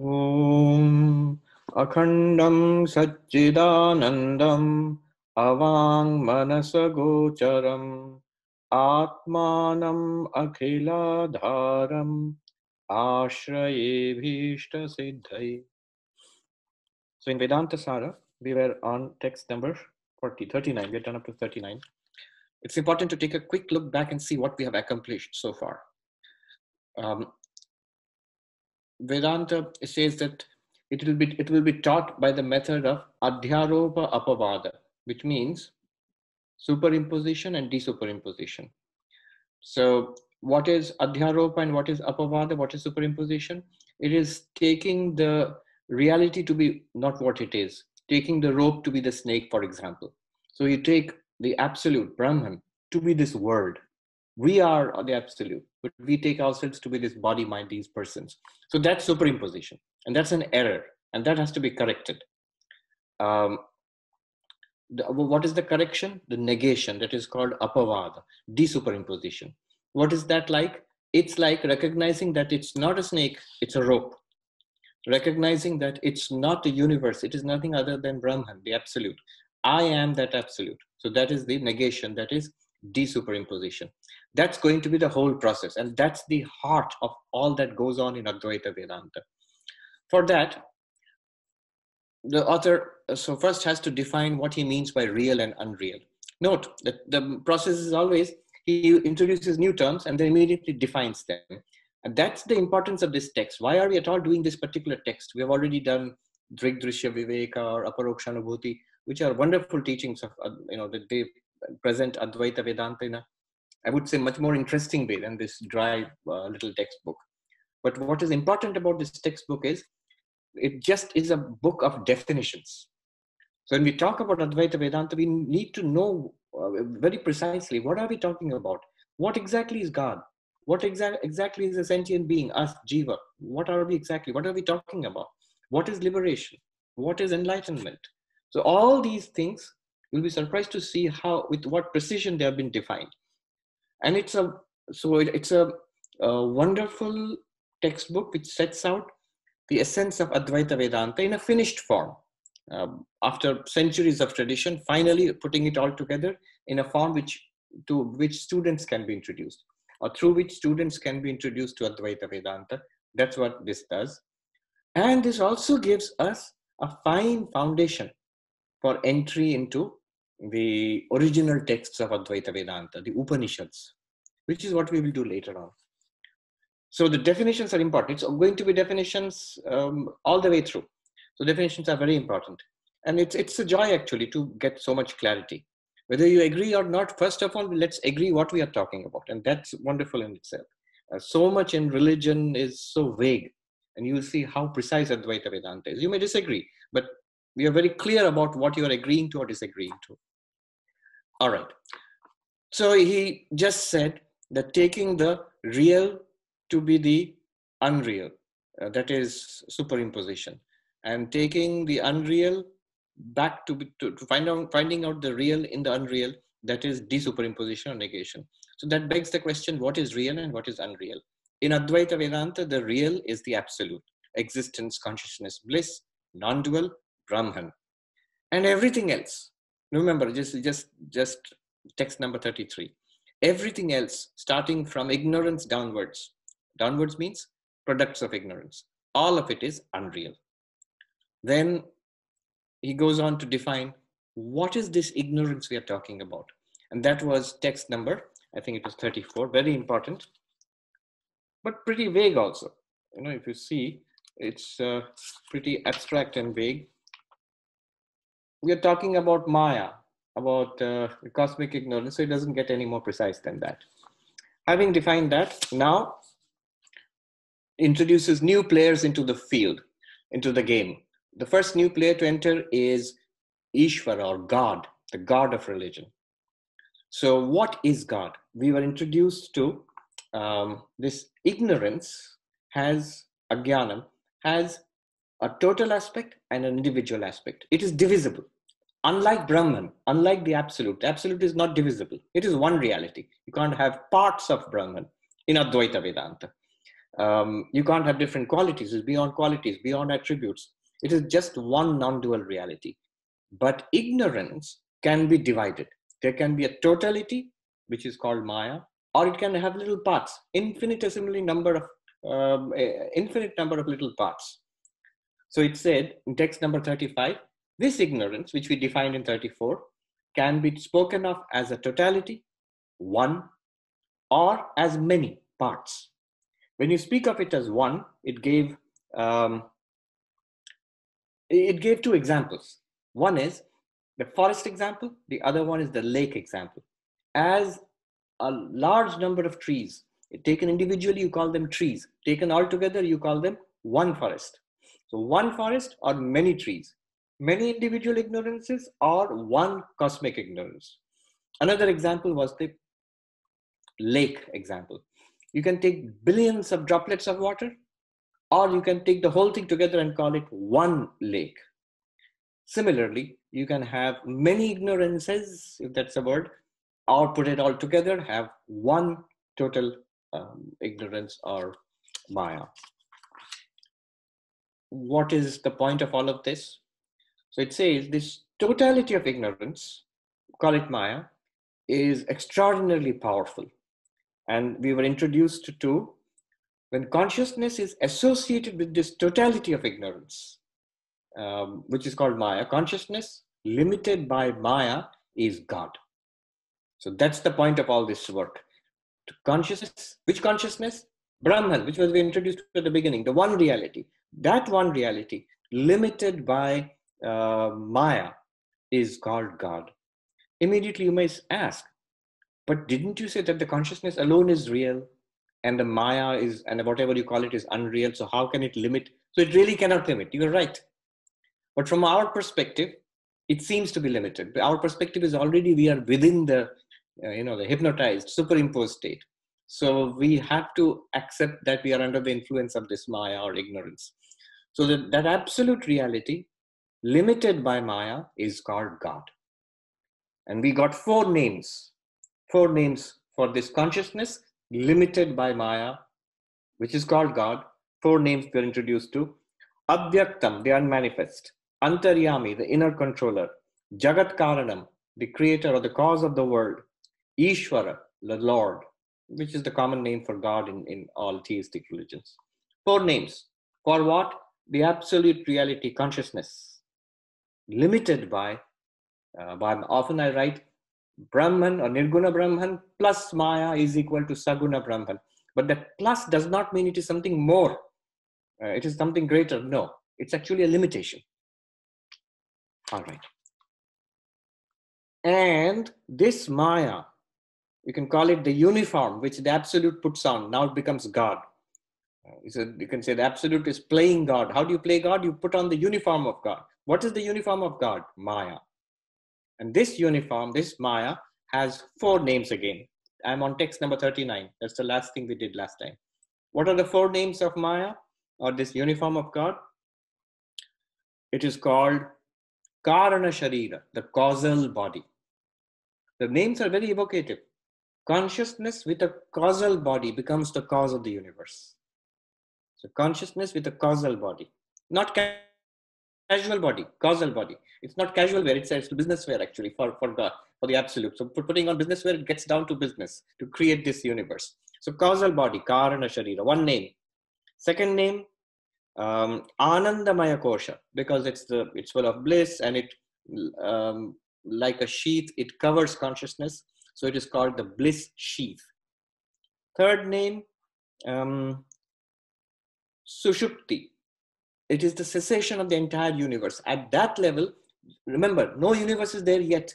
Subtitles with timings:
[0.00, 0.88] ॐ
[1.82, 2.56] अखण्डं
[2.94, 4.72] सच्चिदानन्दम्
[5.44, 7.86] अवाङ्मनसगोचरम्
[8.80, 10.04] आत्मानम्
[10.42, 12.18] अखिलाधारम्
[13.04, 15.54] आश्रयेभीष्टसिद्धये
[17.26, 19.76] So in Vedanta Sara, we were on text number
[20.20, 20.92] 40, 39.
[20.92, 21.80] We are done up to 39.
[22.62, 25.52] It's important to take a quick look back and see what we have accomplished so
[25.52, 25.80] far.
[26.96, 27.26] Um,
[29.01, 30.45] Vedanta says that
[30.91, 34.71] it will be it will be taught by the method of adhyaropa apavada,
[35.05, 35.71] which means
[36.69, 38.69] superimposition and desuperimposition.
[39.61, 42.55] So, what is adhyaropa and what is apavada?
[42.55, 43.63] What is superimposition?
[43.99, 45.55] It is taking the
[45.89, 49.63] reality to be not what it is, taking the rope to be the snake, for
[49.63, 50.13] example.
[50.53, 53.77] So, you take the absolute Brahman to be this world.
[54.41, 58.39] We are the absolute, but we take ourselves to be this body, mind, these persons.
[58.69, 62.23] So, that's superimposition, and that's an error, and that has to be corrected.
[63.19, 63.59] Um,
[64.89, 66.21] the, what is the correction?
[66.27, 69.53] The negation that is called apavada, desuperimposition.
[69.93, 70.81] What is that like?
[71.13, 74.15] It's like recognizing that it's not a snake, it's a rope.
[75.07, 79.19] Recognizing that it's not the universe, it is nothing other than Brahman, the absolute.
[79.63, 80.79] I am that absolute.
[80.97, 82.51] So that is the negation, that is
[82.91, 83.89] desuperimposition.
[84.33, 85.75] That's going to be the whole process.
[85.75, 89.21] And that's the heart of all that goes on in Advaita Vedanta.
[90.09, 90.65] For that,
[92.23, 95.99] the author so first has to define what he means by real and unreal.
[96.39, 98.31] Note that the process is always
[98.65, 101.61] he introduces new terms and then immediately defines them.
[102.03, 103.59] And that's the importance of this text.
[103.59, 105.33] Why are we at all doing this particular text?
[105.35, 106.15] We have already done
[106.55, 111.25] Drigdrishya Viveka or Aparokshanubhuti, which are wonderful teachings of, uh, you know, that they
[111.81, 113.25] present Advaita Vedanta in a,
[113.85, 117.17] I would say, much more interesting way than this dry uh, little textbook.
[117.83, 119.83] But what is important about this textbook is
[120.55, 122.87] it just is a book of definitions.
[123.65, 127.99] So when we talk about Advaita Vedanta, we need to know uh, very precisely what
[127.99, 128.81] are we talking about?
[129.17, 130.19] What exactly is God?
[130.65, 133.17] What exa- exactly is a sentient being, us, Jiva?
[133.39, 134.33] What are we exactly?
[134.33, 135.27] What are we talking about?
[135.69, 136.57] What is liberation?
[136.95, 137.99] What is enlightenment?
[138.49, 139.73] So all these things,
[140.11, 143.13] you'll be surprised to see how, with what precision they have been defined.
[144.03, 144.53] And it's a
[144.91, 145.71] so it, it's a,
[146.21, 147.37] a wonderful
[147.81, 149.09] textbook which sets out
[149.69, 152.13] the essence of Advaita Vedanta in a finished form.
[152.71, 157.41] Um, after centuries of tradition, finally putting it all together in a form which
[157.87, 159.63] to which students can be introduced,
[160.01, 162.81] or through which students can be introduced to Advaita Vedanta.
[163.15, 164.19] That's what this does,
[164.95, 168.09] and this also gives us a fine foundation
[168.81, 169.93] for entry into
[170.49, 173.93] the original texts of Advaita Vedanta, the Upanishads,
[174.47, 175.69] which is what we will do later on.
[176.89, 178.21] So the definitions are important.
[178.21, 180.83] It's going to be definitions um, all the way through.
[181.35, 182.59] So definitions are very important.
[183.05, 185.65] And it's, it's a joy actually to get so much clarity.
[186.07, 189.23] Whether you agree or not, first of all, let's agree what we are talking about.
[189.29, 190.65] And that's wonderful in itself.
[191.13, 193.49] Uh, so much in religion is so vague.
[193.95, 196.01] And you'll see how precise Advaita Vedanta is.
[196.01, 197.05] You may disagree, but
[197.55, 200.17] we are very clear about what you are agreeing to or disagreeing to.
[201.41, 201.65] All right.
[202.71, 204.21] So he just said
[204.51, 206.19] that taking the real
[206.69, 207.35] to be the
[207.81, 208.29] unreal,
[208.79, 210.59] uh, that is superimposition,
[211.03, 212.63] and taking the unreal
[213.17, 216.31] back to, be, to, to find out finding out the real in the unreal,
[216.63, 218.47] that is desuperimposition or negation.
[218.77, 221.19] So that begs the question: what is real and what is unreal?
[221.61, 224.03] In Advaita Vedanta, the real is the absolute,
[224.35, 226.01] existence, consciousness, bliss,
[226.35, 226.91] non-dual,
[227.27, 227.71] Brahman,
[228.51, 229.50] and everything else.
[229.91, 231.53] Remember, just just just
[231.97, 232.93] text number thirty-three.
[233.41, 236.33] Everything else, starting from ignorance downwards,
[236.77, 237.47] downwards means
[237.85, 238.85] products of ignorance.
[239.15, 240.33] All of it is unreal.
[241.43, 241.83] Then
[242.81, 243.93] he goes on to define
[244.35, 246.45] what is this ignorance we are talking about.
[246.91, 248.23] And that was text number,
[248.55, 250.27] I think it was 34, very important,
[251.63, 252.73] but pretty vague also.
[253.15, 254.01] You know, if you see,
[254.37, 255.01] it's uh,
[255.49, 256.87] pretty abstract and vague.
[258.61, 259.89] We are talking about Maya,
[260.35, 263.79] about uh, cosmic ignorance, so it doesn't get any more precise than that.
[264.67, 266.15] Having defined that, now
[267.79, 269.81] introduces new players into the field,
[270.31, 270.97] into the game.
[271.37, 273.15] The first new player to enter is
[273.75, 276.05] Ishvara or God, the God of religion.
[277.09, 278.37] So, what is God?
[278.53, 279.83] We were introduced to
[280.33, 282.37] um, this ignorance
[282.69, 284.05] has agyanam
[284.43, 284.79] has
[285.41, 287.65] a total aspect and an individual aspect.
[287.71, 288.43] It is divisible.
[289.03, 292.19] Unlike Brahman, unlike the absolute, absolute is not divisible.
[292.35, 293.27] It is one reality.
[293.47, 295.07] You can't have parts of Brahman
[295.47, 296.51] in Advaita Vedanta.
[297.17, 298.93] Um, you can't have different qualities.
[298.93, 300.73] It's beyond qualities, beyond attributes.
[301.01, 302.95] It is just one non-dual reality.
[303.59, 305.87] But ignorance can be divided.
[306.21, 307.49] There can be a totality,
[307.87, 308.81] which is called Maya,
[309.15, 311.83] or it can have little parts, infinitesimally number of
[312.31, 312.71] um,
[313.15, 314.60] infinite number of little parts.
[315.51, 317.35] So it said in text number 35,
[317.77, 319.81] this ignorance, which we defined in 34,
[320.33, 322.45] can be spoken of as a totality,
[322.97, 323.43] one,
[324.29, 326.11] or as many parts.
[326.77, 328.77] When you speak of it as one, it gave
[329.15, 329.63] um,
[331.49, 332.77] it gave two examples.
[333.11, 333.61] One is
[334.17, 335.11] the forest example.
[335.27, 336.81] The other one is the lake example.
[337.35, 337.77] As
[338.39, 340.05] a large number of trees
[340.45, 342.07] taken individually, you call them trees.
[342.25, 344.60] Taken all together, you call them one forest.
[345.11, 346.95] So one forest or many trees,
[347.41, 350.99] many individual ignorances or one cosmic ignorance.
[351.59, 352.71] Another example was the
[353.99, 355.03] lake example.
[355.51, 357.73] You can take billions of droplets of water,
[358.51, 361.57] or you can take the whole thing together and call it one lake.
[362.67, 366.51] Similarly, you can have many ignorances, if that's a word,
[367.09, 369.17] or put it all together, have one
[369.57, 369.93] total
[370.31, 371.75] um, ignorance or
[372.29, 372.61] Maya.
[374.91, 376.79] What is the point of all of this?
[377.49, 380.03] So it says this totality of ignorance,
[380.59, 381.23] call it Maya,
[381.87, 383.65] is extraordinarily powerful.
[384.47, 386.13] And we were introduced to
[386.89, 390.59] when consciousness is associated with this totality of ignorance,
[391.37, 395.03] um, which is called Maya, consciousness limited by Maya
[395.35, 395.89] is God.
[396.97, 398.59] So that's the point of all this work.
[399.27, 401.05] To consciousness, which consciousness?
[401.41, 404.05] Brahman, which was we introduced at the beginning, the one reality.
[404.39, 406.91] That one reality, limited by
[407.25, 408.29] uh, Maya,
[408.91, 409.91] is called God.
[410.59, 411.85] Immediately you may ask,
[412.67, 415.03] but didn't you say that the consciousness alone is real
[415.63, 418.13] and the Maya is, and whatever you call it, is unreal?
[418.13, 419.09] So how can it limit?
[419.33, 420.33] So it really cannot limit.
[420.33, 420.79] You're right.
[421.75, 422.93] But from our perspective,
[423.47, 424.57] it seems to be limited.
[424.57, 426.69] Our perspective is already we are within the,
[427.23, 429.23] uh, you know, the hypnotized, superimposed state.
[429.67, 433.55] So we have to accept that we are under the influence of this Maya or
[433.55, 434.13] ignorance.
[434.73, 436.45] So that, that absolute reality,
[437.03, 439.23] limited by Maya, is called God.
[440.47, 441.91] And we got four names
[442.51, 444.39] four names for this consciousness
[444.71, 445.93] limited by Maya,
[446.77, 447.63] which is called God.
[448.01, 449.33] Four names we are introduced to.
[449.89, 451.51] Avyaktam, the unmanifest.
[451.83, 453.49] Antaryami, the inner controller.
[453.95, 456.79] Jagat Karanam, the creator or the cause of the world.
[457.39, 458.79] Ishvara, the Lord,
[459.27, 462.35] which is the common name for God in, in all theistic religions.
[462.85, 463.45] Four names.
[463.83, 464.33] For what?
[464.71, 466.79] The absolute reality, consciousness.
[467.67, 468.59] Limited by,
[469.39, 470.63] uh, by often I write
[471.31, 475.19] Brahman or Nirguna Brahman plus Maya is equal to Saguna Brahman.
[475.55, 477.77] But that plus does not mean it is something more.
[478.63, 479.61] Uh, it is something greater.
[479.61, 481.19] No, it's actually a limitation.
[482.91, 483.19] All right.
[485.23, 487.01] And this Maya,
[487.83, 490.49] you can call it the uniform, which the absolute puts on.
[490.51, 491.39] Now it becomes God.
[492.27, 494.51] Uh, you can say the absolute is playing God.
[494.53, 495.23] How do you play God?
[495.23, 496.61] You put on the uniform of God.
[496.85, 498.03] What is the uniform of God?
[498.17, 498.57] Maya.
[499.59, 501.15] And this uniform, this Maya,
[501.47, 502.85] has four names again.
[503.25, 504.49] I'm on text number 39.
[504.59, 505.95] That's the last thing we did last time.
[506.51, 507.93] What are the four names of Maya
[508.39, 509.55] or this uniform of God?
[511.31, 512.01] It is called
[512.85, 515.03] Karana Sharira, the causal body.
[516.19, 517.39] The names are very evocative.
[518.07, 521.75] Consciousness with a causal body becomes the cause of the universe.
[522.81, 524.51] So, consciousness with a causal body,
[524.89, 525.15] not
[526.31, 527.55] casual body, causal body.
[527.83, 531.15] It's not casual wear, it's, it's business wear actually for, for, the, for the absolute.
[531.15, 534.55] So putting on business wear, it gets down to business to create this universe.
[534.79, 536.89] So causal body, Karana Sharira, one name.
[537.59, 538.25] Second name,
[538.97, 542.91] um, Anandamaya Kosha, because it's, the, it's full of bliss and it,
[543.63, 546.63] um, like a sheath, it covers consciousness.
[546.95, 548.61] So it is called the bliss sheath.
[549.77, 550.41] Third name,
[551.05, 551.63] um,
[553.11, 553.89] Sushupti,
[554.69, 556.61] it is the cessation of the entire universe.
[556.65, 557.51] At that level,
[558.07, 559.73] remember, no universe is there yet.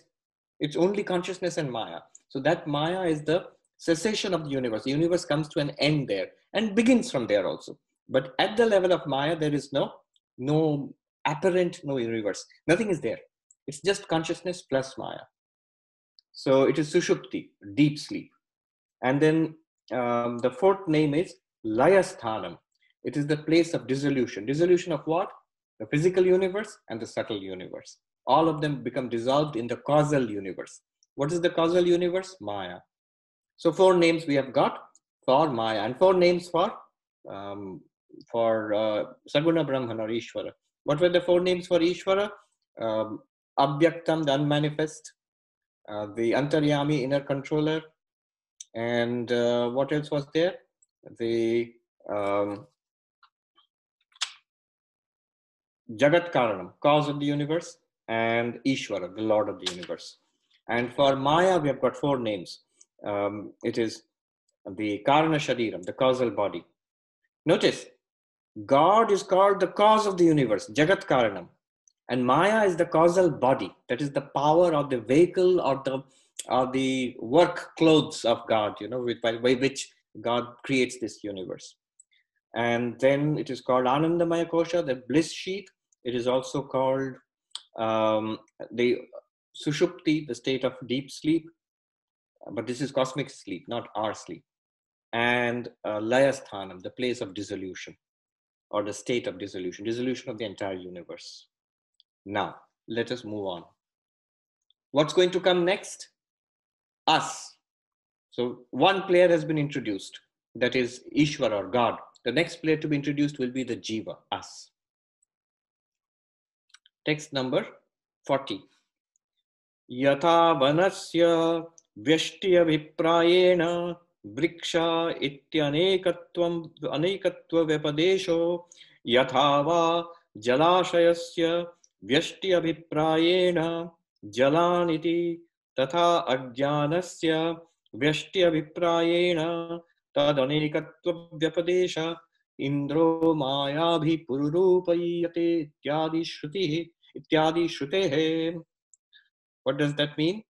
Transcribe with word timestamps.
It's 0.59 0.77
only 0.77 1.03
consciousness 1.03 1.59
and 1.59 1.71
Maya. 1.71 2.01
So 2.29 2.41
that 2.41 2.67
Maya 2.67 3.03
is 3.03 3.23
the 3.23 3.47
cessation 3.77 4.33
of 4.33 4.45
the 4.45 4.51
universe. 4.51 4.85
The 4.85 4.91
universe 4.91 5.25
comes 5.25 5.49
to 5.49 5.61
an 5.61 5.71
end 5.79 6.09
there 6.09 6.29
and 6.55 6.75
begins 6.75 7.11
from 7.11 7.27
there 7.27 7.47
also. 7.47 7.79
But 8.09 8.35
at 8.39 8.57
the 8.57 8.65
level 8.65 8.93
of 8.93 9.07
Maya, 9.07 9.37
there 9.37 9.55
is 9.55 9.73
no, 9.73 9.93
no 10.39 10.95
apparent 11.27 11.81
no 11.85 11.99
universe. 11.99 12.45
Nothing 12.67 12.91
is 12.91 13.01
there. 13.01 13.19
It's 13.67 13.81
just 13.83 14.09
consciousness 14.09 14.63
plus 14.63 14.97
Maya. 14.97 15.25
So 16.33 16.63
it 16.65 16.79
is 16.79 16.93
Sushupti, 16.93 17.51
deep 17.75 17.99
sleep. 17.99 18.31
And 19.03 19.21
then 19.21 19.57
um, 19.93 20.39
the 20.39 20.51
fourth 20.51 20.87
name 20.89 21.15
is 21.15 21.35
Layasthanam. 21.67 22.59
It 23.07 23.17
is 23.17 23.27
the 23.27 23.37
place 23.37 23.73
of 23.73 23.87
dissolution. 23.87 24.45
Dissolution 24.47 24.93
of 24.93 25.07
what? 25.07 25.31
The 25.79 25.87
physical 25.87 26.27
universe 26.27 26.77
and 26.91 27.01
the 27.01 27.07
subtle 27.07 27.41
universe. 27.41 27.99
All 28.27 28.49
of 28.49 28.61
them 28.61 28.83
become 28.83 29.09
dissolved 29.09 29.55
in 29.55 29.69
the 29.69 29.77
causal 29.77 30.29
universe. 30.29 30.81
What 31.15 31.33
is 31.33 31.41
the 31.41 31.51
causal 31.51 31.87
universe? 31.87 32.37
Maya. 32.41 32.79
So 33.57 33.73
four 33.73 33.97
names 33.97 34.27
we 34.27 34.35
have 34.35 34.53
got 34.53 34.81
for 35.25 35.49
Maya 35.51 35.83
and 35.83 35.97
four 35.97 36.15
names 36.15 36.49
for 36.49 36.73
um, 37.31 37.81
for 38.31 38.75
uh, 38.75 39.05
Saguna 39.33 39.67
Brahman 39.67 40.01
or 40.01 40.09
Ishvara. 40.09 40.51
What 40.85 41.01
were 41.01 41.09
the 41.09 41.21
four 41.21 41.41
names 41.41 41.67
for 41.69 41.79
Ishvara? 41.79 42.31
Um, 42.81 43.21
Abhyaktam, 43.59 44.27
the 44.27 44.35
unmanifest, 44.35 45.13
uh, 45.89 46.07
the 46.15 46.33
Antaryami, 46.33 47.03
inner 47.03 47.21
controller, 47.21 47.81
and 48.75 49.33
uh, 49.33 49.71
what 49.71 49.93
else 49.93 50.11
was 50.11 50.27
there? 50.35 50.55
The 51.19 51.73
um, 52.15 52.67
Jagat 55.95 56.33
Karanam, 56.33 56.73
cause 56.81 57.09
of 57.09 57.21
the 57.21 57.27
universe, 57.27 57.79
and 58.09 58.59
Ishvara, 58.67 59.15
the 59.15 59.23
Lord 59.23 59.49
of 59.49 59.61
the 59.61 59.73
universe. 59.73 60.19
And 60.69 60.93
for 60.95 61.17
Maya, 61.17 61.59
we 61.59 61.69
have 61.69 61.81
got 61.81 61.97
four 61.97 62.19
names. 62.19 62.61
Um, 63.05 63.53
it 63.63 63.79
is 63.79 64.03
the 64.69 65.03
Karana 65.07 65.37
Shariram, 65.37 65.85
the 65.85 65.93
causal 65.93 66.31
body. 66.31 66.65
Notice, 67.45 67.87
God 68.65 69.13
is 69.13 69.23
called 69.23 69.61
the 69.61 69.69
cause 69.69 70.07
of 70.07 70.17
the 70.17 70.25
universe, 70.25 70.69
Jagat 70.73 71.05
Karanam. 71.07 71.49
And 72.09 72.25
Maya 72.25 72.65
is 72.65 72.77
the 72.77 72.87
causal 72.87 73.31
body, 73.31 73.75
that 73.89 74.01
is 74.01 74.13
the 74.13 74.21
power 74.23 74.75
or 74.75 74.85
the 74.85 75.01
vehicle 75.01 75.61
or 75.61 75.83
the 75.85 76.03
or 76.49 76.71
the 76.71 77.17
work 77.19 77.71
clothes 77.77 78.25
of 78.25 78.47
God, 78.49 78.77
you 78.81 78.89
know, 78.89 79.07
by, 79.23 79.37
by 79.39 79.55
which 79.55 79.91
God 80.21 80.47
creates 80.63 80.99
this 80.99 81.25
universe. 81.25 81.75
And 82.55 82.99
then 83.01 83.39
it 83.39 83.51
is 83.51 83.61
called 83.61 83.87
Anandamaya 83.87 84.49
Kosha, 84.49 84.85
the 84.85 85.03
bliss 85.09 85.33
sheath. 85.33 85.69
It 86.07 86.15
is 86.15 86.29
also 86.29 86.63
called 86.63 87.15
um, 87.77 88.39
the 88.71 88.99
Sushupti, 89.61 90.27
the 90.27 90.37
state 90.37 90.63
of 90.63 90.75
deep 90.87 91.11
sleep. 91.11 91.51
But 92.53 92.69
this 92.69 92.81
is 92.81 92.93
cosmic 92.93 93.29
sleep, 93.29 93.65
not 93.67 93.89
our 93.97 94.15
sleep. 94.15 94.45
And 95.13 95.69
uh, 95.85 95.99
Layasthanam, 95.99 96.81
the 96.81 96.91
place 96.91 97.21
of 97.21 97.35
dissolution 97.35 97.97
or 98.71 98.85
the 98.85 98.93
state 98.93 99.27
of 99.27 99.39
dissolution, 99.39 99.85
dissolution 99.85 100.31
of 100.31 100.39
the 100.39 100.45
entire 100.45 100.75
universe. 100.75 101.49
Now, 102.25 102.55
let 102.87 103.11
us 103.11 103.25
move 103.25 103.47
on. 103.47 103.65
What's 104.93 105.13
going 105.13 105.33
to 105.33 105.41
come 105.41 105.65
next? 105.65 106.09
Us. 107.09 107.57
So, 108.31 108.61
one 108.71 109.03
player 109.03 109.29
has 109.29 109.45
been 109.45 109.59
introduced, 109.59 110.21
that 110.55 110.77
is 110.77 111.03
Ishwar 111.17 111.51
or 111.51 111.67
God. 111.69 111.99
The 112.25 112.33
next 112.33 112.57
player 112.57 112.77
to 112.77 112.89
be 112.89 112.97
introduced 112.97 113.39
will 113.41 113.51
be 113.51 113.65
the 113.65 113.77
Jiva, 113.77 114.17
us. 114.31 114.71
Text 117.09 117.35
number 117.35 117.65
40. 118.27 118.59
यथा 119.91 120.53
वनस्य 120.53 121.27
व्यष्ट्यभिप्रायेण 121.99 123.63
वृक्ष 124.27 124.77
इत्यनेकत्वम् 125.23 126.87
अनेकत्वव्यपदेशो, 126.87 128.71
यथा 129.07 129.61
वा 129.61 130.13
जलाशयस्य 130.37 131.67
व्यष्टि 132.05 132.53
अभिप्रायेण 132.53 133.89
जलानिति, 134.25 135.47
तथा 135.81 136.17
अज्ञानस्य 136.17 137.57
व्यष्टि 137.95 138.43
अभिप्रायेण 138.43 139.39
तदनेकत्वव्यपदेश, 140.15 141.99
इन्द्रो 142.61 143.35
मायाभिपुरुरूपयते 143.35 145.61
इत्यादि 145.61 146.25
श्रुतिः 146.25 146.96
Ityadi 147.17 147.69
Shrutehe. 147.69 148.61
What 149.65 149.79
does 149.79 149.95
that 149.97 150.17
mean? 150.19 150.43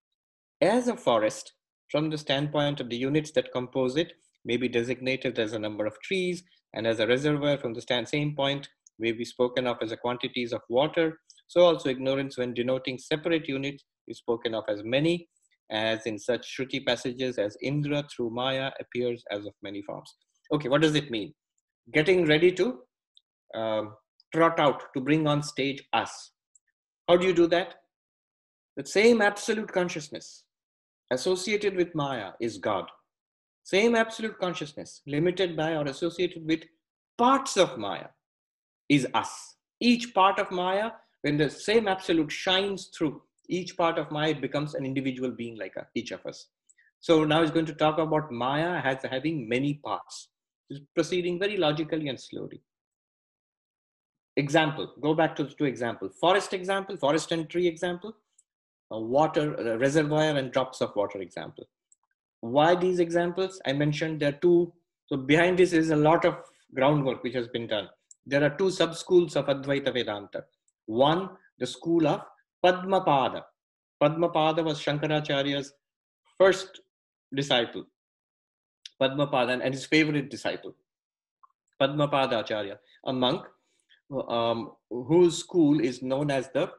As 0.61 0.87
a 0.87 0.97
forest, 0.97 1.53
from 1.91 2.09
the 2.09 2.17
standpoint 2.17 2.79
of 2.79 2.89
the 2.89 2.97
units 2.97 3.31
that 3.31 3.53
compose 3.53 3.95
it, 3.95 4.13
may 4.45 4.57
be 4.57 4.67
designated 4.67 5.39
as 5.39 5.53
a 5.53 5.59
number 5.59 5.85
of 5.85 5.99
trees 6.01 6.43
and 6.73 6.87
as 6.87 6.99
a 6.99 7.07
reservoir 7.07 7.57
from 7.57 7.73
the 7.73 7.81
stand 7.81 8.07
same 8.07 8.35
point 8.35 8.67
may 8.99 9.11
be 9.11 9.25
spoken 9.25 9.67
of 9.67 9.77
as 9.81 9.91
a 9.91 9.97
quantities 9.97 10.53
of 10.53 10.61
water. 10.69 11.19
So 11.47 11.61
also 11.61 11.89
ignorance 11.89 12.37
when 12.37 12.53
denoting 12.53 12.97
separate 12.97 13.47
units 13.47 13.83
is 14.07 14.17
spoken 14.17 14.53
of 14.53 14.63
as 14.67 14.83
many, 14.83 15.27
as 15.71 16.05
in 16.05 16.17
such 16.17 16.55
Shruti 16.55 16.85
passages 16.85 17.37
as 17.37 17.57
Indra 17.61 18.03
through 18.15 18.31
Maya 18.31 18.71
appears 18.79 19.23
as 19.31 19.45
of 19.45 19.53
many 19.61 19.81
forms. 19.83 20.13
Okay, 20.51 20.69
what 20.69 20.81
does 20.81 20.95
it 20.95 21.11
mean? 21.11 21.33
Getting 21.93 22.25
ready 22.25 22.51
to 22.53 22.79
uh, 23.55 23.83
trot 24.33 24.59
out, 24.59 24.83
to 24.95 25.01
bring 25.01 25.27
on 25.27 25.43
stage 25.43 25.83
us. 25.93 26.31
How 27.07 27.15
do 27.15 27.25
you 27.25 27.33
do 27.33 27.47
that? 27.47 27.75
The 28.75 28.85
same 28.85 29.21
absolute 29.21 29.71
consciousness 29.71 30.43
associated 31.09 31.75
with 31.75 31.95
Maya 31.95 32.31
is 32.41 32.57
God. 32.57 32.85
Same 33.63 33.95
absolute 33.95 34.37
consciousness 34.39 35.01
limited 35.07 35.55
by 35.55 35.75
or 35.75 35.85
associated 35.85 36.45
with 36.45 36.63
parts 37.17 37.57
of 37.57 37.77
Maya 37.77 38.07
is 38.89 39.07
us. 39.13 39.55
Each 39.79 40.13
part 40.13 40.39
of 40.39 40.51
Maya, 40.51 40.91
when 41.21 41.37
the 41.37 41.49
same 41.49 41.87
absolute 41.87 42.31
shines 42.31 42.87
through 42.87 43.21
each 43.49 43.77
part 43.77 43.97
of 43.97 44.11
Maya, 44.11 44.35
becomes 44.35 44.75
an 44.75 44.85
individual 44.85 45.31
being 45.31 45.57
like 45.57 45.75
each 45.95 46.11
of 46.11 46.25
us. 46.25 46.47
So 46.99 47.23
now 47.23 47.41
he's 47.41 47.51
going 47.51 47.65
to 47.67 47.73
talk 47.73 47.99
about 47.99 48.31
Maya 48.31 48.81
as 48.83 48.97
having 49.09 49.47
many 49.47 49.75
parts. 49.75 50.29
He's 50.67 50.79
proceeding 50.93 51.39
very 51.39 51.55
logically 51.55 52.09
and 52.09 52.19
slowly. 52.19 52.61
Example, 54.37 54.93
go 55.01 55.13
back 55.13 55.35
to 55.35 55.43
the 55.43 55.53
two 55.53 55.65
example. 55.65 56.09
Forest 56.09 56.53
example, 56.53 56.95
forest 56.95 57.31
and 57.31 57.49
tree 57.49 57.67
example 57.67 58.15
a 58.91 58.99
water 58.99 59.53
a 59.55 59.77
reservoir 59.77 60.37
and 60.37 60.51
drops 60.51 60.81
of 60.81 60.95
water 60.95 61.19
example. 61.21 61.65
Why 62.41 62.75
these 62.75 62.99
examples? 62.99 63.61
I 63.65 63.73
mentioned 63.73 64.19
there 64.19 64.29
are 64.29 64.39
two. 64.43 64.73
So 65.07 65.17
behind 65.17 65.57
this 65.57 65.73
is 65.73 65.89
a 65.89 65.95
lot 65.95 66.25
of 66.25 66.35
groundwork 66.73 67.23
which 67.23 67.33
has 67.33 67.47
been 67.47 67.67
done. 67.67 67.89
There 68.25 68.43
are 68.43 68.49
two 68.49 68.71
sub 68.71 68.95
schools 68.95 69.35
of 69.35 69.47
Advaita 69.47 69.93
Vedanta. 69.93 70.45
One, 70.85 71.29
the 71.59 71.67
school 71.67 72.07
of 72.07 72.21
Padmapada. 72.63 73.43
Padmapada 74.01 74.63
was 74.63 74.81
Shankaracharya's 74.81 75.73
first 76.37 76.81
disciple. 77.33 77.85
Padmapada 79.01 79.59
and 79.63 79.73
his 79.73 79.85
favorite 79.85 80.29
disciple. 80.29 80.75
Padmapada 81.81 82.41
Acharya, 82.41 82.79
a 83.05 83.13
monk 83.13 83.45
um, 84.11 84.71
whose 84.89 85.37
school 85.37 85.79
is 85.79 86.01
known 86.01 86.31
as 86.31 86.49
the 86.53 86.71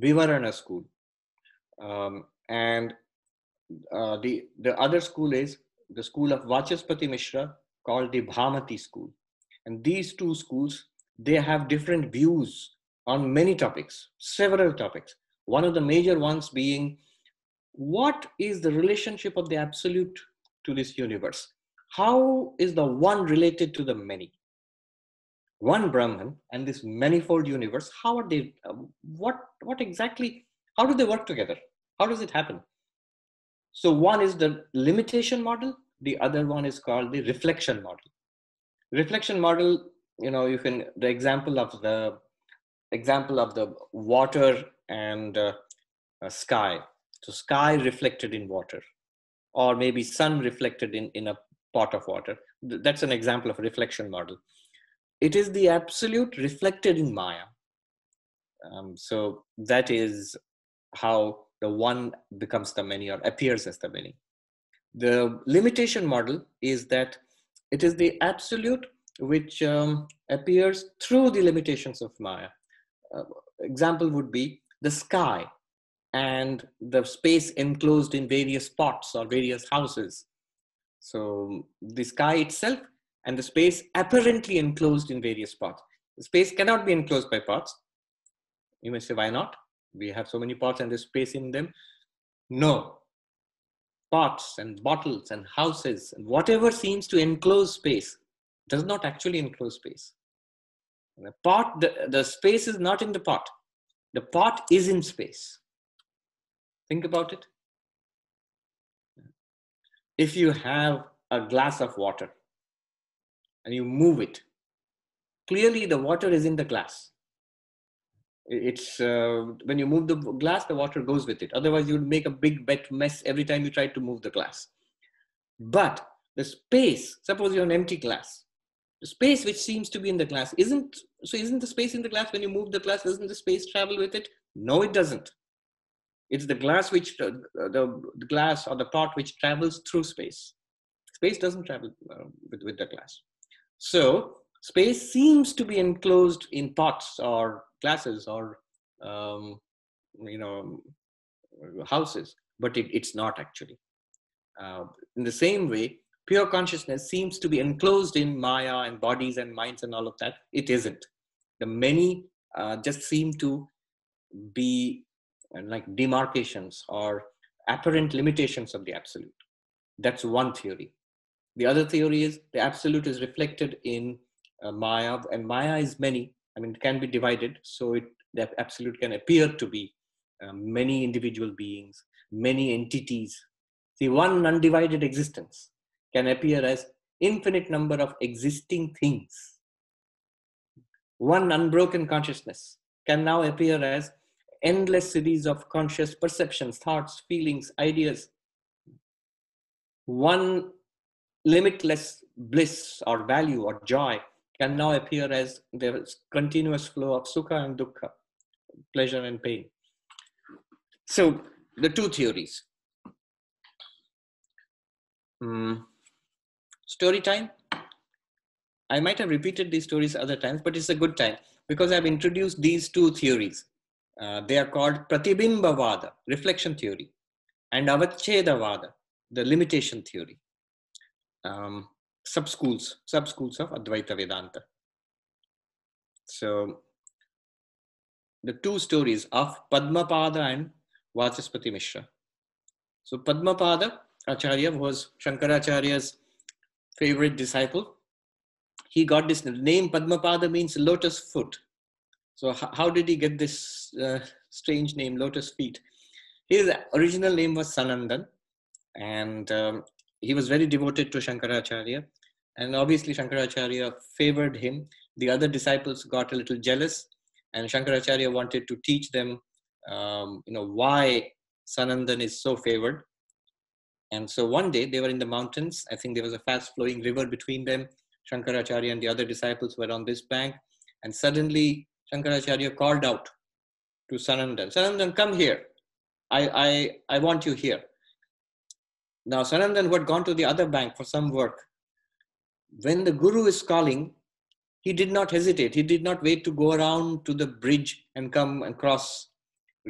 Vivarana 0.00 0.52
school. 0.52 0.84
Um, 1.80 2.24
and 2.48 2.94
uh, 3.92 4.16
the, 4.18 4.44
the 4.60 4.78
other 4.78 5.00
school 5.00 5.32
is 5.32 5.58
the 5.90 6.02
school 6.02 6.32
of 6.32 6.42
Vachaspati 6.44 7.08
Mishra 7.08 7.54
called 7.84 8.12
the 8.12 8.22
Bhamati 8.22 8.78
school. 8.78 9.12
And 9.66 9.82
these 9.82 10.14
two 10.14 10.34
schools, 10.34 10.86
they 11.18 11.36
have 11.36 11.68
different 11.68 12.12
views 12.12 12.76
on 13.06 13.32
many 13.32 13.54
topics, 13.54 14.08
several 14.18 14.72
topics. 14.72 15.14
One 15.44 15.64
of 15.64 15.74
the 15.74 15.80
major 15.80 16.18
ones 16.18 16.48
being 16.48 16.98
what 17.72 18.26
is 18.38 18.60
the 18.60 18.72
relationship 18.72 19.36
of 19.36 19.48
the 19.48 19.56
absolute 19.56 20.18
to 20.64 20.74
this 20.74 20.96
universe? 20.96 21.52
How 21.90 22.54
is 22.58 22.74
the 22.74 22.84
one 22.84 23.24
related 23.24 23.74
to 23.74 23.84
the 23.84 23.94
many? 23.94 24.32
One 25.58 25.90
Brahman 25.90 26.36
and 26.52 26.66
this 26.66 26.84
manifold 26.84 27.46
universe, 27.46 27.90
how 28.02 28.18
are 28.18 28.28
they, 28.28 28.54
uh, 28.68 28.74
what, 29.02 29.36
what 29.62 29.80
exactly, 29.80 30.46
how 30.76 30.86
do 30.86 30.94
they 30.94 31.04
work 31.04 31.26
together? 31.26 31.56
How 31.98 32.06
does 32.06 32.20
it 32.20 32.30
happen? 32.30 32.60
So 33.72 33.92
one 33.92 34.20
is 34.20 34.36
the 34.36 34.64
limitation 34.74 35.42
model, 35.42 35.76
the 36.00 36.18
other 36.20 36.46
one 36.46 36.64
is 36.64 36.78
called 36.78 37.12
the 37.12 37.22
reflection 37.22 37.82
model. 37.82 38.10
Reflection 38.92 39.40
model, 39.40 39.90
you 40.18 40.30
know, 40.30 40.46
you 40.46 40.58
can, 40.58 40.84
the 40.96 41.08
example 41.08 41.58
of 41.58 41.80
the, 41.82 42.18
example 42.92 43.40
of 43.40 43.54
the 43.54 43.74
water 43.92 44.64
and 44.88 45.36
uh, 45.36 45.52
uh, 46.22 46.28
sky. 46.28 46.78
So 47.22 47.32
sky 47.32 47.74
reflected 47.74 48.34
in 48.34 48.48
water 48.48 48.82
or 49.54 49.74
maybe 49.74 50.02
sun 50.02 50.38
reflected 50.38 50.94
in, 50.94 51.10
in 51.14 51.28
a 51.28 51.38
pot 51.72 51.94
of 51.94 52.06
water. 52.06 52.36
That's 52.62 53.02
an 53.02 53.12
example 53.12 53.50
of 53.50 53.58
reflection 53.58 54.10
model 54.10 54.36
it 55.20 55.36
is 55.36 55.50
the 55.52 55.68
absolute 55.68 56.36
reflected 56.36 56.98
in 56.98 57.14
Maya. 57.14 57.44
Um, 58.70 58.96
so 58.96 59.44
that 59.58 59.90
is 59.90 60.36
how 60.94 61.46
the 61.60 61.68
one 61.68 62.12
becomes 62.38 62.72
the 62.72 62.82
many 62.82 63.10
or 63.10 63.20
appears 63.24 63.66
as 63.66 63.78
the 63.78 63.88
many. 63.88 64.16
The 64.94 65.40
limitation 65.46 66.06
model 66.06 66.44
is 66.62 66.86
that 66.88 67.16
it 67.70 67.84
is 67.84 67.96
the 67.96 68.20
absolute 68.20 68.86
which 69.18 69.62
um, 69.62 70.08
appears 70.30 70.86
through 71.00 71.30
the 71.30 71.42
limitations 71.42 72.02
of 72.02 72.12
Maya. 72.20 72.48
Uh, 73.14 73.24
example 73.60 74.10
would 74.10 74.30
be 74.30 74.62
the 74.82 74.90
sky 74.90 75.44
and 76.12 76.66
the 76.80 77.04
space 77.04 77.50
enclosed 77.50 78.14
in 78.14 78.28
various 78.28 78.68
pots 78.68 79.14
or 79.14 79.26
various 79.26 79.66
houses. 79.70 80.26
So 81.00 81.66
the 81.80 82.04
sky 82.04 82.36
itself 82.36 82.80
and 83.26 83.36
the 83.36 83.42
space 83.42 83.82
apparently 83.94 84.58
enclosed 84.58 85.10
in 85.10 85.20
various 85.20 85.54
pots. 85.54 85.82
The 86.16 86.24
space 86.24 86.52
cannot 86.52 86.86
be 86.86 86.92
enclosed 86.92 87.28
by 87.30 87.40
pots. 87.40 87.76
You 88.82 88.92
may 88.92 89.00
say, 89.00 89.14
why 89.14 89.30
not? 89.30 89.56
We 89.94 90.10
have 90.10 90.28
so 90.28 90.38
many 90.38 90.54
pots 90.54 90.80
and 90.80 90.90
there's 90.90 91.02
space 91.02 91.34
in 91.34 91.50
them. 91.50 91.72
No. 92.48 92.98
Pots 94.12 94.54
and 94.58 94.82
bottles 94.82 95.32
and 95.32 95.44
houses 95.54 96.14
and 96.16 96.24
whatever 96.24 96.70
seems 96.70 97.08
to 97.08 97.18
enclose 97.18 97.74
space 97.74 98.16
does 98.68 98.84
not 98.84 99.04
actually 99.04 99.40
enclose 99.40 99.74
space. 99.74 100.12
The 101.18 101.32
pot, 101.42 101.80
the, 101.80 101.92
the 102.08 102.22
space 102.22 102.68
is 102.68 102.78
not 102.78 103.02
in 103.02 103.10
the 103.10 103.20
pot. 103.20 103.48
The 104.14 104.20
pot 104.20 104.62
is 104.70 104.88
in 104.88 105.02
space. 105.02 105.58
Think 106.88 107.04
about 107.04 107.32
it. 107.32 107.44
If 110.16 110.36
you 110.36 110.52
have 110.52 111.04
a 111.30 111.40
glass 111.40 111.80
of 111.80 111.96
water 111.98 112.30
and 113.66 113.74
you 113.74 113.84
move 113.84 114.20
it, 114.20 114.40
clearly 115.46 115.84
the 115.84 115.98
water 115.98 116.30
is 116.30 116.46
in 116.46 116.56
the 116.56 116.64
glass. 116.64 117.10
It's 118.46 118.98
uh, 119.00 119.44
when 119.64 119.78
you 119.78 119.86
move 119.86 120.06
the 120.06 120.16
glass, 120.16 120.64
the 120.64 120.74
water 120.74 121.02
goes 121.02 121.26
with 121.26 121.42
it. 121.42 121.52
Otherwise, 121.52 121.88
you'd 121.88 122.06
make 122.06 122.24
a 122.24 122.30
big 122.30 122.66
wet 122.66 122.90
mess 122.90 123.22
every 123.26 123.44
time 123.44 123.64
you 123.64 123.70
try 123.70 123.88
to 123.88 124.00
move 124.00 124.22
the 124.22 124.30
glass. 124.30 124.68
But 125.60 126.06
the 126.36 126.44
space, 126.44 127.18
suppose 127.22 127.54
you're 127.54 127.64
an 127.64 127.72
empty 127.72 127.96
glass, 127.96 128.46
the 129.00 129.06
space 129.06 129.44
which 129.44 129.56
seems 129.56 129.88
to 129.90 130.00
be 130.00 130.08
in 130.08 130.16
the 130.16 130.24
glass 130.24 130.54
isn't 130.56 130.96
so 131.24 131.36
isn't 131.36 131.60
the 131.60 131.66
space 131.66 131.94
in 131.94 132.02
the 132.02 132.08
glass 132.08 132.32
when 132.32 132.42
you 132.42 132.48
move 132.48 132.70
the 132.72 132.80
glass 132.80 133.02
doesn't 133.02 133.26
the 133.26 133.34
space 133.34 133.66
travel 133.66 133.96
with 133.98 134.14
it 134.14 134.28
no 134.54 134.82
it 134.82 134.92
doesn't 134.92 135.30
it's 136.30 136.46
the 136.46 136.54
glass 136.54 136.90
which 136.90 137.14
uh, 137.20 137.30
the, 137.54 138.02
the 138.16 138.26
glass 138.26 138.66
or 138.66 138.76
the 138.76 138.86
pot 138.86 139.10
which 139.14 139.36
travels 139.38 139.82
through 139.88 140.04
space 140.04 140.54
space 141.14 141.38
doesn't 141.38 141.64
travel 141.64 141.90
uh, 142.10 142.24
with, 142.50 142.62
with 142.62 142.78
the 142.78 142.86
glass 142.86 143.20
so 143.78 144.36
space 144.62 145.12
seems 145.12 145.52
to 145.52 145.64
be 145.64 145.78
enclosed 145.78 146.46
in 146.52 146.74
pots 146.74 147.18
or 147.18 147.64
glasses 147.82 148.26
or 148.26 148.58
um, 149.02 149.58
you 150.22 150.38
know 150.38 150.80
houses 151.86 152.34
but 152.58 152.76
it, 152.76 152.86
it's 152.92 153.14
not 153.14 153.38
actually 153.38 153.78
uh, 154.62 154.84
in 155.16 155.24
the 155.24 155.32
same 155.32 155.68
way 155.68 155.98
pure 156.26 156.46
consciousness 156.46 157.08
seems 157.08 157.38
to 157.38 157.48
be 157.48 157.60
enclosed 157.60 158.16
in 158.16 158.38
Maya 158.38 158.78
and 158.78 159.00
bodies 159.00 159.36
and 159.36 159.54
minds 159.54 159.82
and 159.82 159.94
all 159.94 160.06
of 160.06 160.14
that. 160.20 160.34
It 160.52 160.70
isn't. 160.70 161.04
The 161.60 161.66
many 161.66 162.24
uh, 162.56 162.76
just 162.76 163.02
seem 163.02 163.32
to 163.34 163.68
be 164.52 165.04
uh, 165.56 165.62
like 165.64 165.96
demarcations 165.96 166.84
or 166.88 167.24
apparent 167.68 168.12
limitations 168.12 168.74
of 168.74 168.84
the 168.84 168.92
absolute. 168.92 169.32
That's 169.98 170.24
one 170.24 170.52
theory. 170.52 170.92
The 171.56 171.66
other 171.66 171.86
theory 171.86 172.22
is 172.22 172.40
the 172.52 172.60
absolute 172.60 173.06
is 173.06 173.20
reflected 173.20 173.78
in 173.84 174.18
uh, 174.62 174.72
Maya, 174.72 175.18
and 175.32 175.46
Maya 175.46 175.78
is 175.78 175.98
many. 175.98 176.32
I 176.56 176.60
mean, 176.60 176.72
it 176.72 176.80
can 176.80 177.00
be 177.00 177.06
divided, 177.06 177.58
so 177.62 177.94
it 177.94 178.04
the 178.34 178.48
absolute 178.60 179.00
can 179.00 179.12
appear 179.12 179.48
to 179.48 179.66
be 179.66 179.94
uh, 180.42 180.52
many 180.52 181.02
individual 181.02 181.50
beings, 181.56 182.04
many 182.30 182.74
entities. 182.74 183.42
See, 183.94 184.08
one 184.10 184.44
undivided 184.44 185.02
existence 185.02 185.70
can 186.14 186.28
appear 186.28 186.64
as 186.64 186.86
infinite 187.20 187.70
number 187.70 187.96
of 187.96 188.14
existing 188.20 188.94
things. 189.00 189.58
One 191.18 191.50
unbroken 191.50 192.06
consciousness 192.06 192.76
can 193.06 193.24
now 193.24 193.42
appear 193.42 193.82
as 193.82 194.10
endless 194.62 195.12
series 195.12 195.46
of 195.46 195.68
conscious 195.70 196.14
perceptions, 196.14 196.76
thoughts, 196.76 197.22
feelings, 197.26 197.72
ideas. 197.78 198.28
One 200.04 200.72
limitless 201.46 202.24
bliss 202.36 203.02
or 203.06 203.24
value 203.24 203.62
or 203.62 203.80
joy 203.86 204.20
can 204.60 204.76
now 204.76 204.92
appear 204.92 205.32
as 205.32 205.62
the 205.72 206.06
continuous 206.30 206.86
flow 206.86 207.14
of 207.14 207.24
sukha 207.24 207.64
and 207.64 207.78
dukkha, 207.78 208.10
pleasure 208.92 209.24
and 209.24 209.42
pain. 209.42 209.64
So, 211.06 211.40
the 211.76 211.88
two 211.88 212.08
theories. 212.08 212.62
Mm 215.42 215.82
story 216.86 217.20
time. 217.20 217.50
I 218.88 219.00
might 219.00 219.18
have 219.18 219.28
repeated 219.28 219.70
these 219.70 219.84
stories 219.84 220.14
other 220.14 220.36
times, 220.36 220.60
but 220.62 220.76
it's 220.76 220.88
a 220.88 220.94
good 220.94 221.16
time 221.16 221.36
because 221.68 221.90
I've 221.92 222.06
introduced 222.06 222.62
these 222.62 222.88
two 222.88 223.10
theories. 223.10 223.64
Uh, 224.20 224.40
they 224.42 224.56
are 224.56 224.66
called 224.66 225.08
Pratibimbavada, 225.10 226.12
reflection 226.28 226.74
theory, 226.76 227.10
and 227.72 227.88
Avachedavada, 227.88 228.92
the 229.32 229.44
limitation 229.44 230.02
theory. 230.02 230.38
Um, 231.46 231.88
sub 232.24 232.48
schools, 232.48 232.96
sub 233.06 233.28
schools 233.28 233.60
of 233.60 233.70
Advaita 233.70 234.16
Vedanta. 234.16 234.62
So, 236.24 236.80
the 238.42 238.54
two 238.54 238.78
stories 238.78 239.26
of 239.32 239.56
Padmapada 239.72 240.52
and 240.52 240.70
Vachaspati 241.16 241.72
Mishra. 241.72 242.08
So, 243.04 243.18
Padmapada 243.18 243.98
Acharya 244.26 244.72
was 244.72 245.10
Shankaracharya's 245.24 246.16
favorite 246.98 247.36
disciple. 247.36 247.94
He 248.88 249.04
got 249.04 249.28
this 249.28 249.44
name 249.44 249.90
Padmapada 249.90 250.50
means 250.50 250.76
lotus 250.76 251.18
foot. 251.32 251.58
So 252.36 252.52
how 252.52 252.90
did 252.90 253.08
he 253.08 253.16
get 253.16 253.38
this 253.38 253.94
uh, 253.94 254.18
strange 254.50 254.94
name, 254.94 255.16
lotus 255.16 255.52
feet? 255.52 255.80
His 256.48 256.70
original 256.94 257.34
name 257.34 257.54
was 257.54 257.74
Sanandan, 257.74 258.26
and 258.94 259.50
um, 259.50 259.84
he 260.20 260.34
was 260.34 260.48
very 260.48 260.66
devoted 260.66 261.12
to 261.12 261.18
Shankaracharya. 261.18 262.04
And 262.58 262.74
obviously, 262.74 263.14
Shankaracharya 263.14 263.92
favored 264.16 264.56
him. 264.56 264.88
The 265.16 265.30
other 265.30 265.48
disciples 265.48 266.04
got 266.04 266.32
a 266.32 266.36
little 266.36 266.56
jealous, 266.56 267.06
and 267.54 267.68
Shankaracharya 267.68 268.32
wanted 268.32 268.68
to 268.68 268.76
teach 268.84 269.10
them, 269.10 269.40
um, 269.90 270.42
you 270.46 270.54
know, 270.54 270.66
why 270.66 271.30
Sanandan 271.66 272.20
is 272.20 272.40
so 272.40 272.56
favored. 272.56 273.02
And 274.12 274.30
so 274.30 274.46
one 274.46 274.70
day 274.70 274.86
they 274.86 275.00
were 275.00 275.08
in 275.08 275.18
the 275.18 275.26
mountains. 275.26 275.84
I 275.90 275.96
think 275.96 276.14
there 276.14 276.24
was 276.24 276.32
a 276.32 276.38
fast 276.40 276.72
flowing 276.74 277.02
river 277.02 277.26
between 277.26 277.64
them. 277.64 277.88
Shankaracharya 278.32 278.92
and 278.92 279.02
the 279.02 279.08
other 279.08 279.24
disciples 279.24 279.76
were 279.76 279.90
on 279.90 280.04
this 280.04 280.22
bank. 280.22 280.54
And 281.02 281.14
suddenly 281.14 281.88
Shankaracharya 282.12 282.76
called 282.76 283.04
out 283.04 283.28
to 284.10 284.16
Sanandan, 284.16 284.72
Sanandan, 284.72 285.14
come 285.16 285.34
here. 285.34 285.64
I, 286.30 286.48
I, 286.48 287.16
I 287.16 287.18
want 287.18 287.44
you 287.46 287.54
here. 287.54 287.82
Now 289.26 289.42
Sanandan 289.42 289.92
had 289.92 290.06
gone 290.06 290.24
to 290.24 290.34
the 290.34 290.44
other 290.44 290.66
bank 290.66 290.96
for 290.96 291.04
some 291.04 291.30
work. 291.30 291.62
When 292.80 293.04
the 293.04 293.12
Guru 293.12 293.46
is 293.46 293.62
calling, 293.62 294.12
he 294.80 294.92
did 294.92 295.10
not 295.10 295.32
hesitate. 295.32 295.74
He 295.74 295.82
did 295.82 296.02
not 296.02 296.22
wait 296.22 296.44
to 296.44 296.52
go 296.52 296.72
around 296.72 297.24
to 297.26 297.34
the 297.34 297.46
bridge 297.46 298.06
and 298.14 298.32
come 298.32 298.62
and 298.62 298.78
cross. 298.78 299.28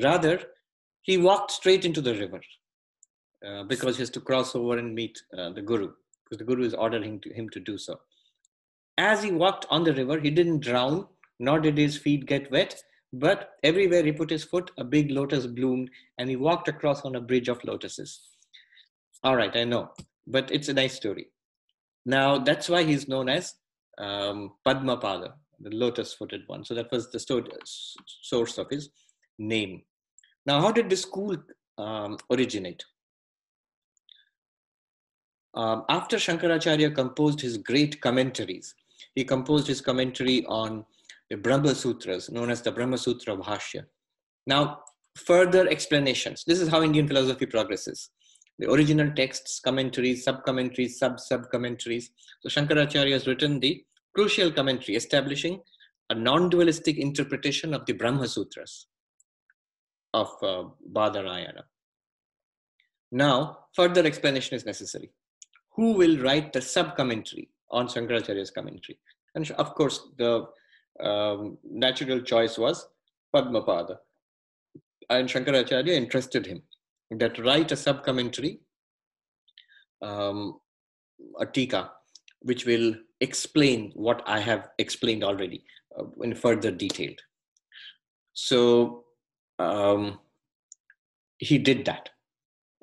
Rather, 0.02 0.40
he 1.02 1.18
walked 1.18 1.50
straight 1.50 1.84
into 1.84 2.00
the 2.00 2.14
river. 2.14 2.40
Uh, 3.46 3.62
because 3.64 3.96
he 3.96 4.02
has 4.02 4.10
to 4.10 4.20
cross 4.20 4.56
over 4.56 4.78
and 4.78 4.94
meet 4.94 5.22
uh, 5.36 5.50
the 5.50 5.60
guru, 5.60 5.92
because 6.24 6.38
the 6.38 6.44
guru 6.44 6.64
is 6.64 6.72
ordering 6.72 7.20
to, 7.20 7.32
him 7.34 7.48
to 7.50 7.60
do 7.60 7.76
so. 7.76 8.00
As 8.96 9.22
he 9.22 9.30
walked 9.30 9.66
on 9.68 9.84
the 9.84 9.92
river, 9.92 10.18
he 10.18 10.30
didn't 10.30 10.60
drown, 10.60 11.06
nor 11.38 11.60
did 11.60 11.76
his 11.76 11.98
feet 11.98 12.24
get 12.24 12.50
wet, 12.50 12.82
but 13.12 13.50
everywhere 13.62 14.02
he 14.02 14.10
put 14.10 14.30
his 14.30 14.42
foot, 14.42 14.70
a 14.78 14.84
big 14.84 15.10
lotus 15.10 15.46
bloomed, 15.46 15.90
and 16.16 16.30
he 16.30 16.36
walked 16.36 16.66
across 16.68 17.02
on 17.02 17.14
a 17.14 17.20
bridge 17.20 17.48
of 17.48 17.62
lotuses. 17.62 18.35
All 19.24 19.36
right, 19.36 19.54
I 19.56 19.64
know, 19.64 19.90
but 20.26 20.50
it's 20.50 20.68
a 20.68 20.74
nice 20.74 20.94
story. 20.94 21.28
Now, 22.04 22.38
that's 22.38 22.68
why 22.68 22.84
he's 22.84 23.08
known 23.08 23.28
as 23.28 23.54
um, 23.98 24.52
Padmapada, 24.66 25.32
the 25.60 25.70
lotus 25.70 26.14
footed 26.14 26.42
one. 26.46 26.64
So 26.64 26.74
that 26.74 26.90
was 26.92 27.10
the 27.10 27.18
story, 27.18 27.44
source 27.64 28.58
of 28.58 28.70
his 28.70 28.90
name. 29.38 29.82
Now, 30.44 30.60
how 30.60 30.70
did 30.70 30.88
this 30.88 31.02
school 31.02 31.36
um, 31.78 32.18
originate? 32.30 32.84
Um, 35.54 35.84
after 35.88 36.18
Shankaracharya 36.18 36.94
composed 36.94 37.40
his 37.40 37.56
great 37.56 38.00
commentaries, 38.00 38.74
he 39.14 39.24
composed 39.24 39.66
his 39.66 39.80
commentary 39.80 40.44
on 40.46 40.84
the 41.30 41.36
Brahma 41.36 41.74
Sutras, 41.74 42.30
known 42.30 42.50
as 42.50 42.62
the 42.62 42.70
Brahma 42.70 42.98
Sutra 42.98 43.36
Bhashya. 43.36 43.84
Now, 44.46 44.80
further 45.16 45.66
explanations. 45.68 46.44
This 46.46 46.60
is 46.60 46.68
how 46.68 46.82
Indian 46.82 47.08
philosophy 47.08 47.46
progresses. 47.46 48.10
The 48.58 48.70
original 48.70 49.10
texts, 49.12 49.60
commentaries, 49.60 50.24
sub-commentaries, 50.24 50.98
sub-sub-commentaries. 50.98 52.10
So 52.40 52.48
Shankaracharya 52.48 53.12
has 53.12 53.26
written 53.26 53.60
the 53.60 53.84
crucial 54.14 54.50
commentary 54.50 54.96
establishing 54.96 55.60
a 56.08 56.14
non-dualistic 56.14 56.98
interpretation 56.98 57.74
of 57.74 57.84
the 57.84 57.92
Brahma 57.92 58.28
Sutras 58.28 58.86
of 60.14 60.28
uh, 60.42 60.64
Badarayana. 60.92 61.62
Now, 63.12 63.58
further 63.74 64.04
explanation 64.06 64.56
is 64.56 64.64
necessary 64.64 65.10
who 65.76 65.92
will 65.92 66.18
write 66.18 66.52
the 66.52 66.62
sub 66.62 66.96
commentary 66.96 67.50
on 67.70 67.86
Shankaracharya's 67.86 68.50
commentary. 68.50 68.98
And 69.34 69.50
of 69.52 69.74
course, 69.74 70.00
the 70.16 70.46
um, 71.00 71.58
natural 71.62 72.20
choice 72.22 72.56
was 72.56 72.88
Padmapada. 73.34 73.98
And 75.10 75.28
Shankaracharya 75.28 75.88
interested 75.88 76.46
him 76.46 76.62
that 77.10 77.38
write 77.38 77.72
a 77.72 77.76
sub 77.76 78.04
commentary, 78.04 78.60
um, 80.02 80.60
a 81.40 81.46
tika, 81.46 81.90
which 82.40 82.66
will 82.66 82.94
explain 83.20 83.92
what 83.94 84.22
I 84.26 84.40
have 84.40 84.68
explained 84.78 85.24
already 85.24 85.64
uh, 85.98 86.04
in 86.22 86.34
further 86.34 86.70
detail. 86.70 87.12
So 88.34 89.04
um, 89.58 90.18
he 91.38 91.58
did 91.58 91.84
that. 91.86 92.10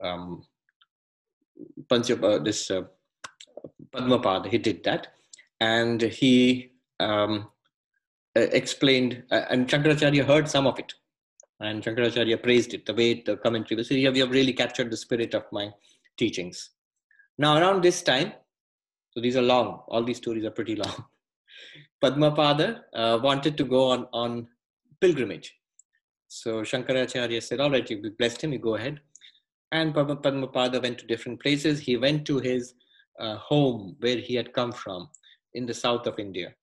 Um, 0.02 0.46
Panchapa, 1.88 2.44
this 2.44 2.72
uh, 2.72 2.84
Padmapada, 3.94 4.48
he 4.50 4.58
did 4.58 4.84
that. 4.86 5.08
and 5.64 6.02
he 6.02 6.72
um, 7.00 7.48
explained, 8.36 9.24
uh, 9.32 9.46
and 9.50 9.68
Shankaracharya 9.68 10.26
heard 10.26 10.50
some 10.50 10.68
of 10.68 10.78
it. 10.80 10.94
And 11.64 11.82
Shankaracharya 11.84 12.44
praised 12.44 12.74
it, 12.74 12.86
the 12.86 12.94
way 12.94 13.24
the 13.26 13.38
commentary 13.38 13.78
was. 13.78 13.90
You 13.90 14.06
have, 14.08 14.18
you 14.18 14.24
have 14.24 14.32
really 14.32 14.54
captured 14.54 14.92
the 14.92 14.98
spirit 14.98 15.34
of 15.34 15.46
my 15.52 15.72
teachings. 16.18 16.72
Now, 17.38 17.58
around 17.58 17.82
this 17.82 18.02
time, 18.02 18.34
so 19.12 19.22
these 19.22 19.38
are 19.38 19.42
long, 19.42 19.82
all 19.88 20.04
these 20.04 20.18
stories 20.18 20.44
are 20.44 20.52
pretty 20.52 20.76
long. 20.76 21.06
Padmapada 22.04 22.82
uh, 22.94 23.20
wanted 23.24 23.58
to 23.58 23.64
go 23.64 23.92
on, 23.92 24.08
on 24.12 24.48
pilgrimage. 25.00 25.56
So 26.28 26.64
Shankaracharya 26.64 27.42
said, 27.42 27.62
All 27.62 27.72
right, 27.72 27.90
you 27.90 28.12
blessed 28.18 28.44
him, 28.44 28.52
you 28.52 28.60
go 28.60 28.76
ahead. 28.76 29.00
And 29.72 29.94
padma 29.94 30.18
Padmapada 30.18 30.82
went 30.82 30.98
to 31.00 31.08
different 31.08 31.42
places. 31.42 31.80
He 31.80 31.96
went 31.96 32.26
to 32.26 32.40
his 32.40 32.74
uh, 33.20 33.38
home 33.38 33.96
where 34.00 34.18
he 34.18 34.36
had 34.36 34.52
come 34.54 34.72
from 34.72 35.10
in 35.54 35.66
the 35.66 35.74
south 35.74 36.08
of 36.08 36.20
India. 36.20 36.54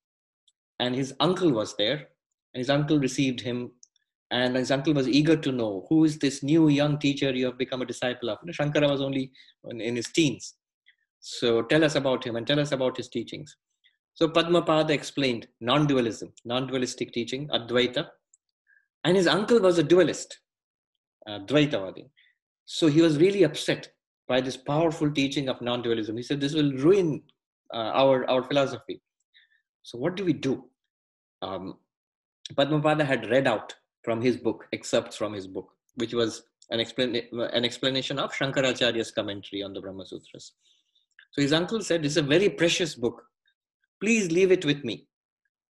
And 0.79 0.95
his 0.95 1.13
uncle 1.19 1.51
was 1.51 1.75
there, 1.75 2.09
and 2.53 2.59
his 2.59 2.69
uncle 2.69 2.99
received 2.99 3.41
him. 3.41 3.71
And 4.31 4.55
his 4.55 4.71
uncle 4.71 4.93
was 4.93 5.09
eager 5.09 5.35
to 5.35 5.51
know 5.51 5.85
who 5.89 6.05
is 6.05 6.17
this 6.17 6.41
new 6.41 6.69
young 6.69 6.97
teacher 6.97 7.31
you 7.31 7.45
have 7.45 7.57
become 7.57 7.81
a 7.81 7.85
disciple 7.85 8.29
of. 8.29 8.39
Shankara 8.39 8.89
was 8.89 9.01
only 9.01 9.31
in 9.69 9.95
his 9.95 10.07
teens. 10.07 10.55
So 11.19 11.63
tell 11.63 11.83
us 11.83 11.95
about 11.95 12.25
him 12.25 12.37
and 12.37 12.47
tell 12.47 12.59
us 12.59 12.71
about 12.71 12.97
his 12.97 13.09
teachings. 13.09 13.57
So 14.13 14.29
Padmapada 14.29 14.91
explained 14.91 15.47
non 15.59 15.85
dualism, 15.85 16.33
non 16.45 16.67
dualistic 16.67 17.11
teaching, 17.11 17.49
Advaita. 17.49 18.07
And 19.03 19.17
his 19.17 19.27
uncle 19.27 19.59
was 19.59 19.77
a 19.77 19.83
dualist, 19.83 20.39
uh, 21.27 21.39
Dvaitavadi. 21.39 22.09
So 22.65 22.87
he 22.87 23.01
was 23.01 23.17
really 23.17 23.43
upset 23.43 23.91
by 24.27 24.39
this 24.39 24.55
powerful 24.55 25.11
teaching 25.11 25.49
of 25.49 25.61
non 25.61 25.81
dualism. 25.81 26.15
He 26.15 26.23
said, 26.23 26.39
This 26.39 26.53
will 26.53 26.71
ruin 26.73 27.21
uh, 27.73 27.91
our, 28.01 28.29
our 28.29 28.43
philosophy. 28.43 29.01
So, 29.83 29.97
what 29.97 30.15
do 30.15 30.23
we 30.23 30.33
do? 30.33 30.65
Um, 31.41 31.77
Padmapada 32.53 33.05
had 33.05 33.29
read 33.29 33.47
out 33.47 33.73
from 34.03 34.21
his 34.21 34.37
book, 34.37 34.65
excerpts 34.73 35.15
from 35.15 35.33
his 35.33 35.47
book, 35.47 35.69
which 35.95 36.13
was 36.13 36.43
an, 36.69 36.79
explan- 36.79 37.27
an 37.53 37.65
explanation 37.65 38.19
of 38.19 38.33
Shankaracharya's 38.33 39.11
commentary 39.11 39.63
on 39.63 39.73
the 39.73 39.81
Brahma 39.81 40.05
Sutras. 40.05 40.53
So 41.31 41.41
his 41.41 41.53
uncle 41.53 41.81
said, 41.81 42.03
This 42.03 42.13
is 42.13 42.17
a 42.17 42.23
very 42.23 42.49
precious 42.49 42.95
book. 42.95 43.21
Please 44.01 44.31
leave 44.31 44.51
it 44.51 44.65
with 44.65 44.83
me. 44.83 45.07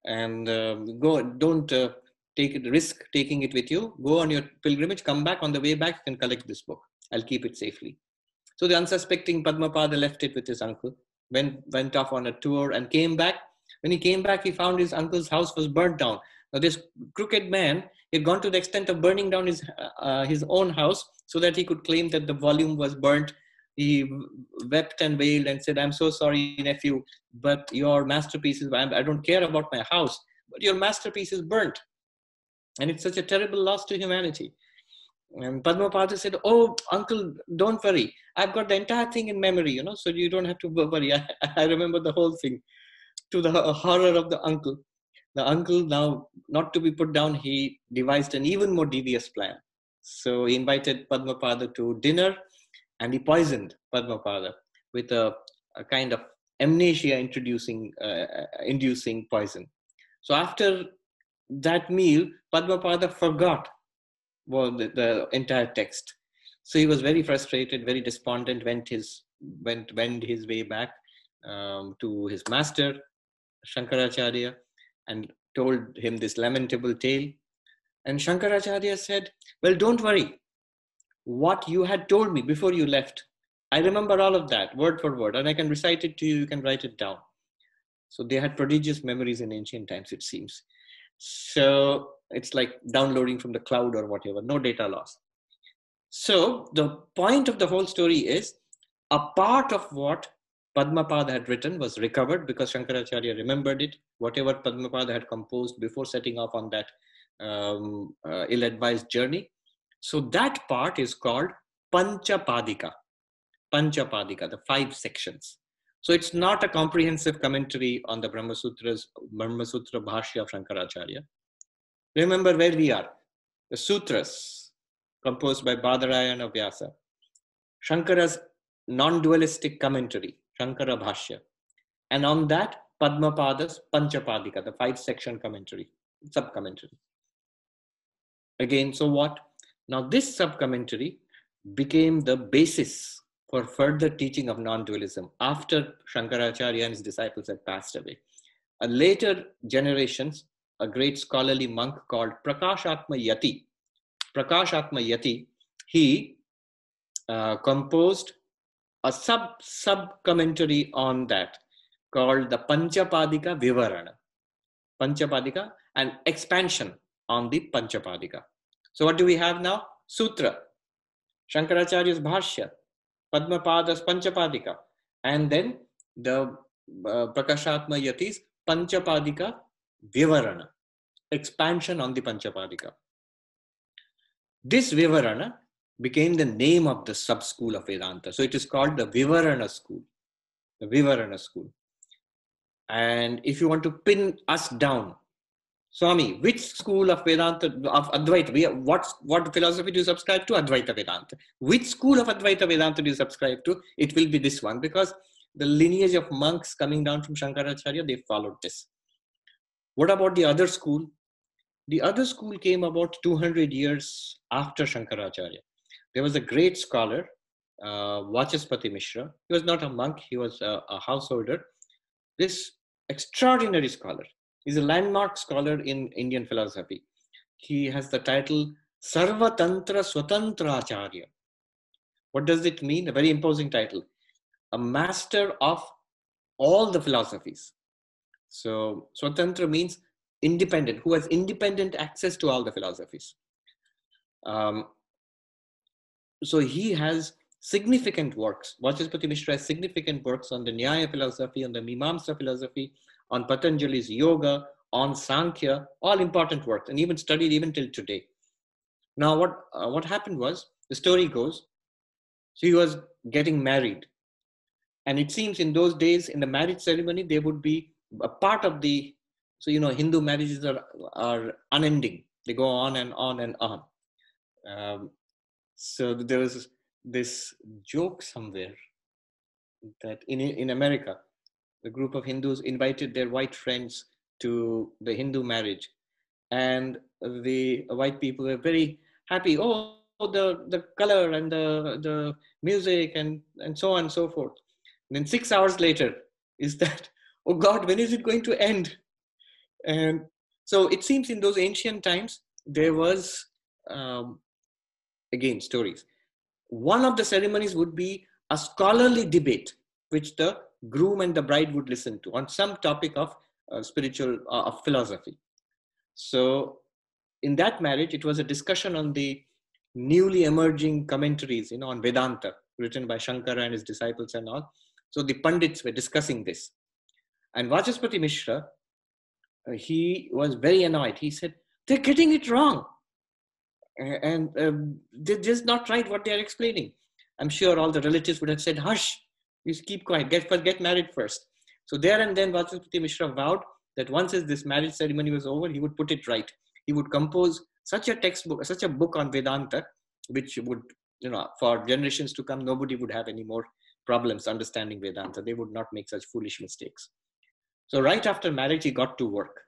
And 0.06 0.50
uh, 0.50 0.76
go, 0.76 1.22
don't 1.22 1.72
uh, 1.72 1.90
take 2.36 2.56
it, 2.56 2.70
risk 2.70 3.04
taking 3.14 3.44
it 3.44 3.54
with 3.54 3.70
you. 3.70 3.94
Go 4.04 4.20
on 4.20 4.32
your 4.32 4.44
pilgrimage, 4.64 5.04
come 5.04 5.24
back. 5.24 5.40
On 5.42 5.52
the 5.52 5.62
way 5.62 5.76
back, 5.76 5.96
you 5.96 6.14
can 6.14 6.18
collect 6.18 6.48
this 6.48 6.62
book. 6.62 6.82
I'll 7.14 7.22
keep 7.22 7.46
it 7.46 7.58
safely. 7.58 7.98
So 8.56 8.68
the 8.68 8.78
unsuspecting 8.78 9.44
Padmapada 9.44 9.98
left 9.98 10.24
it 10.24 10.34
with 10.36 10.48
his 10.48 10.62
uncle, 10.62 10.96
went, 11.32 11.62
went 11.72 11.96
off 11.96 12.14
on 12.14 12.28
a 12.28 12.32
tour, 12.32 12.72
and 12.72 12.90
came 12.90 13.16
back. 13.16 13.36
When 13.82 13.92
he 13.92 13.98
came 13.98 14.22
back, 14.22 14.44
he 14.44 14.52
found 14.52 14.80
his 14.80 14.94
uncle's 14.94 15.28
house 15.28 15.56
was 15.56 15.68
burnt 15.68 15.98
down. 15.98 16.20
Now, 16.54 16.60
this 16.60 16.80
crooked 17.16 17.50
man 17.50 17.84
had 18.14 18.26
gone 18.26 18.42
to 18.42 18.50
the 18.50 18.58
extent 18.58 18.90
of 18.90 19.02
burning 19.02 19.30
down 19.30 19.48
his, 19.48 19.64
uh, 20.00 20.26
his 20.26 20.44
own 20.50 20.70
house 20.70 21.04
so 21.26 21.40
that 21.40 21.56
he 21.56 21.64
could 21.64 21.84
claim 21.84 22.10
that 22.10 22.28
the 22.28 22.34
volume 22.34 22.76
was 22.76 22.96
burnt 22.96 23.34
he 23.76 24.12
wept 24.70 25.02
and 25.02 25.18
wailed 25.18 25.48
and 25.48 25.64
said, 25.64 25.78
I'm 25.78 25.92
so 25.92 26.10
sorry, 26.10 26.56
nephew, 26.60 27.04
but 27.34 27.70
your 27.72 28.06
masterpiece 28.06 28.62
is, 28.62 28.72
I 28.74 29.02
don't 29.02 29.26
care 29.26 29.44
about 29.44 29.72
my 29.72 29.84
house, 29.90 30.20
but 30.52 30.62
your 30.62 30.76
masterpiece 30.76 31.32
is 31.32 31.42
burnt. 31.42 31.80
And 32.80 32.90
it's 32.90 33.04
such 33.04 33.18
a 33.18 33.22
terrible 33.22 33.62
loss 33.62 33.86
to 33.86 33.98
humanity. 33.98 34.54
And 35.34 35.64
Padmapada 35.64 36.18
said, 36.18 36.36
Oh, 36.44 36.76
uncle, 36.92 37.34
don't 37.56 37.82
worry. 37.84 38.14
I've 38.36 38.54
got 38.54 38.68
the 38.68 38.76
entire 38.76 39.10
thing 39.12 39.30
in 39.30 39.40
memory, 39.40 39.72
you 39.72 39.84
know, 39.84 39.96
so 39.96 40.10
you 40.10 40.30
don't 40.30 40.46
have 40.46 40.60
to 40.60 40.68
worry. 40.68 41.14
I, 41.14 41.24
I 41.56 41.64
remember 41.64 42.00
the 42.00 42.12
whole 42.12 42.38
thing 42.42 42.62
to 43.32 43.42
the 43.42 43.52
horror 43.52 44.16
of 44.16 44.30
the 44.30 44.42
uncle. 44.44 44.78
The 45.36 45.48
uncle, 45.48 45.82
now 45.82 46.28
not 46.50 46.74
to 46.74 46.80
be 46.80 46.92
put 46.92 47.14
down, 47.14 47.36
he 47.36 47.80
devised 47.94 48.36
an 48.36 48.46
even 48.46 48.72
more 48.72 48.86
devious 48.86 49.30
plan. 49.30 49.56
So 50.02 50.46
he 50.46 50.56
invited 50.56 51.08
Padmapada 51.10 51.74
to 51.76 52.00
dinner 52.02 52.36
and 53.00 53.14
he 53.14 53.20
poisoned 53.20 53.76
Padmapada 53.94 54.52
with 54.94 55.12
a, 55.12 55.36
a 55.76 55.84
kind 55.84 56.12
of 56.12 56.22
amnesia 56.60 57.18
introducing, 57.18 57.92
uh, 58.02 58.26
uh, 58.40 58.46
inducing 58.66 59.28
poison. 59.30 59.68
So 60.22 60.36
after 60.36 60.86
that 61.50 61.90
meal, 61.90 62.28
Padmapada 62.54 63.12
forgot 63.12 63.68
well, 64.48 64.72
the, 64.72 64.88
the, 64.90 65.28
entire 65.32 65.68
text. 65.68 66.16
So 66.64 66.78
he 66.80 66.88
was 66.88 67.02
very 67.02 67.24
frustrated, 67.24 67.86
very 67.86 68.02
despondent, 68.02 68.66
went 68.66 68.90
his, 68.90 69.24
went, 69.64 69.94
went 69.96 70.24
his 70.24 70.48
way 70.48 70.64
back 70.64 70.92
um, 71.46 71.96
to 72.02 72.28
his 72.28 72.44
master, 72.50 72.96
Shankaracharya, 73.66 74.56
and 75.12 75.32
told 75.56 75.98
him 75.98 76.18
this 76.18 76.38
lamentable 76.38 76.96
tale. 76.96 77.30
And 78.06 78.20
Shankaracharya 78.20 78.98
said, 78.98 79.32
Well, 79.62 79.76
don't 79.76 80.02
worry 80.02 80.40
what 81.24 81.68
you 81.68 81.84
had 81.84 82.10
told 82.10 82.34
me 82.34 82.42
before 82.42 82.74
you 82.74 82.86
left. 82.86 83.24
I 83.72 83.80
remember 83.80 84.20
all 84.20 84.36
of 84.36 84.50
that 84.50 84.76
word 84.76 85.00
for 85.00 85.16
word, 85.16 85.36
and 85.36 85.48
I 85.48 85.54
can 85.54 85.70
recite 85.70 86.04
it 86.04 86.18
to 86.18 86.26
you. 86.26 86.38
You 86.38 86.48
can 86.48 86.62
write 86.62 86.84
it 86.84 86.98
down. 86.98 87.18
So 88.10 88.24
they 88.24 88.36
had 88.36 88.58
prodigious 88.58 89.04
memories 89.04 89.42
in 89.42 89.54
ancient 89.54 89.88
times, 89.88 90.12
it 90.12 90.24
seems. 90.24 90.64
So 91.18 92.10
it's 92.32 92.54
like 92.54 92.74
downloading 92.92 93.40
from 93.40 93.54
the 93.54 93.60
cloud 93.60 93.96
or 93.96 94.08
whatever, 94.08 94.42
no 94.42 94.60
data 94.60 94.88
loss. 94.88 95.18
So 96.10 96.70
the 96.74 96.98
point 97.16 97.48
of 97.48 97.60
the 97.60 97.68
whole 97.68 97.88
story 97.88 98.18
is 98.18 98.54
a 99.12 99.20
part 99.38 99.72
of 99.72 99.88
what 99.92 100.28
Padmapada 100.78 101.32
had 101.32 101.50
written 101.50 101.78
was 101.80 101.98
recovered 101.98 102.48
because 102.48 102.72
Shankaracharya 102.72 103.36
remembered 103.36 103.82
it. 103.82 103.96
Whatever 104.20 104.54
Padmapada 104.54 105.12
had 105.12 105.28
composed 105.28 105.80
before 105.80 106.06
setting 106.06 106.38
off 106.38 106.52
on 106.54 106.70
that 106.70 106.88
um, 107.40 108.16
uh, 108.26 108.46
ill-advised 108.50 109.10
journey, 109.10 109.50
so 110.00 110.20
that 110.20 110.68
part 110.68 111.00
is 111.00 111.14
called 111.14 111.50
Panchapadika. 111.94 112.92
Panchapadika, 113.74 114.50
the 114.50 114.60
five 114.68 114.96
sections. 114.96 115.58
So 116.02 116.14
it's 116.14 116.34
not 116.34 116.64
a 116.64 116.68
comprehensive 116.68 117.42
commentary 117.42 118.02
on 118.06 118.22
the 118.22 118.30
Brahma 118.30 118.56
Sutras, 118.56 119.08
Brahma 119.32 119.66
Sutra 119.66 120.02
Bhashya 120.02 120.42
of 120.42 120.50
Shankaracharya. 120.50 121.20
Remember 122.16 122.58
where 122.58 122.76
we 122.76 122.92
are. 122.92 123.10
The 123.70 123.78
sutras 123.78 124.72
composed 125.24 125.64
by 125.64 125.76
Badarayana 125.76 126.52
Vyasa. 126.52 126.92
Shankara's 127.88 128.40
non-dualistic 128.88 129.80
commentary, 129.80 130.36
Shankara 130.60 131.02
Bhashya. 131.02 131.40
And 132.10 132.26
on 132.26 132.48
that, 132.48 132.84
Padmapada's 133.02 133.80
Panchapadika, 133.94 134.64
the 134.64 134.74
five 134.74 135.00
section 135.00 135.40
commentary, 135.40 135.90
sub 136.32 136.54
commentary. 136.54 136.92
Again, 138.60 138.94
so 138.94 139.08
what? 139.08 139.40
Now, 139.88 140.02
this 140.08 140.38
sub-commentary 140.38 141.18
became 141.74 142.22
the 142.22 142.38
basis 142.38 143.20
for 143.50 143.66
further 143.66 144.10
teaching 144.10 144.50
of 144.50 144.60
non-dualism 144.60 145.32
after 145.40 145.96
Shankaracharya 146.16 146.84
and 146.84 146.92
his 146.92 147.02
disciples 147.02 147.48
had 147.48 147.66
passed 147.66 147.96
away. 147.96 148.20
A 148.82 148.88
later 148.88 149.46
generations, 149.68 150.46
a 150.80 150.88
great 150.88 151.18
scholarly 151.18 151.68
monk 151.68 151.96
called 152.08 152.32
Prakashatma 152.46 153.10
Yati, 153.10 153.64
Prakashatma 154.36 155.06
Yati, 155.06 155.48
he 155.88 156.38
uh, 157.28 157.58
composed 157.58 158.34
a 159.04 159.12
sub 159.12 159.50
sub 159.62 160.10
commentary 160.24 160.92
on 160.94 161.28
that 161.28 161.58
called 162.14 162.50
the 162.50 162.58
Panchapadika 162.58 163.60
Vivarana. 163.60 164.14
Panchapadika, 165.02 165.72
an 165.96 166.14
expansion 166.26 166.94
on 167.30 167.50
the 167.50 167.70
Panchapadika. 167.74 168.42
So 168.94 169.06
what 169.06 169.18
do 169.18 169.26
we 169.26 169.36
have 169.38 169.62
now? 169.62 169.88
Sutra, 170.08 170.58
Shankaracharya's 171.54 172.20
Bhashya, 172.20 172.70
Padmapada's 173.34 174.02
Panchapadika, 174.02 174.76
and 175.24 175.50
then 175.50 175.78
the 176.16 176.56
uh, 177.06 177.28
Prakashatma 177.36 178.02
Yati's 178.02 178.40
Panchapadika 178.68 179.56
Vivarana, 180.16 180.68
expansion 181.32 182.02
on 182.02 182.14
the 182.14 182.22
Panchapadika. 182.22 182.92
This 184.64 184.94
Vivarana 184.94 185.54
became 186.02 186.34
the 186.34 186.46
name 186.46 186.88
of 186.88 187.06
the 187.06 187.16
sub 187.16 187.44
school 187.44 187.76
of 187.76 187.86
Vedanta. 187.86 188.34
So 188.34 188.44
it 188.44 188.56
is 188.56 188.66
called 188.66 188.98
the 188.98 189.08
Vivarana 189.08 189.70
school. 189.70 190.02
The 190.80 190.88
Vivarana 190.88 191.40
school. 191.40 191.72
And 192.90 193.40
if 193.44 193.62
you 193.62 193.70
want 193.70 193.84
to 193.84 193.92
pin 193.92 194.38
us 194.48 194.70
down 194.70 195.16
Swami, 195.94 196.40
which 196.40 196.62
school 196.62 197.12
of 197.12 197.26
Vedanta, 197.26 197.68
of 197.90 198.10
Advaita, 198.14 198.54
we, 198.54 198.64
what, 198.64 199.06
what 199.24 199.54
philosophy 199.54 199.92
do 199.92 200.00
you 200.00 200.06
subscribe 200.06 200.48
to? 200.48 200.54
Advaita 200.54 200.96
Vedanta. 200.96 201.36
Which 201.60 201.86
school 201.88 202.20
of 202.20 202.28
Advaita 202.28 202.66
Vedanta 202.66 203.02
do 203.02 203.10
you 203.10 203.16
subscribe 203.16 203.58
to? 203.66 203.82
It 203.98 204.16
will 204.16 204.28
be 204.28 204.38
this 204.38 204.64
one 204.64 204.80
because 204.80 205.14
the 205.54 205.66
lineage 205.66 206.14
of 206.14 206.32
monks 206.32 206.74
coming 206.74 207.04
down 207.04 207.24
from 207.24 207.36
Shankaracharya, 207.36 208.08
they 208.08 208.24
followed 208.26 208.56
this. 208.64 208.88
What 209.96 210.10
about 210.10 210.36
the 210.36 210.46
other 210.46 210.66
school? 210.66 211.12
The 211.90 212.02
other 212.02 212.26
school 212.26 212.58
came 212.58 212.86
about 212.86 213.18
200 213.22 213.74
years 213.74 214.40
after 214.50 214.86
Shankaracharya. 214.86 215.60
There 216.14 216.24
was 216.24 216.36
a 216.36 216.40
great 216.40 216.78
scholar, 216.78 217.30
uh, 217.82 218.22
Vachaspati 218.36 218.92
Mishra. 218.92 219.32
He 219.48 219.54
was 219.54 219.64
not 219.64 219.84
a 219.84 219.90
monk, 219.90 220.20
he 220.30 220.38
was 220.38 220.62
a, 220.62 220.82
a 220.90 221.00
householder. 221.00 221.64
This 222.38 222.72
extraordinary 223.10 223.88
scholar. 223.88 224.26
He's 224.66 224.78
a 224.78 224.82
landmark 224.82 225.38
scholar 225.38 225.80
in 225.80 226.10
Indian 226.10 226.46
philosophy. 226.46 227.04
He 227.58 227.86
has 227.88 228.10
the 228.10 228.20
title 228.20 228.74
Sarva 229.02 229.56
Tantra 229.58 230.02
Swatantra 230.02 230.80
Acharya. 230.82 231.26
What 232.32 232.46
does 232.46 232.66
it 232.66 232.82
mean? 232.82 233.08
A 233.08 233.12
very 233.12 233.30
imposing 233.30 233.70
title. 233.70 234.04
A 234.74 234.78
master 234.78 235.54
of 235.62 235.84
all 236.58 236.92
the 236.92 237.02
philosophies. 237.02 237.74
So, 238.50 239.10
Swatantra 239.20 239.70
means 239.70 240.00
independent, 240.42 241.00
who 241.00 241.14
has 241.14 241.28
independent 241.28 241.96
access 241.96 242.38
to 242.38 242.50
all 242.50 242.64
the 242.64 242.72
philosophies. 242.72 243.36
Um, 244.46 244.86
so, 246.44 246.60
he 246.60 246.94
has 246.94 247.34
significant 247.60 248.36
works. 248.36 248.76
Vachaspati 248.84 249.28
Mishra 249.28 249.54
has 249.54 249.66
significant 249.66 250.24
works 250.26 250.52
on 250.52 250.64
the 250.64 250.72
Nyaya 250.72 251.10
philosophy, 251.10 251.64
on 251.64 251.72
the 251.72 251.80
Mimamsa 251.80 252.38
philosophy, 252.38 252.94
on 253.30 253.46
Patanjali's 253.46 254.10
yoga, 254.10 254.66
on 254.94 255.16
Sankhya, 255.16 255.88
all 256.02 256.20
important 256.20 256.66
works, 256.66 256.90
and 256.90 257.00
even 257.00 257.16
studied 257.16 257.54
even 257.54 257.72
till 257.72 257.90
today. 257.90 258.26
Now, 259.18 259.38
what, 259.38 259.66
uh, 259.74 259.88
what 259.90 260.04
happened 260.04 260.38
was, 260.38 260.66
the 260.90 260.96
story 260.96 261.28
goes, 261.28 261.68
so 262.54 262.68
he 262.68 262.74
was 262.74 262.98
getting 263.30 263.64
married. 263.64 264.06
And 265.06 265.18
it 265.18 265.32
seems 265.32 265.60
in 265.60 265.74
those 265.74 265.94
days, 265.94 266.30
in 266.30 266.40
the 266.40 266.48
marriage 266.48 266.82
ceremony, 266.82 267.24
there 267.24 267.42
would 267.42 267.62
be 267.62 267.92
a 268.22 268.28
part 268.28 268.66
of 268.66 268.82
the, 268.82 269.16
so 269.60 269.72
you 269.72 269.80
know, 269.80 269.90
Hindu 269.90 270.22
marriages 270.22 270.66
are, 270.66 270.84
are 271.14 271.54
unending. 271.72 272.24
They 272.46 272.54
go 272.54 272.68
on 272.68 272.98
and 272.98 273.14
on 273.14 273.40
and 273.40 273.56
on. 273.60 273.82
Um, 274.68 275.12
so 275.84 276.14
there 276.14 276.38
was 276.38 276.68
this 277.04 277.56
joke 277.84 278.22
somewhere 278.22 278.76
that 280.04 280.20
in, 280.28 280.40
in 280.40 280.70
America, 280.70 281.18
a 281.84 281.90
group 281.90 282.14
of 282.14 282.24
Hindus 282.24 282.60
invited 282.60 283.16
their 283.16 283.30
white 283.30 283.56
friends 283.56 284.06
to 284.42 284.92
the 285.02 285.16
Hindu 285.16 285.42
marriage. 285.42 285.90
And 286.52 287.00
the 287.22 287.84
white 287.90 288.22
people 288.22 288.46
were 288.46 288.58
very 288.58 289.00
happy. 289.28 289.58
Oh, 289.58 289.98
the, 290.20 290.66
the 290.68 290.86
color 291.00 291.32
and 291.32 291.52
the, 291.52 291.98
the 292.00 292.36
music 292.62 293.14
and, 293.16 293.42
and 293.58 293.76
so 293.76 293.94
on 293.94 294.02
and 294.02 294.12
so 294.12 294.30
forth. 294.30 294.54
And 295.10 295.18
then 295.18 295.26
six 295.26 295.52
hours 295.52 295.80
later 295.80 296.14
is 296.60 296.78
that, 296.78 297.10
oh 297.48 297.56
God, 297.56 297.88
when 297.88 297.98
is 297.98 298.14
it 298.14 298.22
going 298.22 298.44
to 298.44 298.62
end? 298.62 298.96
And 299.88 300.26
so 300.64 300.90
it 300.90 301.04
seems 301.04 301.32
in 301.32 301.40
those 301.40 301.58
ancient 301.58 302.04
times, 302.04 302.42
there 302.68 302.94
was, 302.94 303.48
um, 303.90 304.38
again, 305.34 305.62
stories. 305.62 306.06
One 306.70 307.06
of 307.06 307.18
the 307.18 307.26
ceremonies 307.26 307.76
would 307.76 307.96
be 307.96 308.26
a 308.50 308.58
scholarly 308.58 309.26
debate, 309.26 309.74
which 310.10 310.36
the 310.36 310.58
groom 310.90 311.22
and 311.22 311.34
the 311.36 311.42
bride 311.42 311.74
would 311.74 311.90
listen 311.90 312.20
to 312.24 312.34
on 312.34 312.48
some 312.48 312.78
topic 312.78 313.14
of 313.16 313.36
uh, 313.72 313.84
spiritual, 313.84 314.40
uh, 314.50 314.64
of 314.64 314.84
philosophy. 314.84 315.38
So 316.16 316.80
in 317.44 317.56
that 317.58 317.82
marriage, 317.82 318.14
it 318.14 318.26
was 318.26 318.40
a 318.40 318.44
discussion 318.44 318.96
on 318.96 319.14
the 319.14 319.42
newly 319.96 320.44
emerging 320.46 321.08
commentaries, 321.08 321.72
you 321.72 321.78
know, 321.78 321.90
on 321.90 322.02
Vedanta, 322.02 322.54
written 322.78 323.08
by 323.08 323.18
Shankara 323.18 323.64
and 323.64 323.74
his 323.74 323.84
disciples 323.84 324.34
and 324.34 324.48
all. 324.48 324.72
So 325.12 325.22
the 325.22 325.36
Pandits 325.36 325.84
were 325.84 325.92
discussing 325.92 326.44
this. 326.44 326.72
And 327.56 327.70
Vachaspati 327.70 328.20
Mishra, 328.20 328.66
uh, 329.68 329.72
he 329.74 330.30
was 330.32 330.56
very 330.56 330.84
annoyed. 330.84 331.18
He 331.20 331.30
said, 331.32 331.54
they're 331.88 331.98
getting 331.98 332.34
it 332.34 332.50
wrong. 332.50 332.86
And 333.98 334.50
um, 334.60 335.00
they're 335.12 335.42
just 335.42 335.66
not 335.66 335.90
right 335.90 336.10
what 336.10 336.26
they're 336.26 336.40
explaining. 336.40 336.94
I'm 337.40 337.50
sure 337.50 337.80
all 337.80 337.92
the 337.92 338.02
relatives 338.02 338.40
would 338.40 338.50
have 338.50 338.62
said, 338.62 338.78
hush, 338.78 339.20
you 339.66 339.74
keep 339.74 340.06
quiet, 340.06 340.30
get, 340.30 340.48
first, 340.48 340.64
get 340.64 340.80
married 340.80 341.10
first. 341.14 341.46
So 341.86 341.98
there 341.98 342.22
and 342.22 342.36
then 342.36 342.52
Vachaspati 342.52 343.02
Mishra 343.02 343.28
vowed 343.28 343.60
that 343.98 344.10
once 344.10 344.32
this 344.32 344.66
marriage 344.66 344.94
ceremony 344.94 345.32
was 345.32 345.46
over, 345.46 345.68
he 345.68 345.80
would 345.80 345.98
put 345.98 346.12
it 346.12 346.28
right. 346.28 346.50
He 346.86 346.94
would 346.94 347.12
compose 347.12 347.62
such 347.84 348.10
a 348.10 348.16
textbook, 348.16 348.64
such 348.66 348.84
a 348.84 348.90
book 348.90 349.16
on 349.16 349.32
Vedanta, 349.32 349.86
which 350.30 350.58
would, 350.64 350.82
you 351.20 351.30
know, 351.30 351.48
for 351.60 351.86
generations 351.86 352.34
to 352.34 352.44
come, 352.44 352.60
nobody 352.60 352.96
would 352.96 353.12
have 353.12 353.28
any 353.28 353.44
more 353.44 353.66
problems 354.06 354.48
understanding 354.48 355.02
Vedanta. 355.02 355.42
They 355.42 355.54
would 355.54 355.72
not 355.72 355.88
make 355.94 356.10
such 356.10 356.26
foolish 356.26 356.62
mistakes. 356.62 357.10
So 357.88 358.02
right 358.02 358.26
after 358.26 358.52
marriage, 358.52 358.84
he 358.84 358.92
got 358.92 359.18
to 359.18 359.26
work. 359.26 359.62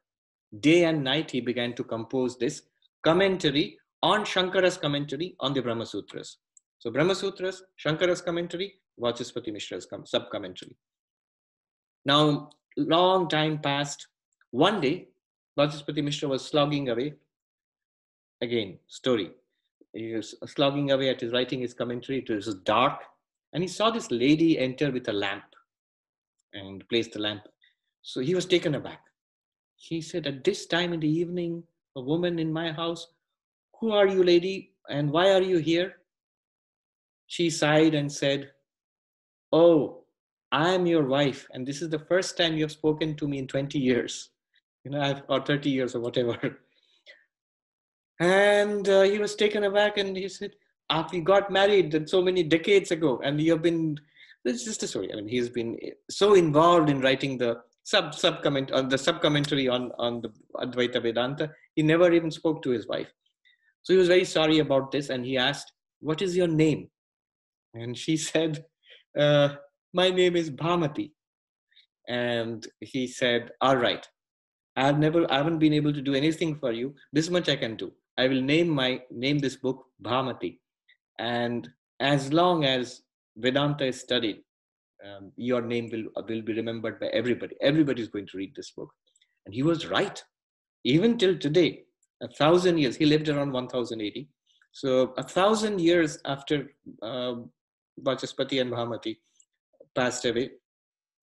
Day 0.60 0.86
and 0.86 1.04
night, 1.04 1.32
he 1.32 1.42
began 1.42 1.74
to 1.74 1.84
compose 1.84 2.38
this 2.38 2.62
commentary 3.04 3.78
on 4.04 4.26
Shankara's 4.26 4.78
commentary 4.78 5.36
on 5.40 5.54
the 5.54 5.62
Brahma 5.62 5.86
Sutras. 5.86 6.38
So 6.80 6.92
Brahma 6.92 7.16
Sutras, 7.16 7.64
Shankara's 7.84 8.22
commentary, 8.22 8.76
Vachaspati 9.00 9.52
Mishra's 9.52 9.88
sub-commentary. 10.06 10.76
Now, 12.06 12.50
long 12.78 13.30
time 13.30 13.60
passed. 13.60 14.08
One 14.52 14.82
day, 14.82 15.08
Vachaspati 15.58 16.04
Mishra 16.04 16.28
was 16.28 16.46
slogging 16.46 16.90
away 16.90 17.14
again, 18.42 18.78
story. 18.88 19.32
He 19.94 20.14
was 20.14 20.36
slogging 20.48 20.92
away 20.92 21.10
at 21.10 21.22
his 21.22 21.32
writing 21.32 21.62
his 21.62 21.74
commentary. 21.74 22.20
It 22.20 22.30
was 22.30 22.54
dark, 22.66 23.02
and 23.54 23.64
he 23.64 23.68
saw 23.68 23.90
this 23.90 24.12
lady 24.12 24.60
enter 24.60 24.92
with 24.92 25.08
a 25.08 25.14
lamp 25.14 25.44
and 26.54 26.88
place 26.90 27.08
the 27.08 27.20
lamp. 27.20 27.44
So 28.02 28.20
he 28.20 28.36
was 28.36 28.46
taken 28.46 28.76
aback. 28.76 29.02
He 29.78 30.02
said, 30.02 30.28
At 30.28 30.44
this 30.44 30.66
time 30.66 30.94
in 30.94 31.00
the 31.00 31.10
evening, 31.10 31.64
a 31.96 32.02
woman 32.02 32.40
in 32.40 32.52
my 32.52 32.72
house, 32.72 33.08
who 33.84 33.92
are 33.92 34.08
you, 34.08 34.24
lady, 34.24 34.72
and 34.90 35.12
why 35.12 35.30
are 35.34 35.42
you 35.42 35.58
here? 35.58 35.96
She 37.28 37.50
sighed 37.50 37.94
and 37.96 38.10
said, 38.10 38.52
Oh, 39.52 40.06
I 40.54 40.70
am 40.70 40.86
your 40.86 41.06
wife, 41.06 41.48
and 41.52 41.68
this 41.68 41.82
is 41.82 41.90
the 41.90 42.00
first 42.00 42.38
time 42.38 42.56
you 42.56 42.64
have 42.64 42.72
spoken 42.72 43.14
to 43.18 43.28
me 43.28 43.40
in 43.40 43.48
20 43.48 43.78
years, 43.78 44.30
you 44.86 44.92
know, 44.92 45.22
or 45.28 45.42
30 45.42 45.70
years 45.70 45.96
or 45.96 46.00
whatever. 46.00 46.38
And 48.20 48.88
uh, 48.88 49.02
he 49.02 49.18
was 49.18 49.36
taken 49.36 49.64
aback 49.64 49.98
and 49.98 50.16
he 50.16 50.30
said, 50.30 50.52
ah, 50.90 51.06
We 51.12 51.20
got 51.20 51.52
married 51.52 52.08
so 52.08 52.22
many 52.22 52.44
decades 52.44 52.92
ago, 52.92 53.20
and 53.22 53.42
you 53.42 53.52
have 53.52 53.64
been, 53.64 53.98
it's 54.46 54.64
just 54.64 54.84
a 54.84 54.88
story. 54.88 55.12
I 55.12 55.16
mean, 55.18 55.28
he's 55.28 55.50
been 55.50 55.78
so 56.10 56.36
involved 56.36 56.90
in 56.90 57.02
writing 57.02 57.38
the 57.38 57.58
sub 57.84 58.16
sub 58.16 58.42
comment 58.44 58.72
on 58.72 58.88
the 58.88 58.98
sub 58.98 59.20
commentary 59.22 59.68
on, 59.68 59.92
on 59.98 60.22
the 60.22 60.32
Advaita 60.56 61.02
Vedanta, 61.02 61.52
he 61.76 61.84
never 61.84 62.14
even 62.14 62.32
spoke 62.32 62.64
to 62.64 62.70
his 62.70 62.88
wife. 62.88 63.12
So 63.84 63.94
he 63.94 64.00
was 64.00 64.08
very 64.08 64.26
sorry 64.26 64.60
about 64.60 64.92
this 64.92 65.10
and 65.10 65.26
he 65.26 65.38
asked, 65.38 65.72
What 66.00 66.22
is 66.22 66.36
your 66.36 66.48
name? 66.48 66.90
And 67.74 67.98
she 67.98 68.18
said, 68.30 68.66
uh, 69.18 69.50
My 69.94 70.10
name 70.10 70.36
is 70.36 70.50
Bhamati. 70.50 71.12
And 72.08 72.66
he 72.80 73.08
said, 73.08 73.52
All 73.62 73.78
right. 73.78 74.06
I've 74.76 74.98
never 74.98 75.32
I 75.32 75.38
haven't 75.38 75.60
been 75.60 75.74
able 75.74 75.94
to 75.94 76.02
do 76.02 76.16
anything 76.16 76.56
for 76.56 76.72
you. 76.72 76.96
This 77.12 77.30
much 77.30 77.50
I 77.50 77.56
can 77.56 77.76
do. 77.76 77.92
I 78.18 78.28
will 78.28 78.42
name 78.42 78.70
my 78.70 79.02
name 79.12 79.40
this 79.40 79.56
book 79.56 79.86
Bhamati, 80.02 80.60
and 81.20 81.70
as 82.00 82.34
long 82.34 82.66
as 82.66 83.02
Vedanta 83.38 83.86
is 83.86 84.00
studied, 84.00 84.42
um, 85.06 85.32
your 85.36 85.62
name 85.62 85.90
will 85.92 86.24
will 86.28 86.42
be 86.42 86.54
remembered 86.54 87.00
by 87.00 87.08
everybody. 87.08 87.56
Everybody 87.62 88.02
is 88.02 88.08
going 88.08 88.28
to 88.28 88.38
read 88.38 88.56
this 88.56 88.72
book, 88.72 88.92
and 89.46 89.54
he 89.54 89.64
was 89.64 89.88
right. 89.88 90.24
Even 90.84 91.18
till 91.18 91.38
today, 91.38 91.84
a 92.24 92.28
thousand 92.28 92.78
years. 92.78 92.96
He 92.96 93.06
lived 93.06 93.30
around 93.30 93.52
1080. 93.52 94.28
So 94.72 95.14
a 95.18 95.24
thousand 95.24 95.80
years 95.80 96.18
after 96.26 96.72
uh, 97.02 97.36
Vachaspati 98.02 98.60
and 98.62 98.72
Bhamati 98.72 99.18
passed 99.94 100.26
away, 100.26 100.52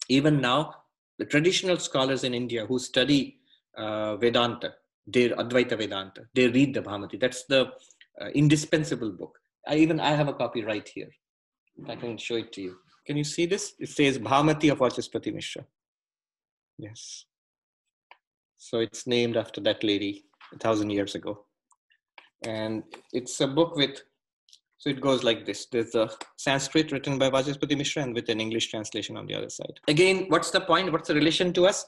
even 0.09 0.41
now 0.41 0.75
the 1.19 1.25
traditional 1.25 1.77
scholars 1.79 2.23
in 2.23 2.33
India 2.35 2.65
who 2.67 2.79
study 2.79 3.39
uh, 3.77 4.17
Vedanta 4.17 4.75
their 5.13 5.31
Advaita 5.31 5.77
Vedanta. 5.77 6.23
They 6.35 6.49
read 6.49 6.75
the 6.75 6.83
Bhamati. 6.83 7.21
That's 7.21 7.45
the 7.45 7.73
uh, 8.21 8.29
indispensable 8.35 9.11
book. 9.11 9.39
I 9.67 9.77
even 9.77 10.01
I 10.01 10.11
have 10.11 10.29
a 10.29 10.33
copy 10.33 10.63
right 10.63 10.89
here. 10.89 11.11
I 11.89 11.97
can 11.97 12.17
show 12.19 12.37
it 12.37 12.53
to 12.55 12.61
you. 12.61 12.77
Can 13.07 13.17
you 13.17 13.25
see 13.25 13.47
this? 13.47 13.75
It 13.79 13.89
says 13.89 14.19
Bhamati 14.19 14.71
of 14.71 14.79
Vachaspati 14.79 15.33
Mishra. 15.33 15.65
Yes. 16.79 17.25
So 18.57 18.81
it's 18.81 19.07
named 19.07 19.37
after 19.37 19.61
that 19.63 19.83
lady 19.83 20.25
a 20.53 20.59
thousand 20.59 20.91
years 20.91 21.15
ago. 21.15 21.45
And 22.47 22.83
it's 23.13 23.41
a 23.41 23.47
book 23.47 23.77
with, 23.77 24.03
so 24.79 24.91
it 24.91 25.01
goes 25.01 25.23
like 25.23 25.45
this. 25.45 25.67
There's 25.67 25.95
a 25.95 26.11
Sanskrit 26.37 26.91
written 26.91 27.19
by 27.19 27.31
Vachaspati 27.31 27.77
Mishra 27.77 28.03
and 28.03 28.15
with 28.15 28.29
an 28.29 28.41
English 28.41 28.71
translation 28.71 29.17
on 29.17 29.27
the 29.27 29.35
other 29.35 29.51
side. 29.51 29.79
Again, 29.89 30.27
what's 30.29 30.51
the 30.51 30.61
point? 30.61 30.91
What's 30.91 31.09
the 31.09 31.15
relation 31.15 31.53
to 31.53 31.67
us? 31.67 31.85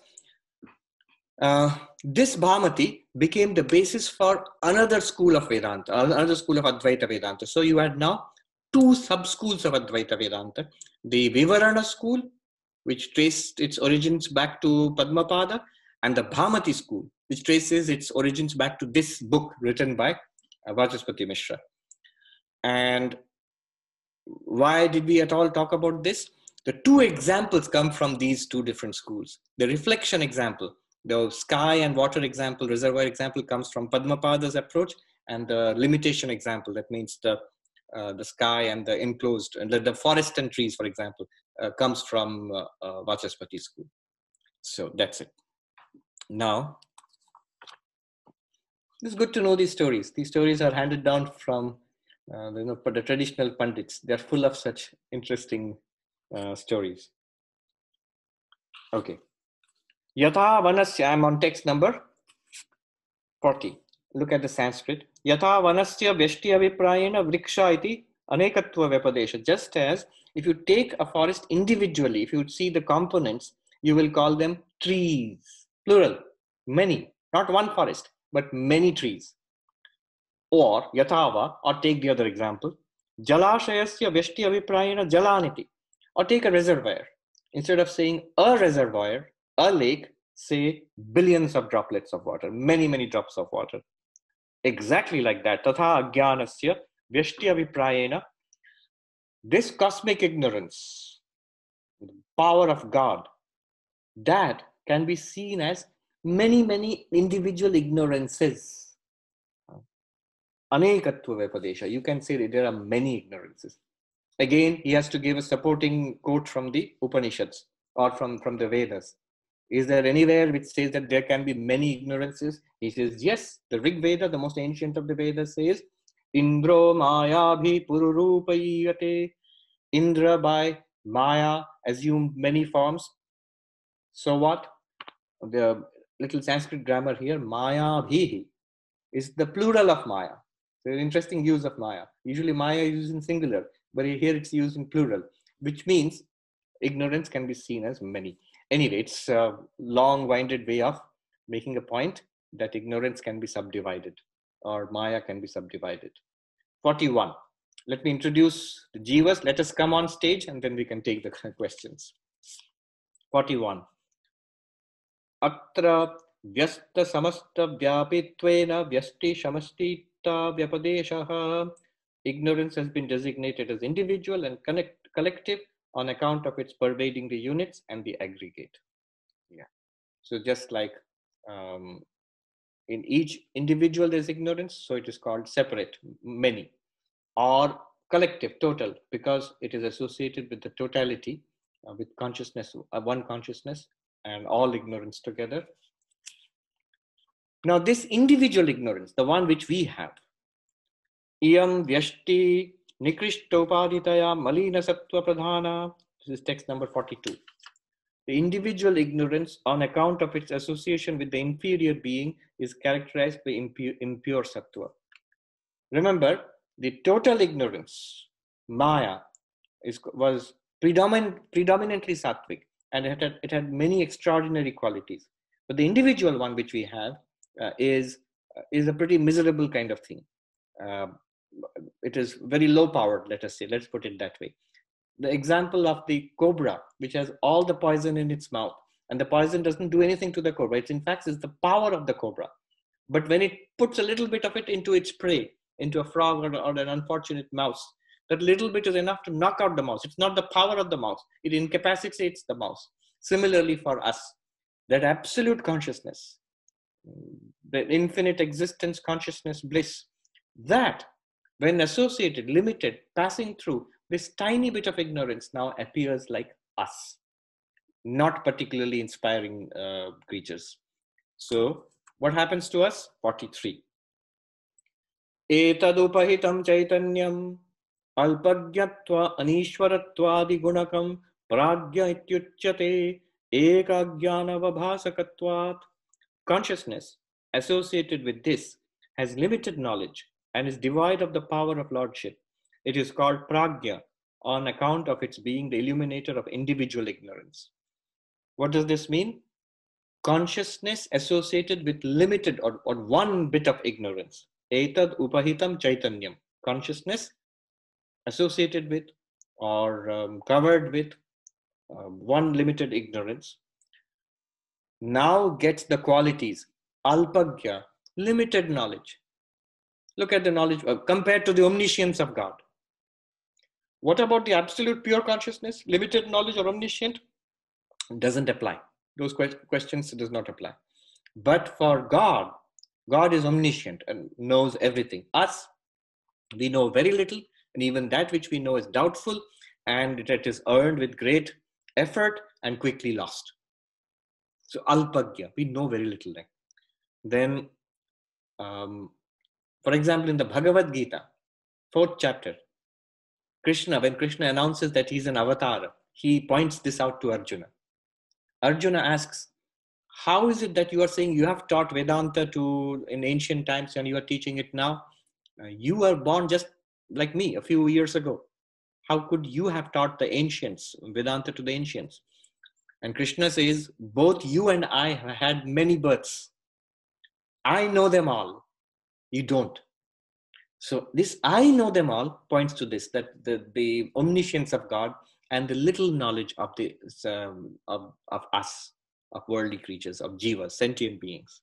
Uh, 1.40 1.75
this 2.05 2.37
Bhamati 2.37 3.05
became 3.18 3.55
the 3.55 3.64
basis 3.64 4.09
for 4.09 4.44
another 4.62 5.01
school 5.01 5.37
of 5.37 5.48
Vedanta, 5.48 6.05
another 6.05 6.37
school 6.37 6.59
of 6.59 6.64
Advaita 6.64 7.09
Vedanta. 7.09 7.46
So 7.46 7.62
you 7.62 7.79
had 7.79 7.98
now 7.98 8.27
two 8.72 8.94
sub-schools 8.94 9.64
of 9.64 9.72
Advaita 9.72 10.18
Vedanta. 10.18 10.68
The 11.05 11.31
Vivarana 11.31 11.85
school, 11.85 12.22
which 12.85 13.12
traced 13.14 13.61
its 13.61 13.79
origins 13.79 14.29
back 14.29 14.61
to 14.61 14.94
Padmapada, 14.96 15.62
and 16.03 16.14
the 16.14 16.25
Bhamati 16.25 16.75
school, 16.75 17.07
which 17.32 17.44
traces 17.44 17.88
its 17.88 18.10
origins 18.10 18.52
back 18.52 18.78
to 18.78 18.84
this 18.84 19.10
book 19.22 19.54
written 19.62 19.96
by 19.96 20.10
uh, 20.68 20.74
Vachaspati 20.74 21.26
Mishra. 21.26 21.58
And 22.62 23.16
why 24.24 24.86
did 24.86 25.06
we 25.06 25.22
at 25.22 25.32
all 25.32 25.48
talk 25.50 25.72
about 25.72 26.04
this? 26.04 26.28
The 26.66 26.74
two 26.84 27.00
examples 27.00 27.68
come 27.68 27.90
from 27.90 28.18
these 28.18 28.46
two 28.46 28.62
different 28.62 28.96
schools. 28.96 29.38
The 29.56 29.66
reflection 29.66 30.20
example, 30.20 30.74
the 31.06 31.30
sky 31.30 31.76
and 31.76 31.96
water 31.96 32.22
example, 32.22 32.68
reservoir 32.68 33.04
example 33.04 33.42
comes 33.42 33.70
from 33.72 33.88
Padmapada's 33.88 34.56
approach, 34.56 34.92
and 35.30 35.48
the 35.48 35.72
limitation 35.74 36.28
example, 36.28 36.74
that 36.74 36.90
means 36.90 37.18
the 37.22 37.38
uh, 37.96 38.12
the 38.12 38.24
sky 38.24 38.62
and 38.72 38.86
the 38.86 38.98
enclosed, 38.98 39.56
the, 39.68 39.78
the 39.78 39.94
forest 39.94 40.38
and 40.38 40.50
trees, 40.50 40.74
for 40.74 40.86
example, 40.86 41.26
uh, 41.62 41.70
comes 41.78 42.02
from 42.02 42.50
uh, 42.50 42.64
uh, 42.80 43.04
Vachaspati 43.04 43.60
school. 43.60 43.84
So 44.62 44.90
that's 44.94 45.20
it. 45.20 45.28
Now, 46.30 46.78
it's 49.02 49.14
good 49.14 49.34
to 49.34 49.40
know 49.40 49.56
these 49.56 49.72
stories. 49.72 50.12
These 50.12 50.28
stories 50.28 50.62
are 50.62 50.72
handed 50.72 51.02
down 51.04 51.30
from 51.38 51.76
uh, 52.32 52.52
you 52.52 52.64
know, 52.64 52.78
the 52.84 53.02
traditional 53.02 53.50
pundits. 53.50 53.98
They're 53.98 54.18
full 54.18 54.44
of 54.44 54.56
such 54.56 54.94
interesting 55.10 55.76
uh, 56.34 56.54
stories. 56.54 57.10
Okay. 58.94 59.18
Yatha 60.16 60.62
vanasya, 60.62 61.12
I'm 61.12 61.24
on 61.24 61.40
text 61.40 61.66
number 61.66 62.02
40. 63.40 63.78
Look 64.14 64.32
at 64.32 64.42
the 64.42 64.48
Sanskrit. 64.48 65.04
Yatha 65.26 65.60
vanasya 65.62 66.14
vyashti 66.14 66.50
aviprayena 66.56 67.24
vriksha 67.28 67.74
iti 67.74 68.06
anekatva 68.30 68.88
vyapadesha. 68.92 69.44
Just 69.44 69.76
as 69.76 70.06
if 70.34 70.46
you 70.46 70.54
take 70.54 70.94
a 71.00 71.06
forest 71.06 71.46
individually, 71.50 72.22
if 72.22 72.32
you 72.32 72.46
see 72.48 72.70
the 72.70 72.80
components, 72.80 73.54
you 73.82 73.96
will 73.96 74.10
call 74.10 74.36
them 74.36 74.58
trees, 74.80 75.66
plural, 75.84 76.18
many, 76.66 77.12
not 77.34 77.50
one 77.50 77.74
forest, 77.74 78.10
but 78.32 78.52
many 78.52 78.92
trees. 78.92 79.34
Or 80.50 80.84
yatava, 80.94 81.54
or 81.64 81.74
take 81.80 82.02
the 82.02 82.10
other 82.10 82.26
example, 82.26 82.76
jalashayasya 83.20 84.10
vyashti 84.12 84.40
aviprayena 84.40 85.08
jalaniti. 85.10 85.68
Or 86.14 86.24
take 86.24 86.44
a 86.44 86.50
reservoir. 86.50 87.06
Instead 87.54 87.78
of 87.78 87.90
saying 87.90 88.22
a 88.38 88.58
reservoir, 88.58 89.30
a 89.58 89.70
lake, 89.70 90.08
say 90.34 90.82
billions 91.12 91.54
of 91.54 91.70
droplets 91.70 92.12
of 92.12 92.24
water, 92.24 92.50
many, 92.50 92.88
many 92.88 93.06
drops 93.06 93.36
of 93.38 93.48
water. 93.52 93.80
Exactly 94.64 95.20
like 95.20 95.42
that. 95.44 95.64
Tatha 95.64 96.12
agyanasya 96.12 96.76
vyashti 97.14 97.44
aviprayena. 97.44 98.22
This 99.44 99.70
cosmic 99.70 100.22
ignorance, 100.22 101.20
the 102.00 102.08
power 102.38 102.68
of 102.68 102.90
God, 102.90 103.26
that 104.16 104.62
can 104.86 105.04
be 105.04 105.16
seen 105.16 105.60
as 105.60 105.86
many, 106.24 106.62
many 106.62 107.06
individual 107.12 107.74
ignorances. 107.74 108.94
Anekatva 110.72 111.22
Vyapadesha. 111.26 111.90
You 111.90 112.00
can 112.00 112.22
say 112.22 112.37
that 112.38 112.52
there 112.52 112.66
are 112.66 112.72
many 112.72 113.18
ignorances. 113.18 113.76
Again, 114.38 114.80
he 114.82 114.92
has 114.92 115.08
to 115.11 115.18
give 115.18 115.37
a 115.37 115.42
supporting 115.42 116.18
quote 116.22 116.48
from 116.48 116.70
the 116.70 116.92
Upanishads 117.02 117.66
or 117.94 118.14
from, 118.14 118.38
from 118.38 118.56
the 118.56 118.68
Vedas. 118.68 119.14
Is 119.70 119.87
there 119.87 120.04
anywhere 120.04 120.50
which 120.50 120.66
says 120.66 120.90
that 120.92 121.08
there 121.08 121.22
can 121.22 121.44
be 121.44 121.54
many 121.54 121.98
ignorances? 121.98 122.61
He 122.80 122.90
says, 122.90 123.22
yes, 123.22 123.61
the 123.70 123.80
Rig 123.80 124.02
Veda, 124.02 124.28
the 124.28 124.38
most 124.38 124.58
ancient 124.58 124.96
of 124.96 125.06
the 125.06 125.14
Vedas, 125.14 125.54
says, 125.54 125.82
Indro 126.35 126.96
Maya 126.96 127.56
bhi 127.56 127.87
pururupayate. 127.87 129.32
Indra 129.92 130.38
by 130.38 130.78
Maya 131.04 131.62
assumed 131.87 132.32
many 132.35 132.64
forms. 132.64 133.08
So 134.12 134.37
what? 134.37 134.66
The 135.42 135.85
little 136.20 136.42
Sanskrit 136.42 136.85
grammar 136.85 137.14
here, 137.14 137.38
Maya 137.38 138.03
bhihi, 138.03 138.46
is 139.12 139.33
the 139.35 139.46
plural 139.46 139.90
of 139.90 140.07
Maya. 140.07 140.37
So 140.85 140.90
interesting 140.90 141.44
use 141.44 141.64
of 141.64 141.79
Maya. 141.79 142.05
Usually 142.25 142.53
Maya 142.53 142.83
is 142.83 142.90
used 142.90 143.14
in 143.14 143.22
singular, 143.22 143.66
but 143.94 144.05
here 144.05 144.35
it's 144.35 144.53
used 144.53 144.77
in 144.77 144.87
plural, 144.87 145.22
which 145.61 145.87
means 145.87 146.22
ignorance 146.81 147.29
can 147.29 147.46
be 147.46 147.55
seen 147.55 147.85
as 147.85 148.01
many 148.01 148.38
anyway, 148.72 149.01
it's 149.01 149.29
a 149.29 149.57
long 149.79 150.27
winded 150.27 150.66
way 150.66 150.81
of 150.81 151.01
making 151.46 151.77
a 151.77 151.83
point 151.83 152.22
that 152.55 152.75
ignorance 152.75 153.20
can 153.20 153.38
be 153.38 153.46
subdivided 153.46 154.14
or 154.62 154.88
Maya 154.90 155.20
can 155.20 155.40
be 155.40 155.46
subdivided. 155.46 156.11
41. 156.83 157.33
Let 157.87 158.05
me 158.05 158.11
introduce 158.11 158.87
the 158.94 159.01
Jivas. 159.01 159.44
Let 159.44 159.61
us 159.61 159.72
come 159.72 159.92
on 159.92 160.09
stage 160.09 160.46
and 160.46 160.62
then 160.62 160.75
we 160.75 160.85
can 160.85 161.03
take 161.03 161.22
the 161.22 161.53
questions. 161.59 162.14
41. 163.31 163.83
Vyasti 168.94 169.35
shamastita 169.42 170.57
vyapadeshaha. 170.57 171.70
Ignorance 172.24 172.76
has 172.76 172.88
been 172.88 173.09
designated 173.09 173.70
as 173.70 173.83
individual 173.83 174.44
and 174.44 174.62
connect, 174.64 175.09
collective 175.14 175.59
on 175.94 176.11
account 176.11 176.46
of 176.46 176.59
its 176.59 176.72
pervading 176.72 177.28
the 177.28 177.37
units 177.37 177.83
and 177.88 178.05
the 178.05 178.16
aggregate. 178.20 178.78
Yeah. 179.50 179.64
So 180.22 180.38
just 180.38 180.70
like 180.70 180.92
um, 181.50 182.02
in 182.88 183.05
each 183.05 183.40
individual 183.55 184.09
there's 184.09 184.28
ignorance, 184.28 184.85
so 184.87 184.94
it 184.94 185.09
is 185.09 185.18
called 185.18 185.48
separate, 185.48 185.96
many, 186.22 186.70
or 187.37 187.81
collective, 188.11 188.52
total, 188.61 188.94
because 189.11 189.55
it 189.61 189.74
is 189.74 189.83
associated 189.83 190.48
with 190.50 190.61
the 190.61 190.70
totality, 190.78 191.42
uh, 191.88 191.94
with 191.98 192.14
consciousness, 192.16 192.76
uh, 192.92 193.00
one 193.00 193.24
consciousness, 193.24 193.88
and 194.24 194.46
all 194.46 194.74
ignorance 194.74 195.20
together. 195.20 195.64
Now, 197.64 197.78
this 197.78 198.04
individual 198.06 198.68
ignorance, 198.68 199.12
the 199.16 199.24
one 199.24 199.46
which 199.46 199.68
we 199.68 199.85
have, 199.85 200.12
iyam 201.44 201.87
vyashti 201.87 202.72
Nikrishtopaditaya 203.02 204.37
Malina 204.38 204.78
Sattva 204.78 205.26
Pradhana. 205.26 205.92
This 206.26 206.38
is 206.38 206.44
text 206.44 206.68
number 206.68 206.87
42. 206.87 207.37
The 208.28 208.38
individual 208.38 208.96
ignorance 208.96 209.58
on 209.66 209.82
account 209.82 210.22
of 210.22 210.37
its 210.37 210.52
association 210.52 211.18
with 211.18 211.32
the 211.32 211.40
inferior 211.40 211.94
being 211.94 212.37
is 212.61 212.74
characterized 212.74 213.40
by 213.44 213.52
impure, 213.52 213.94
impure 214.00 214.44
sattva. 214.44 214.90
Remember, 215.90 216.40
the 216.78 217.00
total 217.04 217.40
ignorance, 217.40 218.28
Maya, 218.68 219.18
is, 219.85 219.98
was 220.14 220.54
predominant, 220.80 221.38
predominantly 221.50 222.14
sattvic 222.14 222.62
and 222.92 223.07
it 223.07 223.22
had, 223.22 223.38
it 223.42 223.50
had 223.50 223.72
many 223.72 224.02
extraordinary 224.02 224.72
qualities. 224.72 225.26
But 225.68 225.76
the 225.76 225.87
individual 225.87 226.38
one 226.38 226.55
which 226.55 226.72
we 226.72 226.85
have 226.85 227.14
uh, 227.61 227.70
is, 227.78 228.18
uh, 228.57 228.62
is 228.72 228.88
a 228.88 228.92
pretty 228.92 229.18
miserable 229.18 229.68
kind 229.68 229.90
of 229.90 230.00
thing. 230.00 230.24
Uh, 230.85 231.07
it 232.02 232.16
is 232.16 232.38
very 232.42 232.68
low 232.68 232.88
powered 232.88 233.28
let 233.28 233.44
us 233.44 233.59
say 233.59 233.66
let's 233.66 233.87
put 233.87 234.05
it 234.07 234.18
that 234.18 234.35
way 234.40 234.55
the 235.18 235.33
example 235.33 235.87
of 235.87 236.02
the 236.09 236.31
cobra 236.38 236.81
which 236.98 237.12
has 237.12 237.31
all 237.42 237.62
the 237.64 237.74
poison 237.74 238.16
in 238.16 238.31
its 238.31 238.50
mouth 238.52 238.74
and 239.11 239.20
the 239.20 239.24
poison 239.24 239.62
doesn't 239.62 239.90
do 239.90 240.02
anything 240.02 240.33
to 240.33 240.42
the 240.42 240.52
cobra 240.52 240.78
it's 240.78 240.90
in 240.90 241.00
fact 241.02 241.28
is 241.28 241.38
the 241.40 241.55
power 241.62 241.92
of 241.92 242.07
the 242.07 242.14
cobra 242.14 242.48
but 243.09 243.28
when 243.28 243.42
it 243.42 243.52
puts 243.78 243.98
a 243.98 244.02
little 244.02 244.26
bit 244.26 244.44
of 244.44 244.57
it 244.57 244.68
into 244.68 244.94
its 244.94 245.12
prey 245.12 245.50
into 245.78 246.00
a 246.00 246.05
frog 246.05 246.44
or, 246.44 246.57
or 246.57 246.70
an 246.70 246.88
unfortunate 246.88 247.46
mouse 247.52 247.85
that 248.29 248.41
little 248.41 248.69
bit 248.69 248.88
is 248.88 248.95
enough 248.95 249.21
to 249.23 249.31
knock 249.31 249.57
out 249.62 249.75
the 249.75 249.83
mouse 249.83 250.03
it's 250.03 250.17
not 250.17 250.36
the 250.36 250.49
power 250.53 250.77
of 250.77 250.89
the 250.89 250.97
mouse 250.97 251.23
it 251.43 251.53
incapacitates 251.53 252.43
the 252.47 252.55
mouse 252.55 252.89
similarly 253.19 253.75
for 253.75 254.05
us 254.05 254.19
that 254.89 255.03
absolute 255.03 255.63
consciousness 255.63 256.39
the 257.71 257.88
infinite 257.88 258.41
existence 258.41 258.99
consciousness 258.99 259.62
bliss 259.62 260.05
that 260.65 261.05
when 261.60 261.81
associated, 261.81 262.49
limited, 262.49 262.99
passing 263.15 263.55
through, 263.55 263.88
this 264.10 264.33
tiny 264.36 264.69
bit 264.69 264.88
of 264.88 264.99
ignorance 264.99 265.49
now 265.53 265.73
appears 265.79 266.27
like 266.29 266.49
us, 266.77 267.17
not 268.05 268.45
particularly 268.45 269.01
inspiring 269.01 269.69
uh, 269.75 270.12
creatures. 270.29 270.77
So, 271.38 271.86
what 272.19 272.33
happens 272.33 272.69
to 272.69 272.83
us? 272.83 273.10
43. 273.21 273.83
एतदुपहितं 275.49 276.63
चैतन्यम् 276.67 277.58
अल्पज्ञत्वा 278.23 279.21
अनीश्वरत्वादिगुणकं 279.39 281.08
प्राज्ञ 281.50 282.00
इत्युच्यते 282.15 282.91
एकज्ञानवभासकत्वात् 283.63 285.83
Consciousness 286.48 287.17
associated 287.54 288.23
with 288.23 288.41
this 288.43 288.77
has 289.17 289.35
limited 289.35 289.77
knowledge 289.77 290.29
and 290.56 290.65
is 290.65 290.77
devoid 290.77 291.21
of 291.21 291.33
the 291.33 291.41
power 291.41 291.77
of 291.77 291.91
lordship. 291.91 292.39
It 292.85 292.95
is 292.95 293.12
called 293.12 293.50
pragya 293.50 294.00
on 294.43 294.67
account 294.67 295.10
of 295.10 295.21
its 295.21 295.37
being 295.37 295.69
the 295.69 295.79
illuminator 295.79 296.39
of 296.39 296.48
individual 296.48 297.10
ignorance. 297.10 297.71
What 298.56 298.71
does 298.71 298.85
this 298.85 299.10
mean? 299.10 299.41
Consciousness 300.23 301.10
associated 301.12 301.85
with 301.85 302.02
limited 302.06 302.62
or, 302.63 302.79
or 302.85 302.95
one 302.95 303.48
bit 303.48 303.67
of 303.67 303.81
ignorance. 303.83 304.48
Etad 304.71 305.17
upahitam 305.17 305.81
chaitanyam. 305.81 306.37
Consciousness 306.63 307.29
associated 308.27 308.90
with 308.90 309.04
or 309.56 310.10
um, 310.10 310.40
covered 310.46 310.92
with 310.92 311.12
uh, 311.90 312.08
one 312.08 312.52
limited 312.52 312.92
ignorance 312.92 313.56
now 315.00 315.48
gets 315.48 315.85
the 315.85 315.98
qualities 315.98 316.66
alpagya, 317.04 317.85
limited 318.16 318.70
knowledge, 318.70 319.18
Look 320.16 320.33
at 320.33 320.44
the 320.44 320.50
knowledge 320.50 320.85
uh, 320.87 320.96
compared 320.96 321.46
to 321.46 321.52
the 321.52 321.64
omniscience 321.64 322.20
of 322.20 322.35
God. 322.35 322.52
What 324.00 324.20
about 324.20 324.44
the 324.44 324.52
absolute 324.52 325.04
pure 325.04 325.23
consciousness, 325.23 325.83
limited 325.87 326.31
knowledge 326.31 326.56
or 326.56 326.68
omniscient? 326.68 327.20
Doesn't 328.18 328.48
apply. 328.48 328.79
Those 329.16 329.33
que- 329.33 329.54
questions 329.68 330.10
does 330.10 330.31
not 330.31 330.48
apply. 330.48 330.73
But 331.37 331.77
for 331.79 332.02
God, 332.02 332.50
God 333.08 333.33
is 333.33 333.44
omniscient 333.44 334.02
and 334.06 334.31
knows 334.37 334.77
everything. 334.81 335.25
Us, 335.33 335.66
we 336.58 336.68
know 336.68 336.90
very 336.90 337.12
little, 337.12 337.40
and 337.75 337.83
even 337.83 338.08
that 338.10 338.33
which 338.33 338.50
we 338.50 338.58
know 338.58 338.77
is 338.77 338.87
doubtful, 338.87 339.40
and 339.87 340.20
it 340.29 340.46
is 340.46 340.62
earned 340.68 340.98
with 340.98 341.16
great 341.16 341.54
effort 341.96 342.40
and 342.62 342.79
quickly 342.79 343.14
lost. 343.14 343.52
So 344.62 344.83
alpagya, 344.88 345.50
we 345.56 345.64
know 345.64 345.88
very 345.88 346.04
little 346.04 346.33
then. 346.35 346.44
Then, 347.25 347.68
um, 348.58 349.10
for 349.83 349.92
example, 349.92 350.31
in 350.31 350.37
the 350.37 350.44
Bhagavad 350.44 350.92
Gita, 350.92 351.25
fourth 351.92 352.18
chapter, 352.18 352.56
Krishna, 353.64 354.00
when 354.00 354.14
Krishna 354.14 354.46
announces 354.46 354.92
that 354.92 355.10
he's 355.10 355.27
an 355.27 355.37
avatar, 355.37 355.92
he 356.12 356.46
points 356.46 356.79
this 356.79 357.00
out 357.00 357.20
to 357.20 357.33
Arjuna. 357.33 357.66
Arjuna 358.62 358.98
asks, 358.98 359.48
How 360.25 360.48
is 360.48 360.62
it 360.62 360.75
that 360.75 360.92
you 360.92 361.02
are 361.02 361.08
saying 361.08 361.33
you 361.33 361.46
have 361.46 361.68
taught 361.68 361.92
Vedanta 361.92 362.46
to 362.46 363.04
in 363.08 363.25
ancient 363.25 363.66
times 363.66 363.96
and 363.96 364.06
you 364.06 364.16
are 364.16 364.23
teaching 364.23 364.58
it 364.58 364.73
now? 364.73 365.04
Uh, 365.62 365.66
you 365.66 365.96
were 365.96 366.16
born 366.16 366.48
just 366.48 366.66
like 367.15 367.35
me 367.35 367.56
a 367.56 367.63
few 367.63 367.88
years 367.88 368.15
ago. 368.15 368.42
How 369.08 369.21
could 369.21 369.46
you 369.46 369.69
have 369.69 369.92
taught 369.92 370.19
the 370.19 370.33
ancients, 370.33 370.94
Vedanta 371.02 371.52
to 371.52 371.63
the 371.63 371.73
ancients? 371.73 372.21
And 373.02 373.15
Krishna 373.15 373.50
says, 373.50 373.90
Both 373.98 374.44
you 374.44 374.69
and 374.69 374.85
I 374.85 375.15
have 375.15 375.31
had 375.31 375.67
many 375.67 375.96
births. 375.96 376.50
I 377.65 377.88
know 377.88 378.08
them 378.08 378.29
all. 378.29 378.65
You 379.31 379.42
don't. 379.42 379.79
So 380.79 381.08
this 381.15 381.38
I 381.44 381.71
know 381.71 381.90
them 381.90 382.10
all 382.10 382.42
points 382.50 382.75
to 382.75 382.87
this 382.87 383.08
that 383.13 383.44
the, 383.44 383.65
the 383.75 384.10
omniscience 384.17 384.73
of 384.73 384.88
God 384.88 385.15
and 385.52 385.69
the 385.69 385.75
little 385.75 386.10
knowledge 386.10 386.54
of 386.58 386.71
the 386.77 386.96
um, 387.25 387.79
of, 387.87 388.13
of 388.29 388.42
us, 388.52 388.92
of 389.33 389.42
worldly 389.48 389.79
creatures, 389.79 390.21
of 390.21 390.33
jivas, 390.33 390.73
sentient 390.73 391.21
beings. 391.21 391.60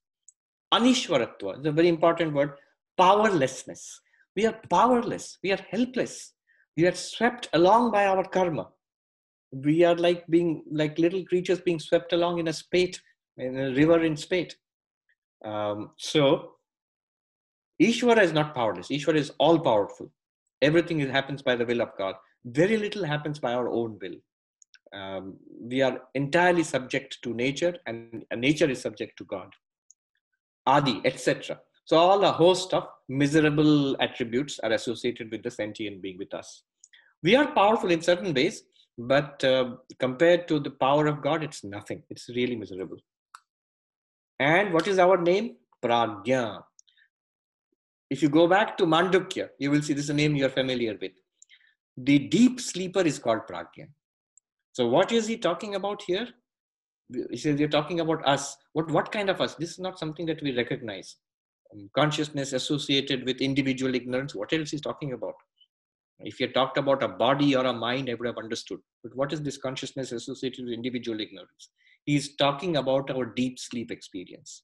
Anishwaratva 0.74 1.60
is 1.60 1.66
a 1.66 1.72
very 1.72 1.90
important 1.90 2.34
word. 2.34 2.54
Powerlessness. 2.98 4.00
We 4.40 4.46
are 4.46 4.58
powerless. 4.70 5.38
We 5.44 5.52
are 5.52 5.60
helpless. 5.70 6.32
We 6.78 6.88
are 6.88 6.96
swept 6.96 7.50
along 7.52 7.92
by 7.92 8.06
our 8.06 8.24
karma. 8.24 8.70
We 9.52 9.84
are 9.84 9.96
like 9.96 10.26
being 10.28 10.64
like 10.72 10.98
little 10.98 11.26
creatures 11.26 11.60
being 11.60 11.78
swept 11.78 12.14
along 12.14 12.40
in 12.40 12.48
a 12.48 12.54
spate, 12.54 13.02
in 13.36 13.60
a 13.60 13.72
river 13.72 14.02
in 14.02 14.16
spate. 14.16 14.56
Um, 15.44 15.92
so 15.98 16.54
Ishvara 17.82 18.22
is 18.24 18.32
not 18.32 18.56
powerless. 18.56 18.88
Ishvara 18.88 19.18
is 19.18 19.34
all 19.40 19.60
powerful. 19.60 20.10
Everything 20.62 21.02
happens 21.02 21.42
by 21.42 21.58
the 21.58 21.66
will 21.66 21.82
of 21.82 21.90
God. 21.98 22.16
Very 22.46 22.78
little 22.78 23.04
happens 23.04 23.40
by 23.40 23.52
our 23.52 23.68
own 23.68 24.00
will. 24.02 24.16
Um, 24.94 25.36
we 25.60 25.82
are 25.82 26.00
entirely 26.14 26.64
subject 26.64 27.20
to 27.24 27.34
nature, 27.34 27.76
and 27.86 28.24
nature 28.38 28.70
is 28.70 28.80
subject 28.80 29.18
to 29.18 29.26
God. 29.26 29.52
Adi, 30.66 31.02
etc. 31.04 31.60
So, 31.84 31.98
all 31.98 32.24
a 32.24 32.32
host 32.32 32.74
of 32.74 32.88
miserable 33.10 33.98
attributes 34.00 34.60
are 34.60 34.72
associated 34.72 35.32
with 35.32 35.44
the 35.44 35.52
sentient 35.52 36.02
being 36.02 36.18
with 36.18 36.34
us. 36.34 36.64
We 37.24 37.36
are 37.36 37.52
powerful 37.52 37.92
in 37.92 38.02
certain 38.02 38.34
ways, 38.34 38.64
but 38.98 39.44
uh, 39.44 39.72
compared 40.00 40.48
to 40.48 40.60
the 40.60 40.72
power 40.72 41.08
of 41.08 41.22
God, 41.22 41.44
it's 41.44 41.64
nothing. 41.64 42.04
It's 42.10 42.30
really 42.30 42.56
miserable. 42.56 42.98
And 44.40 44.72
what 44.72 44.88
is 44.88 45.00
our 45.00 45.18
name? 45.18 45.56
Pragya. 45.84 46.62
If 48.10 48.22
you 48.22 48.30
go 48.30 48.48
back 48.48 48.78
to 48.78 48.86
Mandukya, 48.86 49.50
you 49.60 49.72
will 49.72 49.82
see 49.82 49.94
this 49.94 50.06
is 50.06 50.10
a 50.10 50.14
name 50.14 50.36
you 50.36 50.46
are 50.46 50.50
familiar 50.50 50.98
with. 51.02 51.12
The 51.98 52.20
deep 52.20 52.62
sleeper 52.62 53.02
is 53.02 53.20
called 53.20 53.42
Pragya. 53.50 53.88
So, 54.74 54.88
what 54.88 55.12
is 55.12 55.28
he 55.28 55.38
talking 55.38 55.76
about 55.76 56.02
here? 56.04 56.28
He 57.32 57.38
says, 57.38 57.60
You're 57.60 57.70
talking 57.70 58.00
about 58.00 58.26
us. 58.26 58.56
What, 58.74 58.90
what 58.92 59.12
kind 59.12 59.30
of 59.30 59.42
us? 59.42 59.56
This 59.56 59.72
is 59.72 59.80
not 59.80 60.00
something 60.00 60.26
that 60.28 60.42
we 60.42 60.56
recognize. 60.56 61.18
Um, 61.74 61.90
consciousness 61.96 62.54
associated 62.54 63.26
with 63.26 63.42
individual 63.42 63.96
ignorance. 63.96 64.34
What 64.34 64.54
else 64.54 64.68
is 64.68 64.72
he 64.72 64.80
talking 64.80 65.14
about? 65.14 65.36
If 66.20 66.40
you 66.40 66.52
talked 66.52 66.78
about 66.78 67.04
a 67.04 67.08
body 67.08 67.56
or 67.56 67.66
a 67.66 67.74
mind, 67.74 68.10
I 68.10 68.16
would 68.16 68.28
have 68.28 68.38
understood. 68.38 68.80
But 69.04 69.16
what 69.16 69.32
is 69.32 69.42
this 69.42 69.58
consciousness 69.58 70.12
associated 70.12 70.66
with 70.66 70.74
individual 70.74 71.22
ignorance? 71.22 71.70
He's 72.06 72.36
talking 72.36 72.78
about 72.78 73.10
our 73.12 73.26
deep 73.26 73.60
sleep 73.60 73.92
experience 73.92 74.64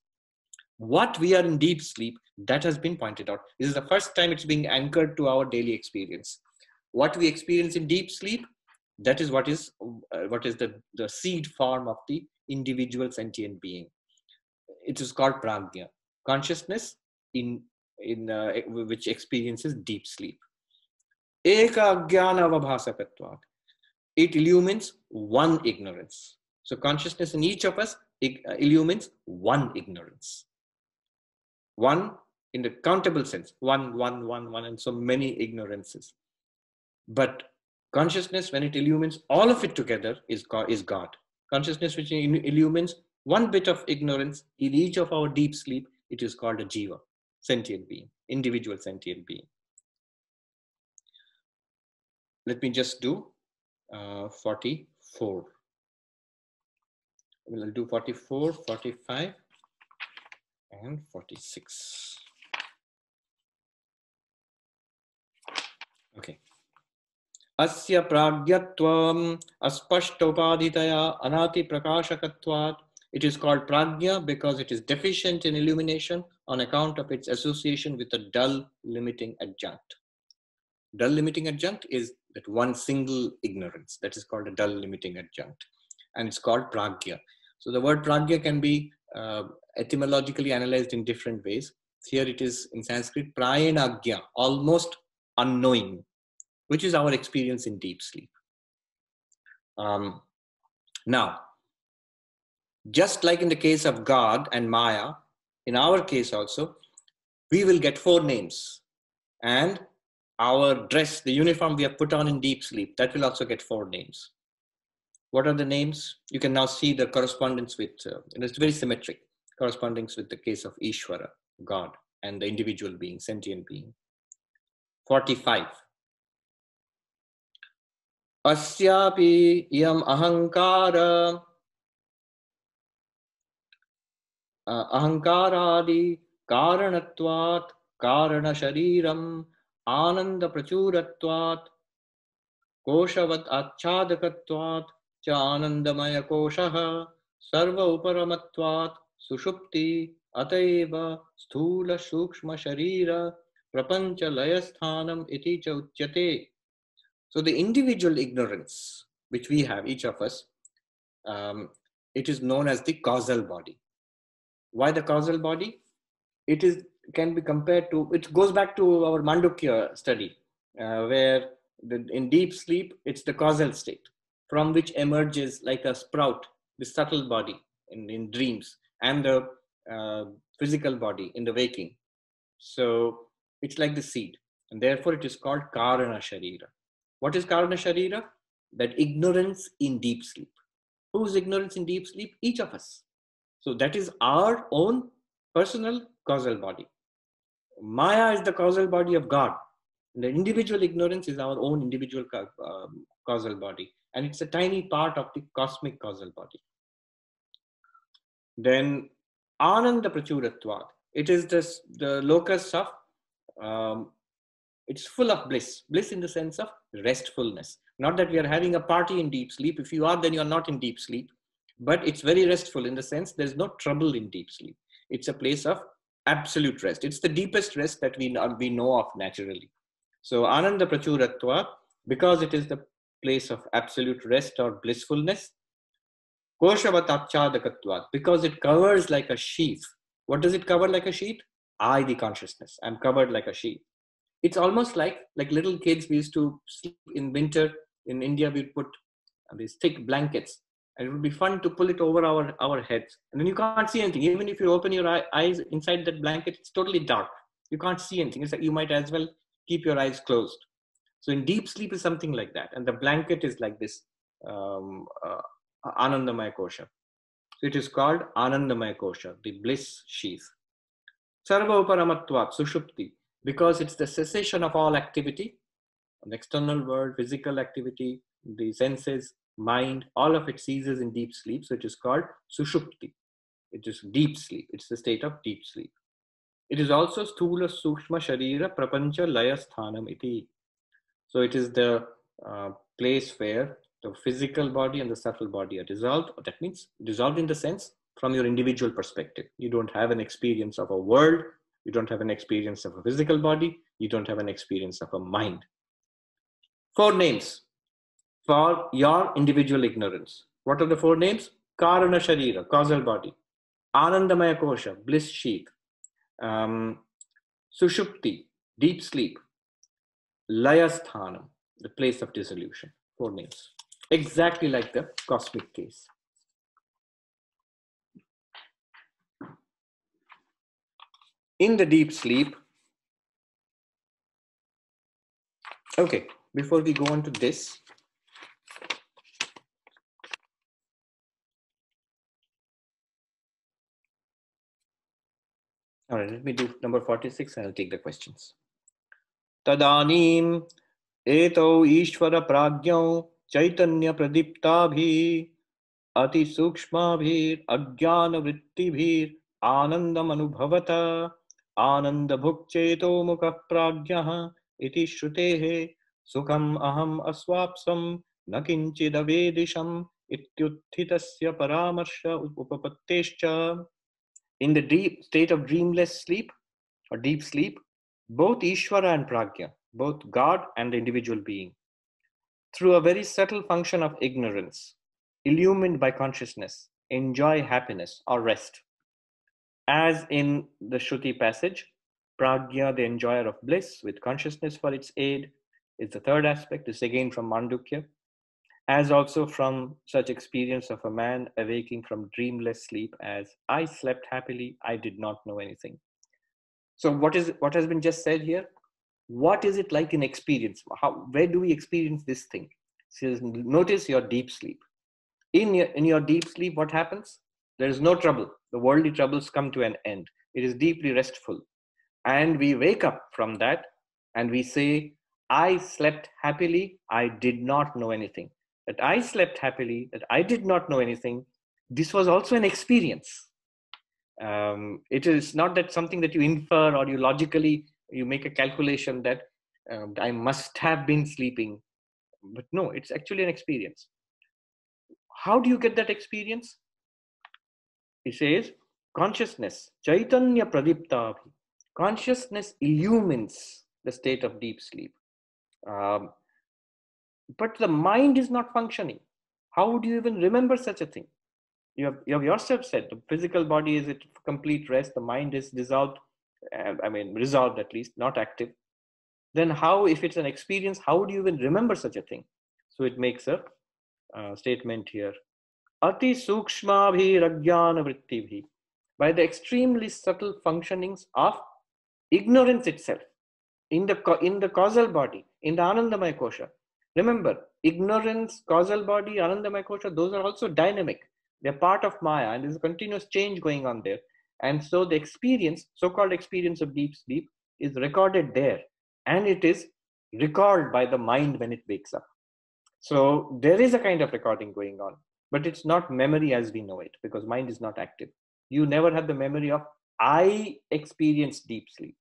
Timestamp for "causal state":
173.34-174.10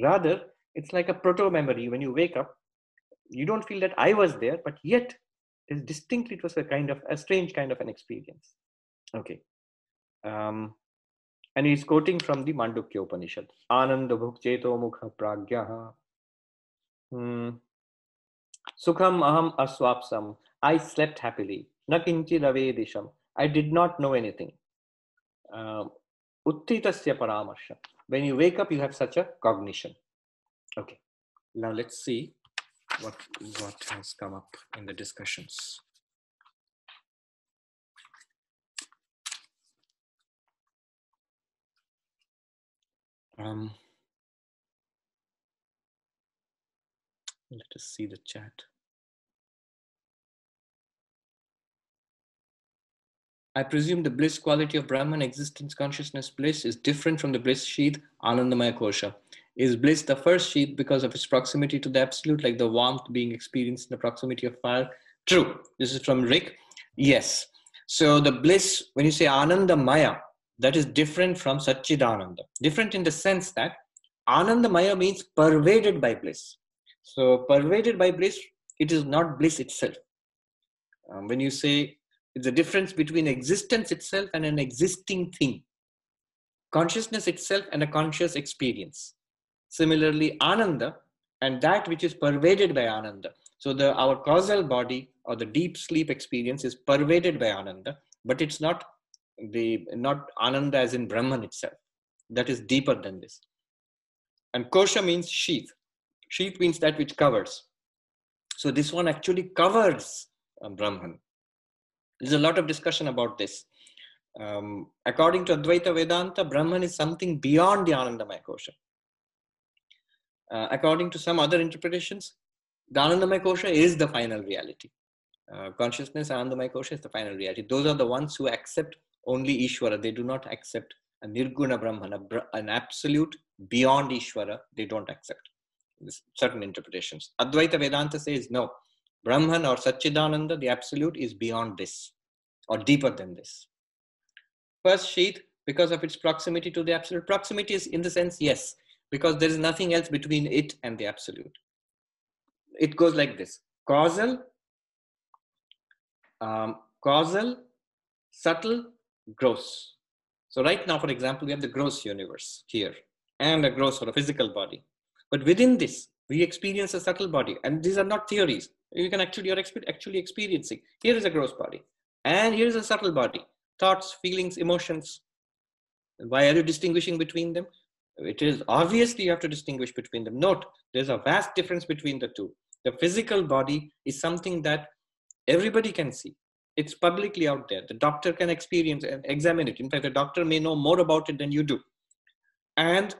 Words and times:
Rather, 0.00 0.42
it's 0.74 0.92
like 0.92 1.08
a 1.08 1.14
proto 1.14 1.50
memory. 1.50 1.88
When 1.88 2.00
you 2.00 2.12
wake 2.12 2.36
up, 2.36 2.54
you 3.30 3.46
don't 3.46 3.66
feel 3.66 3.80
that 3.80 3.94
I 3.96 4.12
was 4.14 4.36
there, 4.36 4.58
but 4.64 4.78
yet 4.82 5.14
distinctly 5.84 6.36
it 6.36 6.42
was 6.42 6.56
a 6.56 6.64
kind 6.64 6.90
of 6.90 7.02
a 7.10 7.16
strange 7.16 7.52
kind 7.52 7.72
of 7.72 7.80
an 7.80 7.88
experience. 7.88 8.54
Okay. 9.14 9.40
Um, 10.24 10.74
and 11.56 11.66
he's 11.66 11.84
quoting 11.84 12.18
from 12.18 12.44
the 12.44 12.52
Mandukya 12.52 13.02
Upanishad. 13.02 13.46
Ananda 13.70 14.16
bhukcheto 14.16 14.78
mukha 14.78 15.12
pragyaha. 15.18 15.92
Hmm. 17.10 17.50
Sukham 18.78 19.22
aham 19.22 19.56
aswapsam. 19.56 20.36
I 20.62 20.78
slept 20.78 21.18
happily. 21.18 21.68
Nakinchi 21.90 22.40
ravedisham. 22.40 23.10
I 23.36 23.46
did 23.46 23.72
not 23.72 23.98
know 24.00 24.14
anything. 24.14 24.52
Uh, 25.52 25.84
Uttitasya 26.46 27.18
paramarsha. 27.18 27.76
When 28.08 28.24
you 28.24 28.36
wake 28.36 28.58
up, 28.58 28.72
you 28.72 28.80
have 28.80 28.94
such 28.94 29.16
a 29.16 29.28
cognition. 29.42 29.94
Okay. 30.76 30.98
Now 31.54 31.72
let's 31.72 32.04
see 32.04 32.34
what, 33.00 33.16
what 33.60 33.76
has 33.90 34.14
come 34.18 34.34
up 34.34 34.56
in 34.76 34.86
the 34.86 34.92
discussions. 34.92 35.80
Um, 43.38 43.70
let 47.50 47.60
us 47.76 47.84
see 47.84 48.06
the 48.06 48.16
chat. 48.24 48.52
I 53.54 53.62
presume 53.64 54.02
the 54.04 54.10
bliss 54.10 54.38
quality 54.38 54.78
of 54.78 54.86
Brahman 54.86 55.22
existence 55.22 55.74
consciousness 55.74 56.30
bliss 56.30 56.64
is 56.64 56.76
different 56.76 57.20
from 57.20 57.32
the 57.32 57.38
bliss 57.40 57.64
sheath 57.64 58.00
Anandamaya 58.22 58.76
Kosha. 58.76 59.14
Is 59.58 59.76
bliss 59.76 60.02
the 60.02 60.16
first 60.16 60.50
sheath 60.50 60.76
because 60.76 61.02
of 61.04 61.14
its 61.14 61.26
proximity 61.26 61.80
to 61.80 61.88
the 61.88 62.00
absolute, 62.00 62.44
like 62.44 62.58
the 62.58 62.68
warmth 62.68 63.02
being 63.12 63.32
experienced 63.32 63.90
in 63.90 63.94
the 63.94 64.00
proximity 64.00 64.46
of 64.46 64.58
fire? 64.60 64.88
True. 65.26 65.58
This 65.78 65.92
is 65.92 66.00
from 66.02 66.22
Rick. 66.22 66.56
Yes. 66.96 67.46
So 67.86 68.20
the 68.20 68.32
bliss, 68.32 68.84
when 68.94 69.04
you 69.04 69.12
say 69.12 69.26
Ananda 69.26 69.76
Maya, 69.76 70.14
that 70.60 70.76
is 70.76 70.86
different 70.86 71.36
from 71.36 71.58
Satchidananda. 71.58 72.42
Different 72.62 72.94
in 72.94 73.02
the 73.02 73.10
sense 73.10 73.50
that 73.52 73.72
Ananda 74.28 74.68
Maya 74.68 74.94
means 74.94 75.22
pervaded 75.22 76.00
by 76.00 76.14
bliss. 76.14 76.56
So, 77.02 77.38
pervaded 77.48 77.98
by 77.98 78.10
bliss, 78.10 78.38
it 78.78 78.92
is 78.92 79.04
not 79.04 79.38
bliss 79.38 79.58
itself. 79.58 79.94
Um, 81.10 81.26
when 81.26 81.40
you 81.40 81.50
say 81.50 81.96
it's 82.34 82.46
a 82.46 82.52
difference 82.52 82.92
between 82.92 83.26
existence 83.26 83.90
itself 83.90 84.28
and 84.34 84.44
an 84.44 84.58
existing 84.58 85.32
thing, 85.32 85.62
consciousness 86.70 87.26
itself 87.26 87.64
and 87.72 87.82
a 87.82 87.86
conscious 87.86 88.34
experience. 88.36 89.14
Similarly, 89.68 90.40
Ananda 90.40 90.96
and 91.40 91.60
that 91.60 91.88
which 91.88 92.04
is 92.04 92.14
pervaded 92.14 92.74
by 92.74 92.88
Ananda. 92.88 93.30
So, 93.58 93.72
the, 93.72 93.92
our 93.94 94.16
causal 94.16 94.62
body 94.62 95.10
or 95.24 95.36
the 95.36 95.44
deep 95.44 95.76
sleep 95.76 96.10
experience 96.10 96.64
is 96.64 96.74
pervaded 96.74 97.38
by 97.38 97.52
Ananda, 97.52 97.98
but 98.24 98.40
it's 98.40 98.60
not 98.60 98.84
the 99.52 99.86
not 99.92 100.28
ananda 100.40 100.78
as 100.78 100.94
in 100.94 101.06
brahman 101.06 101.44
itself. 101.44 101.74
That 102.30 102.48
is 102.48 102.60
deeper 102.60 102.94
than 103.00 103.20
this. 103.20 103.40
And 104.54 104.64
kosha 104.70 105.04
means 105.04 105.30
sheath. 105.30 105.70
Sheath 106.28 106.58
means 106.58 106.78
that 106.80 106.98
which 106.98 107.16
covers. 107.16 107.64
So 108.56 108.70
this 108.70 108.92
one 108.92 109.06
actually 109.06 109.44
covers 109.56 110.26
um, 110.62 110.74
brahman. 110.74 111.18
There's 112.20 112.32
a 112.32 112.38
lot 112.38 112.58
of 112.58 112.66
discussion 112.66 113.08
about 113.08 113.38
this. 113.38 113.64
Um, 114.40 114.88
according 115.06 115.44
to 115.46 115.56
advaita 115.56 115.94
vedanta 115.94 116.44
brahman 116.44 116.82
is 116.82 116.96
something 116.96 117.38
beyond 117.38 117.86
the 117.86 117.92
anandamaya 117.92 118.42
kosha 118.42 118.70
uh, 120.50 120.68
according 120.70 121.10
to 121.10 121.18
some 121.18 121.38
other 121.38 121.60
interpretations 121.66 122.34
the 122.90 123.00
anandamaya 123.00 123.42
kosha 123.48 123.70
is 123.70 123.96
the 123.96 124.08
final 124.16 124.40
reality 124.52 124.90
uh, 125.52 125.70
consciousness 125.82 126.30
anandamaya 126.30 126.72
kosha 126.76 126.92
is 126.98 127.02
the 127.06 127.14
final 127.18 127.34
reality 127.42 127.64
those 127.74 127.86
are 127.86 127.98
the 128.02 128.10
ones 128.16 128.36
who 128.36 128.48
accept 128.48 128.96
only 129.28 129.68
Ishvara. 129.68 130.02
They 130.02 130.10
do 130.10 130.24
not 130.24 130.50
accept 130.50 130.94
a 131.22 131.28
Nirguna 131.28 131.78
Brahman, 131.80 132.14
an 132.54 132.68
absolute 132.68 133.36
beyond 133.68 134.10
Ishvara. 134.10 134.58
They 134.76 134.86
don't 134.86 135.08
accept 135.08 135.50
certain 136.34 136.62
interpretations. 136.62 137.30
Advaita 137.40 137.78
Vedanta 137.78 138.18
says 138.18 138.50
no. 138.50 138.70
Brahman 139.24 139.66
or 139.66 139.76
Satchidananda, 139.76 140.58
the 140.58 140.68
absolute, 140.68 141.16
is 141.16 141.34
beyond 141.34 141.76
this 141.76 142.12
or 142.68 142.78
deeper 142.78 143.10
than 143.10 143.34
this. 143.34 143.66
First 144.84 145.10
sheath, 145.10 145.40
because 145.66 145.90
of 145.90 146.02
its 146.02 146.16
proximity 146.16 146.70
to 146.70 146.82
the 146.82 146.92
absolute. 146.92 147.26
Proximity 147.26 147.74
is 147.74 147.88
in 147.88 148.00
the 148.00 148.10
sense, 148.10 148.38
yes, 148.40 148.74
because 149.10 149.38
there 149.38 149.48
is 149.48 149.58
nothing 149.58 149.94
else 149.94 150.08
between 150.08 150.46
it 150.46 150.74
and 150.82 150.98
the 150.98 151.06
absolute. 151.06 151.56
It 152.78 152.96
goes 152.96 153.14
like 153.14 153.38
this 153.38 153.60
causal, 153.86 154.42
um, 156.40 156.76
causal, 157.02 157.56
subtle, 158.30 158.84
gross. 159.34 159.94
So 160.48 160.62
right 160.62 160.86
now, 160.86 160.98
for 160.98 161.08
example, 161.08 161.46
we 161.46 161.52
have 161.52 161.60
the 161.60 161.68
gross 161.68 162.04
universe 162.04 162.64
here 162.66 162.94
and 163.40 163.64
a 163.64 163.70
gross 163.70 164.00
or 164.02 164.08
a 164.08 164.12
physical 164.12 164.52
body. 164.52 164.82
But 165.30 165.44
within 165.44 165.76
this, 165.76 166.08
we 166.28 166.42
experience 166.42 166.94
a 166.94 167.00
subtle 167.00 167.28
body. 167.28 167.56
And 167.64 167.82
these 167.82 167.98
are 167.98 168.04
not 168.04 168.28
theories. 168.28 168.68
You 168.92 169.10
can 169.10 169.20
actually, 169.20 169.48
you're 169.48 169.58
actually 169.58 170.18
experiencing. 170.18 170.80
Here 171.02 171.16
is 171.16 171.24
a 171.24 171.30
gross 171.30 171.52
body. 171.52 171.82
And 172.24 172.54
here 172.54 172.66
is 172.66 172.76
a 172.76 172.82
subtle 172.82 173.12
body. 173.12 173.44
Thoughts, 173.78 174.16
feelings, 174.22 174.56
emotions. 174.56 175.20
Why 176.18 176.48
are 176.48 176.54
you 176.54 176.62
distinguishing 176.62 177.18
between 177.18 177.52
them? 177.52 177.66
It 178.18 178.42
is 178.42 178.62
obviously 178.68 179.24
you 179.24 179.30
have 179.30 179.40
to 179.40 179.48
distinguish 179.48 179.92
between 179.92 180.24
them. 180.24 180.38
Note, 180.38 180.64
there's 180.92 181.08
a 181.08 181.18
vast 181.18 181.54
difference 181.54 181.84
between 181.84 182.18
the 182.18 182.28
two. 182.28 182.52
The 182.84 182.92
physical 182.92 183.42
body 183.42 183.92
is 184.04 184.20
something 184.20 184.62
that 184.62 184.88
everybody 185.46 185.92
can 185.92 186.12
see. 186.12 186.34
It's 186.76 186.94
publicly 186.94 187.48
out 187.48 187.68
there. 187.68 187.82
The 187.88 187.94
doctor 187.94 188.32
can 188.32 188.50
experience 188.50 189.04
and 189.04 189.24
examine 189.28 189.68
it. 189.68 189.80
In 189.80 189.90
fact 189.90 190.04
the 190.04 190.10
doctor 190.10 190.44
may 190.44 190.60
know 190.60 190.76
more 190.76 191.00
about 191.00 191.28
it 191.28 191.38
than 191.38 191.52
you 191.52 191.62
do. 191.62 191.80
And 192.76 193.14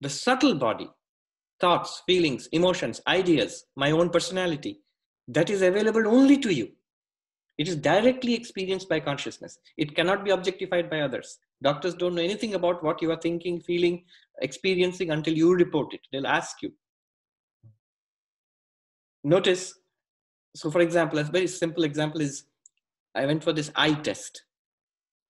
the 0.00 0.10
subtle 0.10 0.54
body 0.54 0.88
thoughts 1.60 2.02
feelings 2.06 2.48
emotions 2.52 3.00
ideas 3.06 3.64
my 3.76 3.90
own 3.90 4.08
personality 4.08 4.80
that 5.28 5.50
is 5.50 5.62
available 5.62 6.08
only 6.08 6.38
to 6.38 6.52
you 6.52 6.70
it 7.62 7.68
is 7.68 7.76
directly 7.86 8.34
experienced 8.40 8.88
by 8.92 8.98
consciousness 9.08 9.58
it 9.84 9.94
cannot 9.96 10.24
be 10.26 10.34
objectified 10.36 10.90
by 10.92 11.00
others 11.06 11.38
doctors 11.68 11.94
don't 12.02 12.14
know 12.14 12.28
anything 12.28 12.54
about 12.58 12.84
what 12.86 13.02
you 13.02 13.10
are 13.14 13.22
thinking 13.26 13.60
feeling 13.70 14.02
experiencing 14.48 15.10
until 15.16 15.40
you 15.42 15.54
report 15.54 15.98
it 15.98 16.12
they'll 16.12 16.32
ask 16.38 16.62
you 16.62 16.72
notice 19.34 19.64
so 20.62 20.70
for 20.76 20.80
example 20.80 21.18
a 21.18 21.24
very 21.38 21.50
simple 21.62 21.84
example 21.92 22.20
is 22.28 22.44
I 23.14 23.26
went 23.26 23.42
for 23.42 23.52
this 23.52 23.70
eye 23.76 23.94
test. 23.94 24.44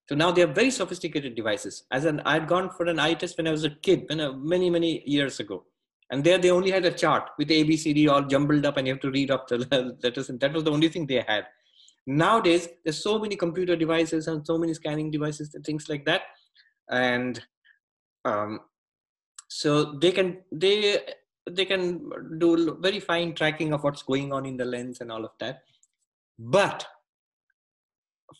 So 0.09 0.15
now 0.15 0.33
they 0.33 0.41
have 0.41 0.55
very 0.55 0.71
sophisticated 0.71 1.35
devices. 1.35 1.85
As 1.91 2.05
an, 2.05 2.21
I 2.25 2.35
had 2.35 2.49
gone 2.49 2.71
for 2.71 2.87
an 2.87 2.99
eye 2.99 3.15
test 3.15 3.39
when 3.39 3.47
I 3.47 3.53
was 3.53 3.65
a 3.65 3.71
kid, 3.71 4.05
when, 4.09 4.21
uh, 4.21 4.33
many, 4.33 4.69
many 4.69 5.03
years 5.07 5.41
ago. 5.41 5.65
And 6.11 6.25
there 6.25 6.39
they 6.39 6.51
only 6.51 6.73
had 6.73 6.85
a 6.85 6.91
chart 6.91 7.31
with 7.39 7.49
ABCD 7.49 8.11
all 8.11 8.23
jumbled 8.23 8.67
up 8.67 8.77
and 8.77 8.87
you 8.87 8.95
have 8.95 9.03
to 9.03 9.13
read 9.13 9.31
up 9.31 9.47
the 9.47 9.59
letters. 10.03 10.29
And 10.29 10.41
that 10.41 10.53
was 10.53 10.65
the 10.65 10.73
only 10.73 10.89
thing 10.89 11.07
they 11.07 11.25
had. 11.27 11.47
Nowadays, 12.07 12.69
there's 12.85 13.03
so 13.03 13.19
many 13.19 13.37
computer 13.37 13.77
devices 13.77 14.27
and 14.27 14.45
so 14.47 14.59
many 14.59 14.75
scanning 14.75 15.11
devices 15.11 15.55
and 15.55 15.65
things 15.65 15.89
like 15.89 16.05
that. 16.07 16.23
And 16.91 17.41
um, 18.25 18.61
so 19.49 19.93
they 20.01 20.13
can, 20.13 20.39
they 20.51 21.01
they 21.49 21.65
can 21.65 22.11
do 22.39 22.79
very 22.81 23.01
fine 23.01 23.35
tracking 23.35 23.73
of 23.73 23.83
what's 23.83 24.03
going 24.03 24.33
on 24.33 24.47
in 24.47 24.57
the 24.57 24.65
lens 24.65 25.01
and 25.01 25.11
all 25.11 25.25
of 25.25 25.33
that. 25.41 25.63
But 26.39 26.87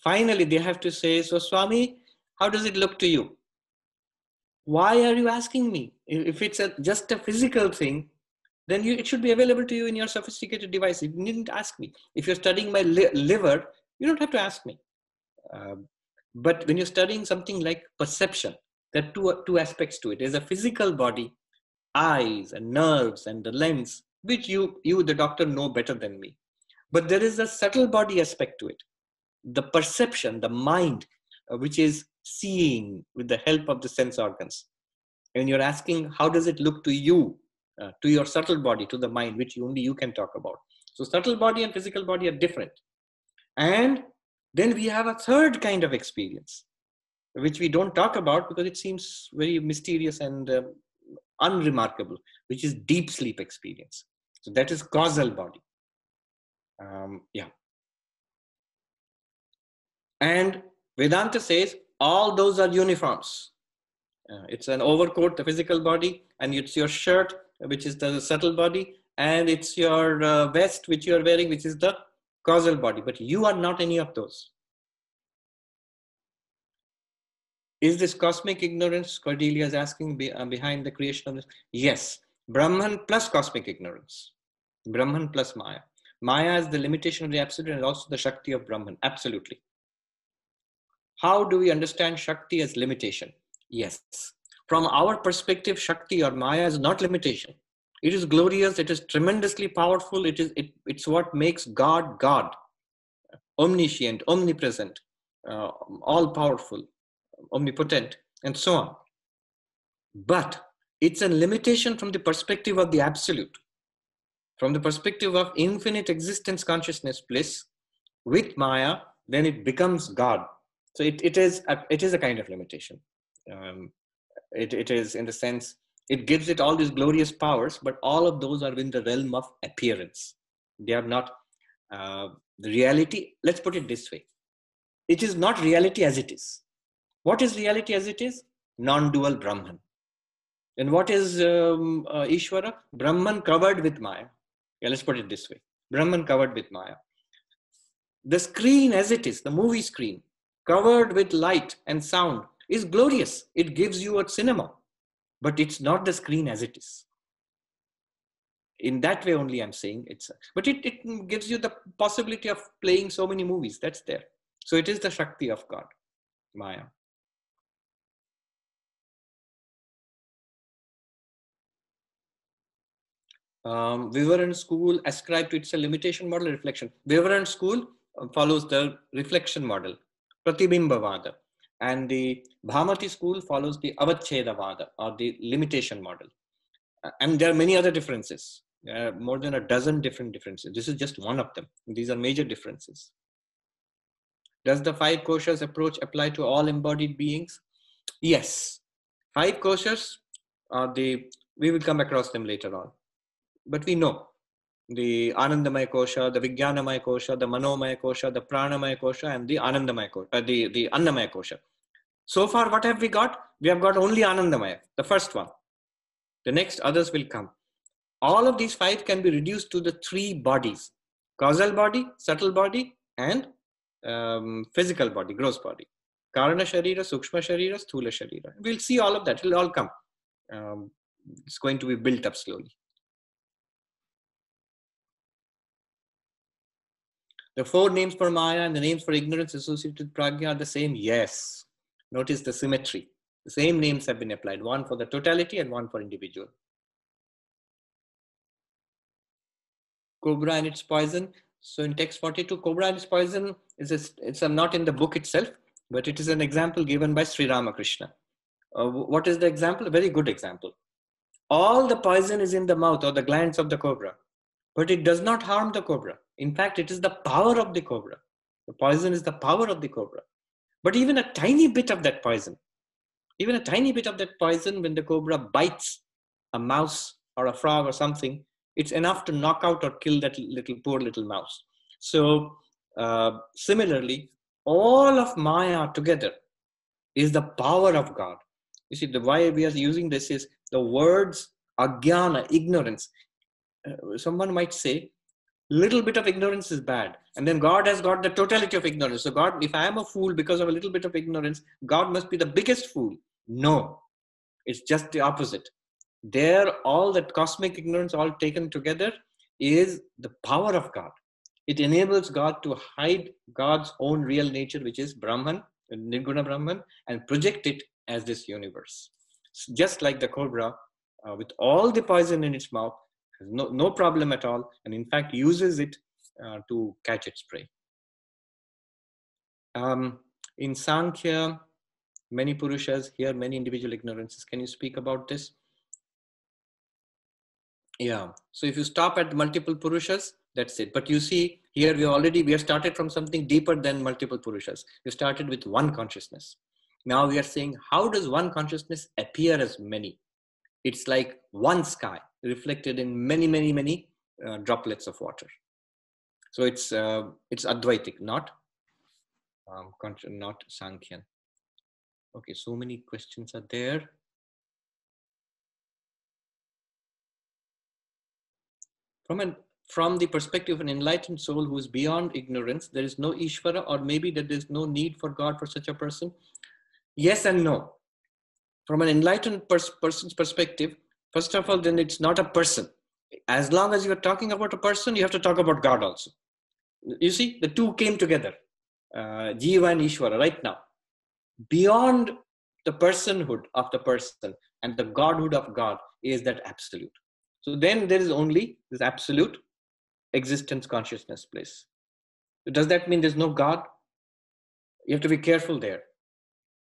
finally, 0.03 0.45
they 0.45 0.59
have 0.59 0.81
to 0.81 0.91
say, 0.91 1.23
So, 1.23 1.39
Swami, 1.39 1.99
how 2.39 2.49
does 2.49 2.65
it 2.65 2.77
look 2.77 2.99
to 3.01 3.07
you? 3.07 3.37
Why 4.65 5.05
are 5.05 5.15
you 5.15 5.29
asking 5.29 5.73
me? 5.73 5.95
If 6.07 6.43
it's 6.43 6.61
a, 6.61 6.73
just 6.81 7.11
a 7.13 7.19
physical 7.19 7.71
thing, 7.71 8.09
then 8.71 8.85
you, 8.85 8.95
it 8.95 9.07
should 9.07 9.23
be 9.23 9.33
available 9.33 9.65
to 9.65 9.75
you 9.75 9.87
in 9.87 9.97
your 9.97 10.07
sophisticated 10.07 10.71
device. 10.71 11.03
You 11.03 11.13
needn't 11.15 11.49
ask 11.49 11.79
me. 11.79 11.93
If 12.15 12.27
you're 12.27 12.37
studying 12.37 12.71
my 12.71 12.83
li- 12.83 13.11
liver, 13.15 13.65
you 13.99 14.07
don't 14.07 14.21
have 14.21 14.31
to 14.33 14.41
ask 14.41 14.65
me. 14.67 14.79
Uh, 15.53 15.77
but 16.35 16.67
when 16.67 16.77
you're 16.77 16.87
studying 16.87 17.25
something 17.25 17.61
like 17.61 17.83
perception, 17.99 18.55
there 18.93 19.05
are 19.05 19.13
two, 19.13 19.43
two 19.47 19.59
aspects 19.59 19.99
to 20.01 20.13
it. 20.13 20.19
There's 20.21 20.35
a 20.35 20.41
physical 20.41 20.93
body, 20.93 21.33
eyes 21.95 22.53
and 22.53 22.71
nerves 22.71 23.27
and 23.27 23.43
the 23.43 23.53
lens, 23.53 24.03
which 24.23 24.49
you, 24.49 24.81
you, 24.85 25.03
the 25.03 25.15
doctor, 25.15 25.47
know 25.47 25.69
better 25.69 25.95
than 25.95 26.21
me. 26.21 26.37
But 26.93 27.09
there 27.09 27.23
is 27.23 27.39
a 27.39 27.47
subtle 27.47 27.87
body 27.87 28.21
aspect 28.21 28.61
to 28.61 28.69
it. 28.69 28.83
The 29.45 29.63
perception, 29.63 30.41
the 30.41 30.49
mind, 30.49 31.07
uh, 31.53 31.57
which 31.57 31.79
is 31.79 32.05
seeing 32.23 33.05
with 33.15 33.29
the 33.29 33.39
help 33.39 33.69
of 33.69 33.81
the 33.81 33.89
sense 33.89 34.19
organs. 34.19 34.67
And 35.35 35.49
you're 35.49 35.63
asking, 35.63 36.11
how 36.11 36.29
does 36.29 36.47
it 36.47 36.61
look 36.61 36.85
to 36.85 36.93
you, 36.93 37.39
uh, 37.81 37.91
to 38.03 38.09
your 38.09 38.27
subtle 38.27 38.59
body, 38.59 38.87
to 38.87 38.99
the 38.99 39.09
mind, 39.09 39.37
which 39.37 39.59
only 39.59 39.81
you 39.81 39.95
can 39.95 40.13
talk 40.13 40.31
about. 40.37 40.57
So, 40.95 41.05
subtle 41.05 41.37
body 41.37 41.63
and 41.63 41.73
physical 41.73 42.05
body 42.05 42.29
are 42.29 42.33
different. 42.33 42.73
And 43.57 44.03
then 44.55 44.75
we 44.75 44.87
have 44.87 45.07
a 45.07 45.15
third 45.15 45.61
kind 45.61 45.85
of 45.85 45.93
experience, 45.93 46.65
which 47.35 47.61
we 47.61 47.69
don't 47.69 47.95
talk 47.95 48.17
about 48.17 48.49
because 48.49 48.67
it 48.67 48.77
seems 48.77 49.29
very 49.33 49.59
mysterious 49.59 50.21
and 50.21 50.51
uh, 50.51 50.63
unremarkable, 51.41 52.17
which 52.49 52.65
is 52.65 52.75
deep 52.75 53.11
sleep 53.11 53.41
experience. 53.41 54.05
So 54.43 54.51
that 54.55 54.71
is 54.71 54.83
causal 54.83 55.31
body. 55.31 55.61
Um, 56.81 57.23
yeah. 57.33 57.47
And 60.21 60.63
Vedanta 60.99 61.41
says 61.41 61.77
all 61.99 62.35
those 62.35 62.59
are 62.59 62.69
uniforms. 62.69 63.53
Uh, 64.31 64.45
it's 64.49 64.69
an 64.69 64.81
overcoat, 64.81 65.37
the 65.37 65.45
physical 65.45 65.81
body, 65.81 66.25
and 66.41 66.55
it's 66.55 66.77
your 66.77 66.89
shirt, 66.89 67.35
which 67.61 67.87
is 67.87 67.97
the 67.97 68.21
subtle 68.21 68.55
body, 68.55 68.97
and 69.19 69.49
it's 69.49 69.77
your 69.77 70.23
uh, 70.23 70.49
vest, 70.49 70.89
which 70.89 71.07
you 71.07 71.17
are 71.17 71.25
wearing, 71.25 71.49
which 71.49 71.67
is 71.67 71.77
the 71.79 71.97
causal 72.45 72.77
body. 72.77 73.03
But 73.05 73.21
you 73.21 73.45
are 73.45 73.57
not 73.57 73.81
any 73.81 73.99
of 73.99 74.15
those. 74.15 74.51
Is 77.81 77.97
this 77.97 78.13
cosmic 78.13 78.63
ignorance, 78.63 79.19
Cordelia 79.19 79.65
is 79.67 79.75
asking, 79.75 80.17
be, 80.17 80.33
uh, 80.33 80.45
behind 80.45 80.85
the 80.85 80.91
creation 80.91 81.31
of 81.31 81.37
this? 81.37 81.47
Yes, 81.73 82.19
Brahman 82.49 83.01
plus 83.09 83.29
cosmic 83.29 83.69
ignorance. 83.69 84.33
Brahman 84.87 85.29
plus 85.29 85.57
Maya. 85.57 85.81
Maya 86.21 86.59
is 86.59 86.69
the 86.69 86.79
limitation 86.79 87.25
of 87.25 87.33
the 87.33 87.39
absolute 87.39 87.73
and 87.73 87.85
also 87.85 88.07
the 88.11 88.19
Shakti 88.19 88.53
of 88.53 88.67
Brahman. 88.67 88.99
Absolutely. 89.03 89.61
How 91.17 91.45
do 91.45 91.59
we 91.59 91.71
understand 91.71 92.19
Shakti 92.19 92.61
as 92.61 92.77
limitation? 92.77 93.33
Yes. 93.71 94.01
From 94.71 94.87
our 94.87 95.17
perspective, 95.17 95.81
Shakti 95.81 96.23
or 96.23 96.31
Maya 96.31 96.65
is 96.65 96.79
not 96.79 97.01
limitation. 97.01 97.55
It 98.05 98.15
is 98.15 98.25
glorious, 98.25 98.79
it 98.79 98.89
is 98.89 99.01
tremendously 99.01 99.67
powerful, 99.67 100.25
it 100.25 100.39
is, 100.39 100.53
it, 100.57 100.71
it's 100.87 101.09
what 101.09 101.35
makes 101.35 101.65
God 101.65 102.21
God, 102.21 102.55
omniscient, 103.59 104.23
omnipresent, 104.29 105.01
uh, 105.51 105.71
all 106.03 106.31
powerful, 106.31 106.85
omnipotent, 107.53 108.17
and 108.45 108.57
so 108.57 108.75
on. 108.75 108.97
But 110.15 110.65
it's 111.01 111.23
a 111.23 111.29
limitation 111.29 111.99
from 111.99 112.13
the 112.13 112.21
perspective 112.21 112.79
of 112.79 112.93
the 112.93 113.01
absolute, 113.01 113.59
from 114.57 114.73
the 114.73 114.81
perspective 114.81 115.35
of 115.35 115.51
infinite 115.57 116.09
existence, 116.09 116.63
consciousness, 116.63 117.23
bliss. 117.29 117.65
With 118.25 118.57
Maya, 118.57 118.99
then 119.27 119.47
it 119.47 119.65
becomes 119.65 120.11
God. 120.11 120.47
So 120.95 121.03
it, 121.03 121.21
it 121.25 121.37
is 121.37 121.63
a, 121.67 121.83
it 121.91 122.05
is 122.05 122.15
a 122.15 122.19
kind 122.19 122.39
of 122.39 122.49
limitation. 122.49 123.01
Um, 123.51 123.91
it, 124.53 124.73
it 124.75 124.91
is 124.91 125.15
in 125.15 125.27
the 125.27 125.33
sense 125.33 125.77
it 126.09 126.27
gives 126.27 126.49
it 126.49 126.61
all 126.61 126.75
these 126.75 126.91
glorious 126.91 127.31
powers, 127.31 127.79
but 127.81 127.99
all 128.03 128.27
of 128.27 128.41
those 128.41 128.65
are 128.65 128.73
in 128.75 128.91
the 128.91 129.03
realm 129.05 129.33
of 129.35 129.45
appearance. 129.65 130.35
They 130.79 130.95
are 130.95 131.07
not 131.07 131.31
uh, 131.93 132.31
the 132.59 132.71
reality. 132.71 133.35
Let's 133.45 133.61
put 133.61 133.77
it 133.77 133.87
this 133.87 134.11
way: 134.11 134.25
it 135.09 135.23
is 135.23 135.37
not 135.37 135.61
reality 135.61 136.05
as 136.05 136.19
it 136.19 136.33
is 136.33 136.63
what 137.23 137.43
is 137.43 137.57
reality 137.57 137.95
as 137.95 138.07
it 138.07 138.21
is? 138.21 138.43
Non 138.79 139.13
dual 139.13 139.37
Brahman. 139.37 139.79
And 140.79 140.91
what 140.91 141.11
is 141.11 141.41
um, 141.43 142.07
uh, 142.09 142.25
Ishvara? 142.25 142.73
Brahman 142.95 143.43
covered 143.43 143.83
with 143.83 144.01
Maya. 144.01 144.27
Yeah, 144.81 144.89
let's 144.89 145.03
put 145.03 145.19
it 145.19 145.29
this 145.29 145.51
way 145.51 145.61
Brahman 145.91 146.25
covered 146.25 146.55
with 146.55 146.71
Maya. 146.73 146.95
The 148.25 148.39
screen 148.39 148.93
as 148.93 149.11
it 149.11 149.27
is, 149.27 149.43
the 149.43 149.51
movie 149.51 149.83
screen, 149.83 150.23
covered 150.67 151.13
with 151.13 151.33
light 151.33 151.77
and 151.87 152.03
sound, 152.03 152.45
is 152.71 152.85
glorious. 152.85 153.45
It 153.55 153.75
gives 153.75 154.03
you 154.03 154.21
a 154.21 154.29
cinema, 154.29 154.73
but 155.43 155.61
it's 155.61 155.81
not 155.81 156.05
the 156.05 156.13
screen 156.13 156.49
as 156.49 156.63
it 156.63 156.77
is. 156.77 157.05
In 158.79 159.01
that 159.03 159.27
way, 159.27 159.35
only 159.35 159.61
I'm 159.63 159.73
saying 159.73 160.05
it's, 160.07 160.31
but 160.55 160.67
it, 160.67 160.87
it 160.87 161.29
gives 161.29 161.51
you 161.51 161.59
the 161.59 161.73
possibility 161.99 162.49
of 162.49 162.63
playing 162.83 163.11
so 163.11 163.27
many 163.27 163.45
movies. 163.45 163.79
That's 163.79 164.01
there. 164.03 164.25
So 164.65 164.77
it 164.77 164.89
is 164.89 165.01
the 165.01 165.11
Shakti 165.11 165.51
of 165.51 165.69
God, 165.69 165.85
Maya. 166.55 166.85
um, 173.65 174.13
Vivaran 174.13 174.55
school 174.57 175.01
ascribed 175.05 175.51
to 175.51 175.57
its 175.57 175.75
a 175.75 175.79
limitation 175.79 176.29
model 176.29 176.51
reflection. 176.51 176.91
Vivaran 177.09 177.47
school 177.47 177.89
uh, 178.21 178.27
follows 178.29 178.69
the 178.69 178.99
reflection 179.13 179.65
model, 179.65 179.97
Pratibimbavada. 180.47 181.33
And 181.81 182.09
the 182.09 182.45
Bhamati 182.67 183.09
school 183.09 183.41
follows 183.41 183.79
the 183.81 183.95
Avachedavada 183.99 184.87
or 184.99 185.17
the 185.19 185.37
limitation 185.41 186.03
model. 186.03 186.29
And 187.21 187.39
there 187.39 187.51
are 187.51 187.55
many 187.55 187.77
other 187.77 187.91
differences. 187.91 188.63
More 189.19 189.39
than 189.39 189.55
a 189.55 189.61
dozen 189.61 190.01
different 190.01 190.33
differences. 190.33 190.73
This 190.75 190.89
is 190.89 190.95
just 190.95 191.19
one 191.19 191.41
of 191.41 191.53
them. 191.55 191.67
These 191.87 192.11
are 192.11 192.17
major 192.17 192.45
differences. 192.45 193.13
Does 194.65 194.83
the 194.83 194.93
five 194.93 195.21
koshas 195.21 195.63
approach 195.63 195.99
apply 196.03 196.31
to 196.31 196.45
all 196.45 196.69
embodied 196.69 197.17
beings? 197.17 197.61
Yes. 198.21 198.81
Five 199.33 199.61
koshas 199.61 200.17
are 200.71 200.93
the, 200.93 201.25
we 201.57 201.71
will 201.71 201.81
come 201.81 202.01
across 202.01 202.31
them 202.31 202.45
later 202.45 202.77
on 202.77 202.91
but 203.67 203.85
we 203.87 203.95
know 203.95 204.27
the 204.91 205.33
Anandamaya 205.37 205.89
Kosha, 205.89 206.33
the 206.33 206.41
Vijnanamaya 206.41 207.01
Kosha, 207.03 207.39
the 207.39 207.47
Manomaya 207.47 207.97
Kosha, 208.01 208.33
the 208.33 208.41
Pranamaya 208.41 208.99
Kosha, 209.01 209.35
and 209.35 209.49
the 209.49 209.57
Anandamaya 209.57 210.11
Kosha, 210.11 210.27
uh, 210.33 210.41
the, 210.41 210.69
the 210.69 210.89
Annamaya 210.93 211.31
Kosha. 211.31 211.59
So 212.27 212.47
far, 212.49 212.69
what 212.71 212.85
have 212.85 213.01
we 213.01 213.09
got? 213.09 213.39
We 213.61 213.69
have 213.69 213.81
got 213.81 213.97
only 213.97 214.23
Anandamaya, 214.23 214.79
the 214.97 215.05
first 215.05 215.35
one. 215.35 215.47
The 216.45 216.53
next 216.53 216.81
others 216.81 217.13
will 217.13 217.25
come. 217.25 217.51
All 218.21 218.47
of 218.49 218.59
these 218.59 218.75
five 218.75 219.05
can 219.05 219.23
be 219.23 219.31
reduced 219.31 219.71
to 219.73 219.81
the 219.81 219.93
three 220.05 220.35
bodies 220.35 220.91
causal 221.39 221.73
body, 221.73 222.07
subtle 222.19 222.53
body, 222.53 222.95
and 223.17 223.47
um, 224.05 224.65
physical 224.75 225.09
body, 225.09 225.33
gross 225.33 225.57
body. 225.57 225.87
Karana 226.37 226.67
Sharira, 226.73 227.01
Sukshma 227.01 227.41
Sharira, 227.41 227.83
Sthula 227.83 228.09
Sharira. 228.09 228.53
We'll 228.61 228.79
see 228.79 228.99
all 228.99 229.17
of 229.17 229.25
that. 229.25 229.39
It 229.39 229.45
will 229.45 229.57
all 229.57 229.71
come. 229.71 229.89
Um, 230.53 230.91
it's 231.47 231.59
going 231.59 231.79
to 231.79 231.87
be 231.87 231.97
built 231.97 232.27
up 232.27 232.37
slowly. 232.37 232.71
The 237.57 237.65
four 237.65 237.91
names 237.91 238.15
for 238.15 238.31
Maya 238.31 238.61
and 238.61 238.75
the 238.75 238.81
names 238.81 239.03
for 239.03 239.13
ignorance 239.13 239.55
associated 239.55 239.99
with 239.99 240.15
Pragya 240.15 240.51
are 240.51 240.55
the 240.55 240.67
same? 240.67 240.95
Yes. 240.95 241.65
Notice 242.13 242.41
the 242.43 242.53
symmetry. 242.53 243.09
The 243.45 243.51
same 243.51 243.81
names 243.81 244.07
have 244.07 244.19
been 244.19 244.33
applied, 244.33 244.63
one 244.63 244.85
for 244.85 244.97
the 244.97 245.07
totality 245.07 245.59
and 245.59 245.71
one 245.71 245.89
for 245.89 246.01
individual. 246.01 246.49
Cobra 250.23 250.55
and 250.55 250.67
its 250.67 250.83
poison. 250.83 251.29
So 251.61 251.83
in 251.83 251.95
text 251.95 252.21
42, 252.21 252.59
Cobra 252.59 252.87
and 252.87 252.97
its 252.97 253.07
poison 253.07 253.55
is 253.79 253.91
a, 253.91 254.27
it's 254.27 254.43
a, 254.43 254.49
not 254.49 254.75
in 254.75 254.85
the 254.85 254.93
book 254.93 255.17
itself, 255.17 255.51
but 255.91 256.09
it 256.09 256.21
is 256.21 256.29
an 256.29 256.41
example 256.41 256.85
given 256.85 257.15
by 257.15 257.25
Sri 257.25 257.49
Ramakrishna. 257.49 258.13
Uh, 258.77 258.87
what 258.87 259.27
is 259.27 259.39
the 259.39 259.47
example? 259.47 259.87
A 259.87 259.91
very 259.91 260.09
good 260.09 260.29
example. 260.29 260.77
All 261.49 261.87
the 261.87 261.97
poison 261.97 262.41
is 262.41 262.55
in 262.55 262.67
the 262.67 262.77
mouth 262.77 263.03
or 263.03 263.13
the 263.13 263.23
glands 263.23 263.59
of 263.59 263.69
the 263.69 263.77
cobra, 263.77 264.15
but 264.81 264.91
it 264.91 265.05
does 265.05 265.21
not 265.21 265.43
harm 265.43 265.73
the 265.73 265.83
cobra. 265.83 266.15
In 266.39 266.55
fact, 266.55 266.79
it 266.79 266.91
is 266.91 267.03
the 267.03 267.17
power 267.31 267.61
of 267.61 267.75
the 267.75 267.83
cobra. 267.83 268.17
The 268.67 268.73
poison 268.73 269.13
is 269.13 269.23
the 269.23 269.33
power 269.33 269.67
of 269.69 269.83
the 269.83 269.89
cobra. 269.89 270.23
But 270.83 270.97
even 270.97 271.19
a 271.19 271.33
tiny 271.35 271.69
bit 271.69 271.91
of 271.91 272.03
that 272.05 272.23
poison, 272.23 272.57
even 273.39 273.57
a 273.57 273.63
tiny 273.63 273.93
bit 273.93 274.07
of 274.07 274.17
that 274.17 274.39
poison, 274.39 274.81
when 274.81 274.95
the 274.95 275.03
cobra 275.03 275.37
bites 275.37 276.05
a 276.55 276.59
mouse 276.59 277.17
or 277.37 277.49
a 277.49 277.53
frog 277.53 277.85
or 277.85 277.93
something, 277.93 278.43
it's 278.75 278.93
enough 278.93 279.27
to 279.27 279.33
knock 279.33 279.61
out 279.65 279.85
or 279.85 279.91
kill 279.99 280.19
that 280.21 280.39
little 280.39 280.77
poor 280.83 280.99
little 280.99 281.27
mouse. 281.27 281.65
So, 281.99 282.57
uh, 282.97 283.33
similarly, 283.55 284.31
all 284.65 285.19
of 285.19 285.37
Maya 285.37 285.89
together 285.93 286.33
is 287.15 287.33
the 287.33 287.43
power 287.43 287.95
of 287.95 288.15
God. 288.15 288.39
You 288.89 288.97
see, 288.97 289.13
the 289.13 289.21
why 289.21 289.51
we 289.51 289.67
are 289.67 289.77
using 289.91 290.09
this 290.09 290.31
is 290.31 290.49
the 290.73 290.81
words 290.81 291.49
Agyana, 291.79 292.47
ignorance. 292.51 293.11
Uh, 293.89 294.17
someone 294.19 294.53
might 294.53 294.73
say, 294.73 295.11
little 295.71 296.03
bit 296.03 296.17
of 296.17 296.27
ignorance 296.27 296.73
is 296.73 296.81
bad. 296.81 297.17
And 297.37 297.47
then 297.47 297.59
God 297.59 297.87
has 297.87 298.01
got 298.01 298.23
the 298.23 298.31
totality 298.31 298.77
of 298.77 298.85
ignorance. 298.85 299.23
So, 299.23 299.31
God, 299.31 299.63
if 299.63 299.75
I 299.75 299.87
am 299.87 299.99
a 299.99 300.05
fool 300.05 300.35
because 300.35 300.61
of 300.61 300.69
a 300.69 300.73
little 300.73 300.91
bit 300.91 301.05
of 301.05 301.15
ignorance, 301.15 301.63
God 301.87 302.13
must 302.13 302.29
be 302.29 302.37
the 302.37 302.47
biggest 302.47 302.89
fool. 302.89 303.17
No, 303.47 304.01
it's 304.67 304.83
just 304.83 305.11
the 305.13 305.21
opposite. 305.21 305.69
There, 306.23 306.69
all 306.85 307.13
that 307.13 307.33
cosmic 307.33 307.79
ignorance, 307.79 308.15
all 308.15 308.33
taken 308.33 308.69
together, 308.69 309.13
is 309.59 310.03
the 310.19 310.31
power 310.45 310.75
of 310.75 310.93
God. 310.93 311.11
It 311.67 311.81
enables 311.81 312.31
God 312.31 312.63
to 312.65 312.77
hide 312.97 313.31
God's 313.55 313.93
own 314.01 314.23
real 314.23 314.51
nature, 314.51 314.81
which 314.81 314.99
is 314.99 315.15
Brahman, 315.15 315.63
Nirguna 315.93 316.45
Brahman, 316.45 316.83
and 317.09 317.27
project 317.27 317.67
it 317.67 317.83
as 318.09 318.25
this 318.25 318.49
universe. 318.49 319.11
Just 319.75 320.03
like 320.03 320.21
the 320.21 320.29
cobra, 320.29 320.75
uh, 321.27 321.35
with 321.37 321.53
all 321.59 321.93
the 321.93 322.03
poison 322.03 322.45
in 322.45 322.55
its 322.55 322.73
mouth, 322.73 322.95
no, 323.41 323.69
no 323.69 323.91
problem 323.91 324.33
at 324.33 324.45
all, 324.45 324.71
and 324.85 324.95
in 324.95 325.05
fact 325.07 325.35
uses 325.35 325.79
it 325.79 325.97
uh, 326.45 326.59
to 326.69 326.97
catch 327.05 327.27
its 327.27 327.43
prey. 327.43 327.69
Um, 329.75 330.19
in 330.59 330.75
Sankhya, 330.75 331.61
many 332.31 332.55
Purushas, 332.55 333.11
here 333.17 333.33
many 333.33 333.57
individual 333.57 333.93
ignorances. 333.93 334.45
Can 334.45 334.61
you 334.61 334.67
speak 334.67 334.97
about 334.97 335.29
this? 335.29 335.53
Yeah. 337.99 338.29
So 338.53 338.67
if 338.67 338.77
you 338.77 338.85
stop 338.85 339.19
at 339.19 339.35
multiple 339.35 339.75
Purushas, 339.75 340.33
that's 340.55 340.81
it. 340.81 340.93
But 340.93 341.09
you 341.09 341.21
see, 341.21 341.61
here 341.73 341.95
we 341.95 342.05
already 342.05 342.43
we 342.43 342.53
have 342.53 342.61
started 342.61 342.97
from 342.97 343.11
something 343.11 343.47
deeper 343.47 343.77
than 343.77 344.03
multiple 344.03 344.39
Purushas. 344.39 344.85
We 345.05 345.11
started 345.11 345.49
with 345.49 345.67
one 345.67 345.95
consciousness. 345.95 346.57
Now 347.07 347.27
we 347.27 347.39
are 347.39 347.45
saying, 347.45 347.77
how 347.91 348.09
does 348.09 348.29
one 348.29 348.51
consciousness 348.51 349.09
appear 349.19 349.61
as 349.61 349.79
many? 349.79 350.19
It's 350.85 351.07
like 351.09 351.41
one 351.51 351.85
sky 351.85 352.19
reflected 352.43 352.99
in 352.99 353.27
many, 353.27 353.47
many, 353.47 353.73
many 353.73 354.09
uh, 354.47 354.59
droplets 354.59 355.07
of 355.07 355.21
water. 355.21 355.47
So 356.53 356.65
it's 356.65 356.91
uh, 356.93 357.25
it's 357.51 357.65
Advaitic, 357.65 358.21
not 358.21 358.51
um, 359.71 359.93
not 360.29 360.65
Sankhyan. 360.69 361.23
Okay, 362.37 362.55
so 362.55 362.77
many 362.77 362.99
questions 363.07 363.53
are 363.55 363.65
there. 363.71 364.11
From 369.27 369.41
an 369.41 369.57
from 369.89 370.19
the 370.19 370.27
perspective 370.27 370.77
of 370.77 370.81
an 370.81 370.89
enlightened 370.89 371.41
soul 371.41 371.65
who 371.65 371.77
is 371.77 371.89
beyond 371.89 372.31
ignorance, 372.35 372.89
there 372.89 373.03
is 373.03 373.19
no 373.19 373.33
Ishvara, 373.33 373.85
or 373.89 373.99
maybe 373.99 374.31
that 374.31 374.49
there's 374.49 374.71
no 374.71 374.85
need 374.87 375.17
for 375.19 375.31
God 375.31 375.59
for 375.59 375.67
such 375.67 375.89
a 375.89 375.95
person. 375.95 376.33
Yes 377.17 377.45
and 377.45 377.65
no. 377.65 377.95
From 378.91 379.03
an 379.03 379.09
enlightened 379.09 379.69
pers- 379.69 379.93
person's 380.03 380.35
perspective, 380.35 380.97
first 381.33 381.55
of 381.55 381.71
all, 381.71 381.79
then 381.79 381.97
it's 381.97 382.19
not 382.19 382.41
a 382.41 382.45
person. 382.45 382.89
As 383.47 383.71
long 383.71 383.95
as 383.95 384.05
you're 384.05 384.17
talking 384.17 384.51
about 384.51 384.75
a 384.75 384.77
person, 384.77 385.15
you 385.15 385.23
have 385.23 385.31
to 385.31 385.39
talk 385.39 385.59
about 385.59 385.81
God 385.81 386.03
also. 386.03 386.33
You 387.21 387.31
see, 387.31 387.61
the 387.63 387.69
two 387.69 387.95
came 387.95 388.19
together, 388.19 388.53
uh, 389.15 389.55
Jiva 389.63 389.93
and 389.93 390.01
Ishvara, 390.01 390.41
right 390.41 390.61
now. 390.65 390.79
Beyond 391.69 392.33
the 392.85 392.93
personhood 392.93 393.67
of 393.75 393.89
the 393.93 394.01
person 394.01 394.55
and 394.83 394.97
the 394.97 395.05
Godhood 395.05 395.55
of 395.55 395.73
God 395.73 395.99
is 396.25 396.43
that 396.43 396.61
absolute. 396.65 397.13
So 397.61 397.77
then 397.77 398.09
there 398.09 398.21
is 398.21 398.33
only 398.33 398.79
this 398.91 399.03
absolute 399.03 399.57
existence 400.33 400.89
consciousness 400.89 401.45
place. 401.45 401.87
Does 402.73 402.89
that 402.89 403.07
mean 403.07 403.21
there's 403.21 403.37
no 403.37 403.51
God? 403.51 403.85
You 405.07 405.15
have 405.15 405.23
to 405.23 405.29
be 405.29 405.39
careful 405.39 405.79
there. 405.79 406.03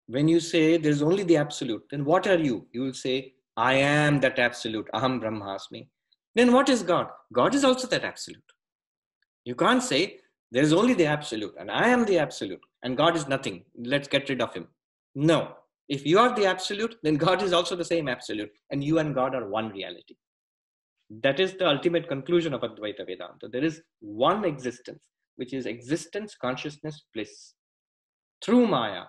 When 0.08 0.26
you 0.26 0.40
say 0.40 0.78
there's 0.78 1.02
only 1.02 1.22
the 1.22 1.36
absolute, 1.36 1.84
then 1.90 2.04
what 2.04 2.26
are 2.26 2.38
you? 2.38 2.66
You 2.72 2.82
will 2.82 2.94
say, 2.94 3.34
I 3.56 3.74
am 3.74 4.20
that 4.20 4.38
absolute. 4.38 4.88
Aham 4.94 5.20
Brahmasmi. 5.20 5.86
Then 6.34 6.52
what 6.52 6.68
is 6.68 6.82
God? 6.82 7.08
God 7.32 7.54
is 7.54 7.64
also 7.64 7.86
that 7.88 8.04
absolute. 8.04 8.42
You 9.44 9.54
can't 9.54 9.82
say 9.82 10.20
there 10.50 10.62
is 10.62 10.72
only 10.72 10.94
the 10.94 11.06
absolute 11.06 11.54
and 11.58 11.70
I 11.70 11.88
am 11.88 12.04
the 12.04 12.18
absolute 12.18 12.60
and 12.82 12.96
God 12.96 13.16
is 13.16 13.28
nothing. 13.28 13.64
Let's 13.76 14.08
get 14.08 14.28
rid 14.28 14.40
of 14.40 14.54
him. 14.54 14.68
No. 15.14 15.54
If 15.88 16.06
you 16.06 16.18
are 16.18 16.34
the 16.34 16.46
absolute, 16.46 16.96
then 17.02 17.16
God 17.16 17.42
is 17.42 17.52
also 17.52 17.74
the 17.76 17.84
same 17.84 18.08
absolute 18.08 18.50
and 18.70 18.84
you 18.84 18.98
and 18.98 19.14
God 19.14 19.34
are 19.34 19.48
one 19.48 19.70
reality. 19.70 20.16
That 21.22 21.40
is 21.40 21.54
the 21.54 21.66
ultimate 21.66 22.08
conclusion 22.08 22.54
of 22.54 22.60
Advaita 22.60 23.06
Vedanta. 23.06 23.48
There 23.50 23.64
is 23.64 23.82
one 24.00 24.44
existence, 24.44 25.02
which 25.36 25.52
is 25.52 25.66
existence, 25.66 26.36
consciousness, 26.40 27.04
bliss. 27.14 27.54
Through 28.44 28.66
Maya, 28.66 29.04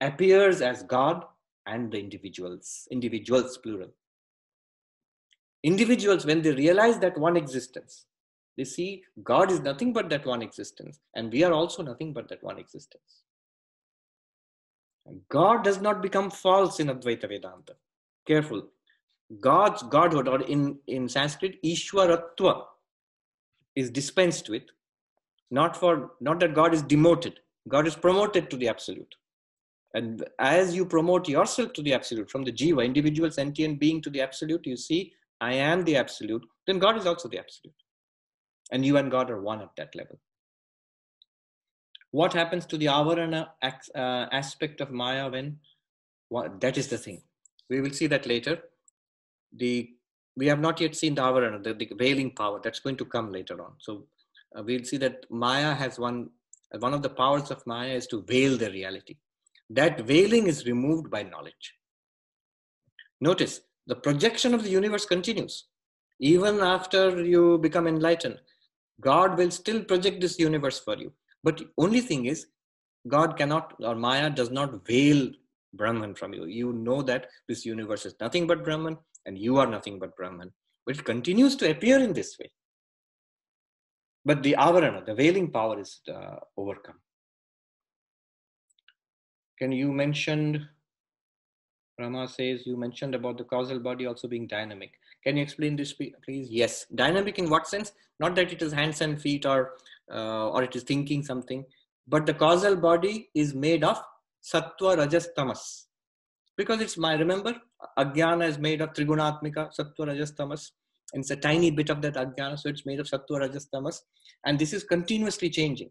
appears 0.00 0.60
as 0.60 0.82
God 0.82 1.24
and 1.66 1.90
the 1.92 1.98
individuals, 1.98 2.88
individuals 2.90 3.58
plural. 3.58 3.90
Individuals, 5.62 6.24
when 6.24 6.42
they 6.42 6.52
realize 6.52 6.98
that 7.00 7.18
one 7.18 7.36
existence, 7.36 8.06
they 8.56 8.64
see 8.64 9.04
God 9.22 9.50
is 9.50 9.60
nothing 9.60 9.92
but 9.92 10.08
that 10.08 10.26
one 10.26 10.42
existence, 10.42 11.00
and 11.14 11.30
we 11.32 11.44
are 11.44 11.52
also 11.52 11.82
nothing 11.82 12.12
but 12.12 12.28
that 12.28 12.42
one 12.42 12.58
existence. 12.58 13.22
God 15.28 15.64
does 15.64 15.80
not 15.80 16.02
become 16.02 16.30
false 16.30 16.80
in 16.80 16.88
Advaita 16.88 17.28
Vedanta. 17.28 17.74
Careful. 18.26 18.68
God's 19.40 19.82
godhood, 19.84 20.28
or 20.28 20.42
in, 20.42 20.78
in 20.86 21.08
Sanskrit, 21.08 21.62
Ishwaratva, 21.62 22.64
is 23.76 23.90
dispensed 23.90 24.48
with, 24.48 24.64
not 25.50 25.76
for 25.76 26.12
not 26.20 26.40
that 26.40 26.54
God 26.54 26.74
is 26.74 26.82
demoted, 26.82 27.40
God 27.68 27.86
is 27.86 27.94
promoted 27.94 28.50
to 28.50 28.56
the 28.56 28.68
absolute. 28.68 29.14
And 29.94 30.24
as 30.38 30.74
you 30.74 30.86
promote 30.86 31.28
yourself 31.28 31.72
to 31.72 31.82
the 31.82 31.94
absolute, 31.94 32.30
from 32.30 32.44
the 32.44 32.52
jiva, 32.52 32.84
individual 32.84 33.30
sentient 33.30 33.80
being 33.80 34.00
to 34.02 34.10
the 34.10 34.20
absolute, 34.20 34.66
you 34.66 34.76
see, 34.76 35.12
I 35.40 35.54
am 35.54 35.84
the 35.84 35.96
absolute, 35.96 36.46
then 36.66 36.78
God 36.78 36.96
is 36.96 37.06
also 37.06 37.28
the 37.28 37.38
absolute. 37.38 37.74
And 38.70 38.84
you 38.86 38.98
and 38.98 39.10
God 39.10 39.30
are 39.30 39.40
one 39.40 39.62
at 39.62 39.74
that 39.76 39.94
level. 39.96 40.20
What 42.12 42.32
happens 42.32 42.66
to 42.66 42.76
the 42.76 42.86
avarana 42.86 43.48
uh, 43.62 43.98
aspect 44.32 44.80
of 44.80 44.90
Maya 44.90 45.28
when? 45.28 45.58
That 46.60 46.78
is 46.78 46.88
the 46.88 46.98
thing. 46.98 47.22
We 47.68 47.80
will 47.80 47.90
see 47.90 48.06
that 48.08 48.26
later 48.26 48.62
the 49.52 49.90
we 50.36 50.46
have 50.46 50.60
not 50.60 50.80
yet 50.80 50.94
seen 50.94 51.14
the 51.14 51.22
avarana, 51.22 51.62
the, 51.62 51.74
the 51.74 51.90
veiling 51.98 52.30
power. 52.30 52.60
That's 52.62 52.80
going 52.80 52.96
to 52.96 53.04
come 53.04 53.32
later 53.32 53.60
on. 53.62 53.72
So 53.78 54.06
uh, 54.56 54.62
we'll 54.62 54.84
see 54.84 54.96
that 54.98 55.24
Maya 55.30 55.74
has 55.74 55.98
one 55.98 56.30
one 56.78 56.94
of 56.94 57.02
the 57.02 57.10
powers 57.10 57.50
of 57.50 57.66
Maya 57.66 57.94
is 57.94 58.06
to 58.08 58.22
veil 58.22 58.56
the 58.56 58.70
reality. 58.70 59.16
That 59.70 60.00
veiling 60.00 60.48
is 60.48 60.66
removed 60.66 61.10
by 61.10 61.22
knowledge. 61.22 61.74
Notice 63.20 63.60
the 63.86 63.94
projection 63.94 64.52
of 64.52 64.62
the 64.64 64.70
universe 64.70 65.06
continues. 65.06 65.66
Even 66.18 66.60
after 66.60 67.24
you 67.24 67.58
become 67.58 67.86
enlightened, 67.86 68.40
God 69.00 69.38
will 69.38 69.50
still 69.50 69.82
project 69.84 70.20
this 70.20 70.38
universe 70.38 70.78
for 70.78 70.96
you. 70.96 71.12
But 71.42 71.62
only 71.78 72.00
thing 72.00 72.26
is, 72.26 72.46
God 73.08 73.36
cannot, 73.36 73.74
or 73.80 73.94
Maya 73.94 74.28
does 74.28 74.50
not 74.50 74.86
veil 74.86 75.30
Brahman 75.72 76.14
from 76.14 76.34
you. 76.34 76.44
You 76.46 76.72
know 76.72 77.00
that 77.02 77.28
this 77.48 77.64
universe 77.64 78.04
is 78.04 78.14
nothing 78.20 78.46
but 78.46 78.64
Brahman 78.64 78.98
and 79.24 79.38
you 79.38 79.56
are 79.58 79.66
nothing 79.66 79.98
but 79.98 80.16
Brahman. 80.16 80.52
But 80.84 80.98
it 80.98 81.04
continues 81.04 81.56
to 81.56 81.70
appear 81.70 81.98
in 81.98 82.12
this 82.12 82.36
way. 82.38 82.50
But 84.24 84.42
the 84.42 84.56
avarana, 84.58 85.06
the 85.06 85.14
veiling 85.14 85.50
power 85.50 85.80
is 85.80 86.00
uh, 86.12 86.36
overcome. 86.56 86.98
Can 89.60 89.72
you 89.72 89.92
mentioned, 89.92 90.66
Rama 91.98 92.26
says, 92.28 92.66
you 92.66 92.76
mentioned 92.76 93.14
about 93.14 93.36
the 93.36 93.44
causal 93.44 93.78
body 93.78 94.06
also 94.06 94.26
being 94.26 94.46
dynamic. 94.46 94.92
Can 95.22 95.36
you 95.36 95.42
explain 95.42 95.76
this, 95.76 95.92
please? 95.92 96.48
Yes. 96.48 96.86
Dynamic 96.94 97.38
in 97.38 97.50
what 97.50 97.66
sense? 97.66 97.92
Not 98.18 98.34
that 98.36 98.52
it 98.52 98.62
is 98.62 98.72
hands 98.72 99.02
and 99.02 99.20
feet 99.20 99.44
or, 99.44 99.72
uh, 100.10 100.48
or 100.48 100.62
it 100.62 100.74
is 100.74 100.82
thinking 100.82 101.22
something, 101.22 101.64
but 102.08 102.24
the 102.24 102.32
causal 102.32 102.74
body 102.74 103.28
is 103.34 103.52
made 103.54 103.84
of 103.84 104.02
sattva, 104.42 104.96
rajas, 104.96 105.28
tamas. 105.36 105.88
Because 106.56 106.80
it's 106.80 106.96
my, 106.96 107.14
remember, 107.14 107.54
Ajnana 107.98 108.46
is 108.46 108.58
made 108.58 108.80
of 108.80 108.92
Trigunatmika, 108.92 109.74
Sattva, 109.74 110.08
Rajas, 110.08 110.32
Tamas. 110.32 110.72
And 111.12 111.22
it's 111.22 111.30
a 111.30 111.36
tiny 111.36 111.70
bit 111.70 111.90
of 111.90 112.02
that 112.02 112.14
Ajnana, 112.14 112.58
so 112.58 112.68
it's 112.68 112.84
made 112.86 113.00
of 113.00 113.06
Sattva, 113.06 113.40
Rajas, 113.40 113.66
Tamas. 113.66 114.02
And 114.44 114.58
this 114.58 114.72
is 114.72 114.84
continuously 114.84 115.50
changing. 115.50 115.90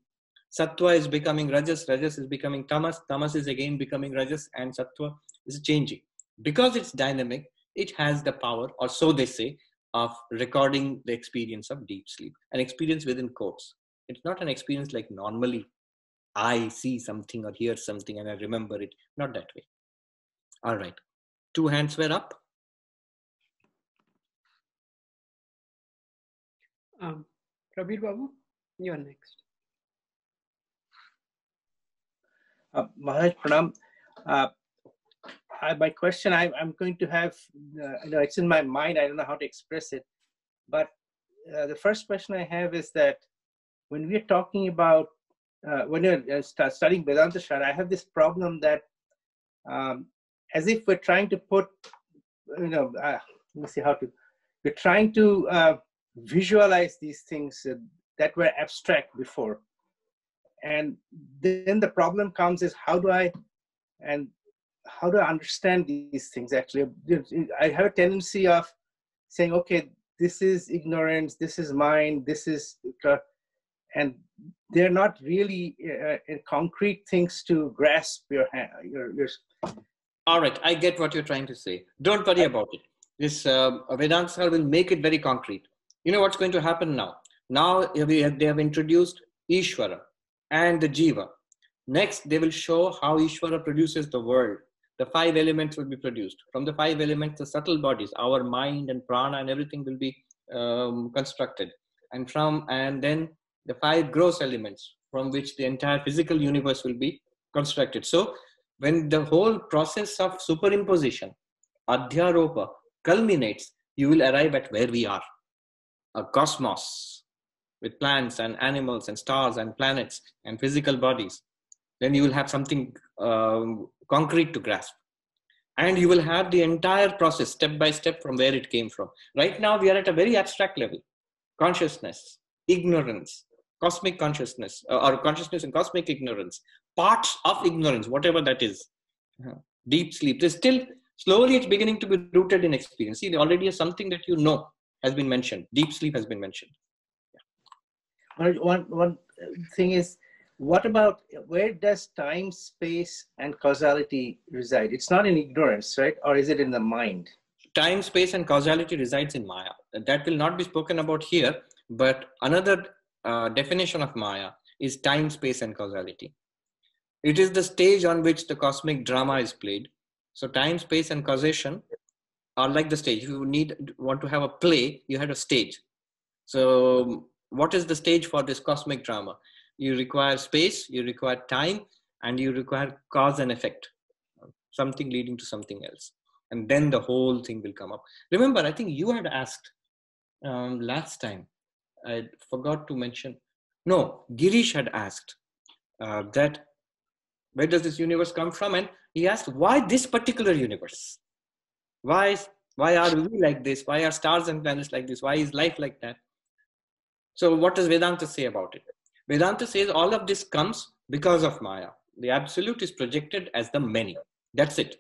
Sattva 0.58 0.96
is 0.96 1.08
becoming 1.08 1.48
Rajas, 1.48 1.86
Rajas 1.88 2.18
is 2.18 2.28
becoming 2.28 2.68
Tamas, 2.68 3.00
Tamas 3.08 3.36
is 3.36 3.48
again 3.48 3.78
becoming 3.78 4.14
Rajas, 4.14 4.50
and 4.56 4.74
Sattva 4.76 5.14
is 5.46 5.62
changing. 5.62 6.02
Because 6.42 6.76
it's 6.76 6.92
dynamic, 6.92 7.46
it 7.76 7.92
has 7.98 8.24
the 8.24 8.34
power, 8.34 8.70
or 8.80 8.90
so 8.90 9.12
they 9.12 9.26
say, 9.26 9.58
of 9.94 10.16
recording 10.32 11.02
the 11.06 11.14
experience 11.14 11.70
of 11.70 11.86
deep 11.88 12.06
sleep. 12.08 12.34
An 12.54 12.60
experience 12.60 13.06
within 13.06 13.30
quotes. 13.30 13.76
It's 14.08 14.22
not 14.26 14.42
an 14.42 14.48
experience 14.48 14.94
like 14.94 15.10
normally 15.12 15.66
I 16.36 16.68
see 16.70 17.00
something 17.00 17.46
or 17.46 17.52
hear 17.52 17.76
something 17.76 18.20
and 18.20 18.30
I 18.30 18.34
remember 18.34 18.82
it. 18.82 18.94
Not 19.18 19.34
that 19.34 19.50
way. 19.56 19.64
All 20.64 20.78
right. 20.78 20.94
Two 21.54 21.68
hands 21.68 21.98
were 21.98 22.12
up. 22.12 22.34
Um, 27.02 27.26
Prabir 27.78 28.02
Babu, 28.02 28.30
you 28.78 28.92
are 28.92 28.98
next. 28.98 29.44
Uh, 32.74 32.86
Maharaj 32.98 33.34
Pranam, 33.44 33.74
uh, 34.26 34.48
I, 35.62 35.74
my 35.74 35.90
question 35.90 36.34
I, 36.34 36.52
am 36.60 36.74
going 36.78 36.98
to 36.98 37.08
have, 37.08 37.36
uh, 37.84 37.96
you 38.04 38.12
know, 38.12 38.20
it's 38.20 38.38
in 38.38 38.48
my 38.48 38.62
mind. 38.62 38.98
I 38.98 39.08
don't 39.08 39.18
know 39.18 39.26
how 39.26 39.36
to 39.36 39.46
express 39.46 39.92
it. 39.92 40.06
But 40.70 40.90
uh, 41.56 41.68
the 41.68 41.76
first 41.76 42.08
question 42.08 42.36
I 42.36 42.44
have 42.44 42.74
is 42.74 42.92
that 42.92 43.18
when 43.90 44.08
we're 44.08 44.22
talking 44.22 44.68
about, 44.68 45.08
uh, 45.68 45.82
when 45.84 46.04
you're 46.04 46.24
uh, 46.32 46.70
studying 46.70 47.04
Vedanta 47.04 47.40
Shara, 47.40 47.64
I 47.64 47.72
have 47.72 47.90
this 47.90 48.06
problem 48.06 48.60
that 48.62 48.84
um, 49.70 50.06
as 50.54 50.68
if 50.68 50.88
we're 50.88 50.96
trying 50.96 51.28
to 51.30 51.38
put, 51.38 51.68
you 52.58 52.68
know, 52.68 52.94
let 52.96 53.22
me 53.56 53.68
see 53.68 53.82
how 53.82 53.94
to, 53.96 54.10
we're 54.64 54.74
trying 54.74 55.12
to 55.14 55.80
visualize 56.16 56.98
these 57.02 57.22
things 57.22 57.66
that 58.18 58.38
were 58.38 58.52
abstract 58.58 59.18
before. 59.18 59.60
And 60.64 60.98
then 61.42 61.80
the 61.80 61.88
problem 61.88 62.32
comes 62.32 62.62
is 62.62 62.74
how 62.74 63.00
do 63.00 63.12
I, 63.12 63.32
and 64.02 64.28
how 64.88 65.10
do 65.10 65.18
I 65.18 65.28
understand 65.28 65.88
these 65.88 66.30
things 66.34 66.54
actually? 66.54 66.88
I 67.60 67.70
have 67.70 67.86
a 67.86 67.90
tendency 67.92 68.48
of 68.48 68.72
saying, 69.30 69.54
okay, 69.54 69.90
this 70.20 70.42
is 70.42 70.70
ignorance, 70.70 71.36
this 71.36 71.60
is 71.60 71.72
mind, 71.72 72.26
this 72.26 72.48
is, 72.48 72.78
and 73.96 74.16
they're 74.72 74.90
not 74.90 75.18
really 75.22 75.76
uh, 75.84 76.14
uh, 76.14 76.38
concrete 76.48 77.04
things 77.10 77.44
to 77.44 77.74
grasp 77.76 78.24
your 78.30 78.46
hand. 78.52 78.70
Your, 78.84 79.14
your... 79.14 79.28
All 80.28 80.42
right, 80.42 80.60
I 80.64 80.74
get 80.74 81.00
what 81.00 81.14
you're 81.14 81.24
trying 81.24 81.48
to 81.48 81.56
say. 81.56 81.86
Don't 82.02 82.26
worry 82.28 82.44
about 82.44 82.68
it. 82.74 82.82
This 83.18 83.46
uh, 83.46 83.80
Vedanta 83.92 84.50
will 84.50 84.64
make 84.64 84.92
it 84.92 85.02
very 85.02 85.20
concrete. 85.20 85.64
You 86.04 86.12
know 86.12 86.22
what's 86.22 86.38
going 86.38 86.52
to 86.52 86.62
happen 86.62 86.96
now? 86.96 87.16
Now 87.50 87.86
they 87.96 88.20
have 88.22 88.60
introduced 88.60 89.22
Ishvara 89.52 90.00
and 90.52 90.82
the 90.82 90.90
Jiva. 90.90 91.28
Next, 91.88 92.30
they 92.30 92.40
will 92.40 92.52
show 92.52 92.96
how 93.02 93.18
Ishvara 93.18 93.64
produces 93.64 94.10
the 94.10 94.20
world 94.20 94.58
the 95.00 95.06
five 95.06 95.38
elements 95.38 95.78
will 95.78 95.86
be 95.86 95.96
produced. 95.96 96.36
From 96.52 96.66
the 96.66 96.74
five 96.74 97.00
elements, 97.00 97.40
the 97.40 97.46
subtle 97.46 97.82
bodies, 97.82 98.14
our 98.20 98.44
mind 98.44 98.90
and 98.90 99.06
prana 99.08 99.38
and 99.38 99.50
everything 99.50 99.86
will 99.86 99.98
be 99.98 100.16
um, 100.54 101.12
constructed. 101.16 101.72
And 102.12 102.30
from 102.30 102.66
and 102.70 103.02
then 103.02 103.30
the 103.66 103.76
five 103.76 104.12
gross 104.12 104.42
elements 104.42 104.96
from 105.10 105.32
which 105.32 105.56
the 105.56 105.66
entire 105.66 106.04
physical 106.04 106.40
universe 106.40 106.84
will 106.84 106.96
be 106.96 107.22
constructed. 107.54 108.06
So 108.06 108.36
when 108.80 109.10
the 109.10 109.24
whole 109.24 109.58
process 109.58 110.20
of 110.20 110.40
superimposition, 110.40 111.32
adhyaropa, 111.90 112.68
culminates, 113.04 113.72
you 113.96 114.10
will 114.10 114.22
arrive 114.22 114.54
at 114.54 114.72
where 114.72 114.88
we 114.88 115.06
are, 115.06 115.24
a 116.16 116.24
cosmos 116.26 117.19
with 117.82 118.00
plants 118.00 118.40
and 118.40 118.62
animals 118.62 119.08
and 119.08 119.18
stars 119.18 119.58
and 119.58 119.76
planets 119.78 120.22
and 120.46 120.60
physical 120.60 120.98
bodies. 120.98 121.42
Then 122.02 122.14
you 122.14 122.24
will 122.24 122.34
have 122.34 122.50
something 122.50 122.94
um, 123.20 123.88
concrete 124.10 124.54
to 124.54 124.60
grasp. 124.60 124.94
And 125.78 125.98
you 125.98 126.10
will 126.10 126.22
have 126.22 126.52
the 126.52 126.62
entire 126.62 127.10
process 127.10 127.50
step 127.52 127.78
by 127.78 127.92
step 127.92 128.22
from 128.22 128.36
where 128.36 128.54
it 128.54 128.70
came 128.70 128.90
from. 128.90 129.10
Right 129.38 129.62
now 129.62 129.78
we 129.78 129.90
are 129.90 129.96
at 129.96 130.10
a 130.10 130.14
very 130.14 130.36
abstract 130.36 130.78
level. 130.78 131.00
Consciousness 131.58 132.40
ignorance 132.68 133.46
cosmic 133.82 134.20
consciousness 134.20 134.84
uh, 134.90 134.98
or 134.98 135.18
consciousness 135.18 135.64
and 135.64 135.74
cosmic 135.74 136.10
ignorance 136.10 136.62
parts 136.96 137.38
of 137.46 137.66
ignorance 137.66 138.08
whatever 138.08 138.42
that 138.42 138.62
is. 138.62 138.86
Uh, 139.46 139.54
deep 139.88 140.14
sleep. 140.14 140.40
There's 140.40 140.56
still 140.56 140.86
slowly 141.18 141.56
it's 141.56 141.66
beginning 141.66 142.00
to 142.02 142.08
be 142.08 142.18
rooted 142.34 142.66
in 142.66 142.74
experience. 142.74 143.20
See 143.20 143.36
already 143.36 143.68
is 143.68 143.78
something 143.78 144.10
that 144.10 144.28
you 144.28 144.36
know 144.36 144.68
has 145.04 145.14
been 145.14 145.30
mentioned. 145.30 145.66
Deep 145.74 145.94
sleep 145.94 146.16
has 146.16 146.26
been 146.26 146.40
mentioned. 146.40 146.72
One, 148.40 148.86
one 148.90 149.18
thing 149.76 149.92
is 149.92 150.18
what 150.58 150.86
about 150.86 151.22
where 151.48 151.74
does 151.74 152.08
time 152.18 152.52
space 152.52 153.28
and 153.38 153.58
causality 153.60 154.40
reside? 154.52 154.92
It's 154.92 155.10
not 155.10 155.26
in 155.26 155.38
ignorance 155.38 155.98
right? 155.98 156.16
Or 156.26 156.36
is 156.36 156.50
it 156.50 156.60
in 156.60 156.70
the 156.70 156.80
mind? 156.80 157.30
Time 157.76 158.02
space 158.02 158.34
and 158.34 158.46
causality 158.46 158.98
resides 158.98 159.36
in 159.36 159.48
maya. 159.48 159.72
That 159.94 160.26
will 160.26 160.36
not 160.36 160.58
be 160.58 160.66
spoken 160.66 161.00
about 161.00 161.24
here 161.24 161.56
but 161.90 162.26
another 162.42 162.86
uh, 163.26 163.50
definition 163.50 164.02
of 164.02 164.16
maya 164.16 164.52
is 164.80 164.98
time 164.98 165.30
space 165.30 165.62
and 165.62 165.76
causality. 165.76 166.34
It 167.24 167.40
is 167.40 167.52
the 167.52 167.64
stage 167.64 168.06
on 168.06 168.22
which 168.22 168.48
the 168.48 168.56
cosmic 168.56 169.06
drama 169.06 169.40
is 169.40 169.54
played. 169.54 169.90
So 170.34 170.48
time 170.48 170.80
space 170.80 171.10
and 171.12 171.26
causation 171.26 171.82
are 172.58 172.70
like 172.70 172.90
the 172.90 172.98
stage. 172.98 173.24
If 173.24 173.30
you 173.30 173.46
need 173.46 173.94
want 173.98 174.22
to 174.22 174.28
have 174.28 174.42
a 174.42 174.50
play 174.50 175.04
you 175.08 175.18
had 175.20 175.32
a 175.32 175.36
stage. 175.36 175.80
So 176.46 177.30
what 177.50 177.74
is 177.74 177.86
the 177.86 177.96
stage 177.96 178.28
for 178.28 178.44
this 178.44 178.60
cosmic 178.60 179.04
drama 179.04 179.36
you 179.80 179.96
require 179.96 180.38
space, 180.38 180.90
you 180.90 181.04
require 181.04 181.38
time, 181.50 181.80
and 182.22 182.40
you 182.40 182.52
require 182.52 183.02
cause 183.12 183.40
and 183.40 183.52
effect, 183.52 183.90
something 184.72 185.10
leading 185.10 185.38
to 185.38 185.46
something 185.46 185.84
else. 185.86 186.12
And 186.52 186.68
then 186.68 186.90
the 186.90 187.00
whole 187.00 187.40
thing 187.40 187.62
will 187.64 187.72
come 187.74 187.94
up. 187.94 188.04
Remember, 188.32 188.60
I 188.60 188.74
think 188.74 188.90
you 188.92 189.12
had 189.12 189.26
asked 189.26 189.72
um, 190.46 190.82
last 190.82 191.22
time, 191.22 191.48
I 192.06 192.28
forgot 192.50 192.88
to 192.90 192.96
mention. 192.96 193.38
No, 193.86 194.26
Girish 194.36 194.74
had 194.74 194.90
asked 194.94 195.36
uh, 196.02 196.24
that 196.34 196.66
where 197.54 197.68
does 197.68 197.82
this 197.82 198.00
universe 198.00 198.34
come 198.34 198.52
from? 198.52 198.76
And 198.76 198.90
he 199.14 199.28
asked, 199.28 199.48
why 199.48 199.86
this 199.86 200.06
particular 200.06 200.52
universe? 200.52 201.20
Why, 202.02 202.38
why 202.76 202.98
are 202.98 203.16
we 203.16 203.40
like 203.40 203.64
this? 203.64 203.84
Why 203.86 204.04
are 204.04 204.12
stars 204.12 204.50
and 204.50 204.62
planets 204.62 204.92
like 204.92 205.08
this? 205.08 205.22
Why 205.22 205.36
is 205.36 205.54
life 205.54 205.80
like 205.80 206.02
that? 206.02 206.18
So, 207.40 207.56
what 207.56 207.76
does 207.76 207.88
Vedanta 207.88 208.28
say 208.28 208.46
about 208.46 208.76
it? 208.76 208.84
Vedanta 209.30 209.66
says 209.66 209.90
all 209.90 210.14
of 210.14 210.28
this 210.28 210.44
comes 210.44 210.92
because 211.10 211.44
of 211.44 211.62
Maya. 211.62 211.92
The 212.18 212.32
absolute 212.32 212.82
is 212.82 212.92
projected 212.92 213.50
as 213.54 213.72
the 213.72 213.80
many. 213.80 214.18
That's 214.54 214.78
it. 214.78 214.98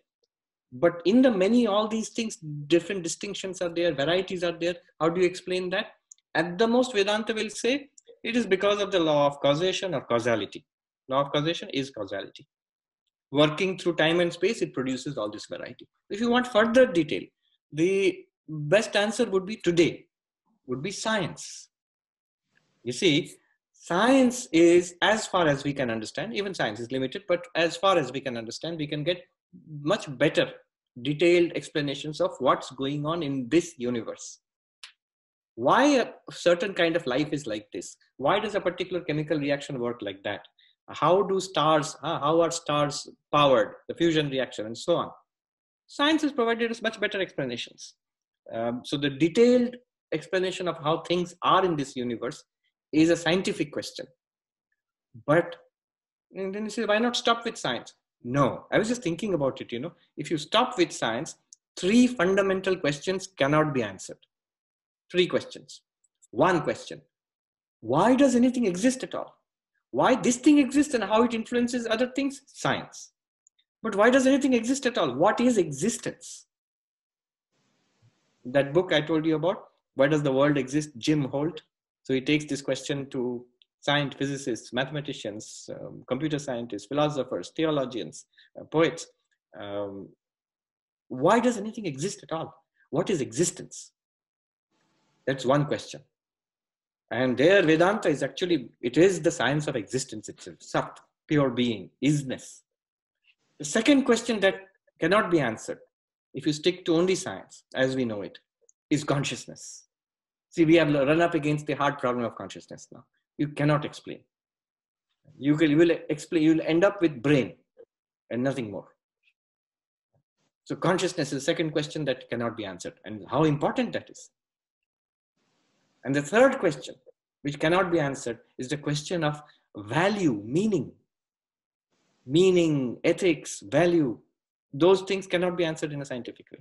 But 0.71 1.01
in 1.03 1.21
the 1.21 1.31
many, 1.31 1.67
all 1.67 1.89
these 1.89 2.07
things, 2.07 2.37
different 2.67 3.03
distinctions 3.03 3.61
are 3.61 3.67
there, 3.67 3.93
varieties 3.93 4.45
are 4.45 4.57
there. 4.57 4.75
How 5.01 5.09
do 5.09 5.19
you 5.19 5.27
explain 5.27 5.69
that? 5.71 5.87
At 6.33 6.57
the 6.57 6.65
most, 6.65 6.93
Vedanta 6.93 7.33
will 7.33 7.49
say 7.49 7.89
it 8.23 8.37
is 8.37 8.45
because 8.45 8.81
of 8.81 8.93
the 8.93 9.01
law 9.01 9.27
of 9.27 9.41
causation 9.41 9.93
or 9.93 9.99
causality. 9.99 10.63
Law 11.09 11.25
of 11.25 11.33
causation 11.33 11.67
is 11.73 11.89
causality. 11.89 12.47
Working 13.31 13.77
through 13.77 13.95
time 13.95 14.21
and 14.21 14.31
space, 14.31 14.61
it 14.61 14.73
produces 14.73 15.17
all 15.17 15.29
this 15.29 15.47
variety. 15.47 15.89
If 16.09 16.21
you 16.21 16.29
want 16.29 16.47
further 16.47 16.85
detail, 16.85 17.23
the 17.73 18.23
best 18.47 18.95
answer 18.95 19.29
would 19.29 19.45
be 19.45 19.57
today, 19.57 20.05
would 20.67 20.81
be 20.81 20.91
science. 20.91 21.68
You 22.89 22.93
see, 22.93 23.35
science 23.71 24.47
is 24.51 24.95
as 25.03 25.27
far 25.27 25.47
as 25.47 25.63
we 25.63 25.73
can 25.73 25.91
understand 25.91 26.33
even 26.35 26.55
science 26.55 26.79
is 26.79 26.91
limited 26.91 27.23
but 27.27 27.45
as 27.55 27.77
far 27.77 27.99
as 27.99 28.11
we 28.11 28.19
can 28.19 28.35
understand 28.35 28.77
we 28.77 28.87
can 28.87 29.03
get 29.09 29.19
much 29.91 30.05
better 30.17 30.47
detailed 31.03 31.51
explanations 31.53 32.19
of 32.19 32.31
what's 32.39 32.71
going 32.71 33.05
on 33.05 33.21
in 33.21 33.47
this 33.47 33.75
universe. 33.77 34.39
Why 35.53 35.83
a 36.01 36.07
certain 36.31 36.73
kind 36.73 36.95
of 36.95 37.05
life 37.05 37.29
is 37.31 37.45
like 37.45 37.67
this? 37.71 37.95
Why 38.17 38.39
does 38.39 38.55
a 38.55 38.61
particular 38.69 39.01
chemical 39.01 39.37
reaction 39.37 39.79
work 39.79 39.99
like 40.01 40.23
that? 40.23 40.41
How 40.89 41.21
do 41.21 41.39
stars 41.39 41.95
how 42.01 42.41
are 42.41 42.51
stars 42.51 43.07
powered? 43.31 43.73
The 43.87 43.93
fusion 43.93 44.31
reaction 44.31 44.65
and 44.65 44.77
so 44.85 44.95
on. 44.95 45.09
Science 45.85 46.23
has 46.23 46.31
provided 46.31 46.71
us 46.71 46.81
much 46.81 46.99
better 46.99 47.21
explanations. 47.21 47.93
Um, 48.51 48.81
so 48.83 48.97
the 48.97 49.11
detailed 49.11 49.75
explanation 50.11 50.67
of 50.67 50.77
how 50.83 51.01
things 51.01 51.35
are 51.43 51.63
in 51.63 51.75
this 51.75 51.95
universe 51.95 52.43
is 52.91 53.09
a 53.09 53.15
scientific 53.15 53.71
question. 53.71 54.05
But 55.25 55.55
then 56.31 56.63
you 56.63 56.69
say, 56.69 56.85
why 56.85 56.99
not 56.99 57.15
stop 57.15 57.45
with 57.45 57.57
science? 57.57 57.93
No, 58.23 58.65
I 58.71 58.77
was 58.77 58.87
just 58.87 59.03
thinking 59.03 59.33
about 59.33 59.61
it. 59.61 59.71
You 59.71 59.79
know, 59.79 59.93
if 60.17 60.29
you 60.29 60.37
stop 60.37 60.77
with 60.77 60.91
science, 60.91 61.35
three 61.77 62.07
fundamental 62.07 62.75
questions 62.75 63.27
cannot 63.27 63.73
be 63.73 63.81
answered. 63.83 64.17
Three 65.11 65.27
questions. 65.27 65.81
One 66.31 66.61
question 66.61 67.01
Why 67.81 68.15
does 68.15 68.35
anything 68.35 68.65
exist 68.65 69.03
at 69.03 69.15
all? 69.15 69.35
Why 69.91 70.15
this 70.15 70.37
thing 70.37 70.59
exists 70.59 70.93
and 70.93 71.03
how 71.03 71.23
it 71.23 71.33
influences 71.33 71.87
other 71.89 72.07
things? 72.07 72.41
Science. 72.45 73.11
But 73.81 73.95
why 73.95 74.09
does 74.09 74.27
anything 74.27 74.53
exist 74.53 74.85
at 74.85 74.97
all? 74.97 75.13
What 75.13 75.39
is 75.39 75.57
existence? 75.57 76.45
That 78.45 78.73
book 78.73 78.91
I 78.93 79.01
told 79.01 79.25
you 79.25 79.35
about, 79.35 79.69
Why 79.95 80.07
Does 80.07 80.23
the 80.23 80.31
World 80.31 80.57
Exist? 80.57 80.91
Jim 80.97 81.23
Holt, 81.25 81.61
so 82.09 82.15
he 82.15 82.21
takes 82.21 82.45
this 82.45 82.63
question 82.63 83.07
to 83.11 83.45
science 83.81 84.15
physicists, 84.15 84.73
mathematicians, 84.73 85.69
um, 85.79 86.03
computer 86.07 86.39
scientists, 86.39 86.87
philosophers, 86.87 87.51
theologians, 87.55 88.25
uh, 88.59 88.63
poets. 88.63 89.05
Um, 89.55 90.09
why 91.07 91.39
does 91.39 91.57
anything 91.57 91.85
exist 91.85 92.23
at 92.23 92.31
all? 92.31 92.51
What 92.89 93.11
is 93.11 93.21
existence? 93.21 93.91
That's 95.27 95.45
one 95.45 95.65
question. 95.65 96.01
And 97.11 97.37
there, 97.37 97.61
Vedanta 97.61 98.09
is 98.09 98.23
actually, 98.23 98.69
it 98.81 98.97
is 98.97 99.21
the 99.21 99.29
science 99.29 99.67
of 99.67 99.75
existence 99.75 100.29
itself, 100.29 100.57
Sat, 100.61 100.99
pure 101.27 101.51
being, 101.51 101.91
isness. 102.03 102.61
The 103.59 103.65
second 103.65 104.05
question 104.05 104.39
that 104.39 104.55
cannot 104.99 105.29
be 105.29 105.39
answered, 105.39 105.79
if 106.33 106.47
you 106.47 106.53
stick 106.53 106.85
to 106.85 106.95
only 106.95 107.13
science 107.13 107.65
as 107.75 107.95
we 107.95 108.03
know 108.03 108.23
it, 108.23 108.39
is 108.89 109.03
consciousness. 109.03 109.88
See, 110.49 110.65
we 110.65 110.75
have 110.75 110.91
run 110.93 111.21
up 111.21 111.35
against 111.35 111.67
the 111.67 111.73
hard 111.73 111.99
problem 111.99 112.25
of 112.25 112.35
consciousness 112.35 112.87
now. 112.91 113.05
You 113.37 113.49
cannot 113.49 113.85
explain. 113.85 114.19
You 115.37 115.57
you 115.59 115.77
will 115.77 115.91
explain, 116.09 116.43
you 116.43 116.55
will 116.55 116.65
end 116.65 116.83
up 116.83 117.01
with 117.01 117.21
brain 117.21 117.53
and 118.31 118.43
nothing 118.43 118.71
more. 118.71 118.87
So 120.65 120.75
consciousness 120.75 121.31
is 121.31 121.41
the 121.41 121.45
second 121.45 121.71
question 121.71 122.05
that 122.05 122.29
cannot 122.29 122.57
be 122.57 122.65
answered, 122.65 122.93
and 123.05 123.25
how 123.29 123.43
important 123.43 123.93
that 123.93 124.09
is. 124.09 124.29
And 126.03 126.15
the 126.15 126.21
third 126.21 126.59
question, 126.59 126.95
which 127.41 127.59
cannot 127.59 127.91
be 127.91 127.99
answered, 127.99 128.39
is 128.57 128.67
the 128.69 128.77
question 128.77 129.23
of 129.23 129.41
value, 129.75 130.41
meaning. 130.45 130.91
Meaning, 132.25 132.97
ethics, 133.03 133.61
value, 133.61 134.19
those 134.71 135.01
things 135.01 135.25
cannot 135.25 135.57
be 135.57 135.65
answered 135.65 135.91
in 135.91 136.01
a 136.01 136.05
scientific 136.05 136.51
way. 136.51 136.59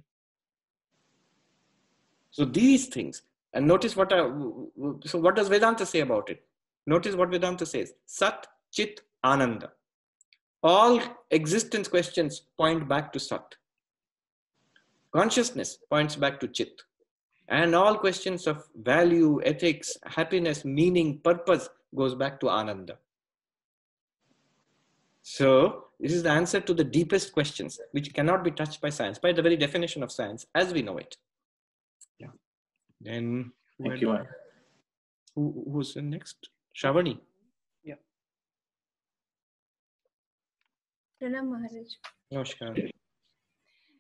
So 2.31 2.45
these 2.45 2.87
things, 2.87 3.23
and 3.53 3.67
notice 3.67 3.97
what 3.97 4.13
uh, 4.13 4.29
I, 4.29 5.07
so 5.07 5.19
what 5.19 5.37
does 5.37 5.49
Vedanta 5.49 5.87
say 5.87 6.01
about 6.01 6.31
it? 6.31 6.43
Notice 6.87 7.15
what 7.15 7.31
Vedanta 7.31 7.67
says: 7.67 7.93
Sat, 8.07 8.47
Chit, 8.73 9.01
Ananda. 9.25 9.71
All 10.63 11.01
existence 11.31 11.89
questions 11.89 12.43
point 12.59 12.89
back 12.89 13.13
to 13.13 13.21
Sat. 13.21 13.55
Consciousness 15.13 15.79
points 15.91 16.17
back 16.17 16.39
to 16.41 16.49
Chit. 16.49 16.83
And 17.49 17.75
all 17.75 17.97
questions 17.97 18.47
of 18.47 18.65
value, 18.77 19.41
ethics, 19.43 19.97
happiness, 20.05 20.67
meaning, 20.67 21.19
purpose 21.25 21.71
goes 21.95 22.15
back 22.15 22.39
to 22.41 22.51
Ananda. 22.51 22.99
So, 25.23 25.85
this 25.99 26.13
is 26.13 26.23
the 26.23 26.31
answer 26.31 26.61
to 26.61 26.75
the 26.75 26.85
deepest 26.85 27.33
questions, 27.33 27.81
which 27.93 28.13
cannot 28.13 28.45
be 28.45 28.51
touched 28.51 28.81
by 28.81 28.91
science, 28.91 29.19
by 29.19 29.33
the 29.33 29.43
very 29.43 29.57
definition 29.57 30.03
of 30.03 30.13
science 30.13 30.47
as 30.55 30.73
we 30.73 30.83
know 30.83 30.99
it. 30.99 31.17
Yeah. 33.01 33.13
Then, 33.13 33.53
Thank 33.83 34.01
you. 34.01 34.19
who, 35.35 35.65
who's 35.73 35.95
the 35.95 36.03
next? 36.03 36.51
Shavani. 36.77 37.19
Yeah. 37.85 37.95
Pranam 41.23 41.51
Maharaj. 41.51 41.89
Namaskar. 42.33 42.91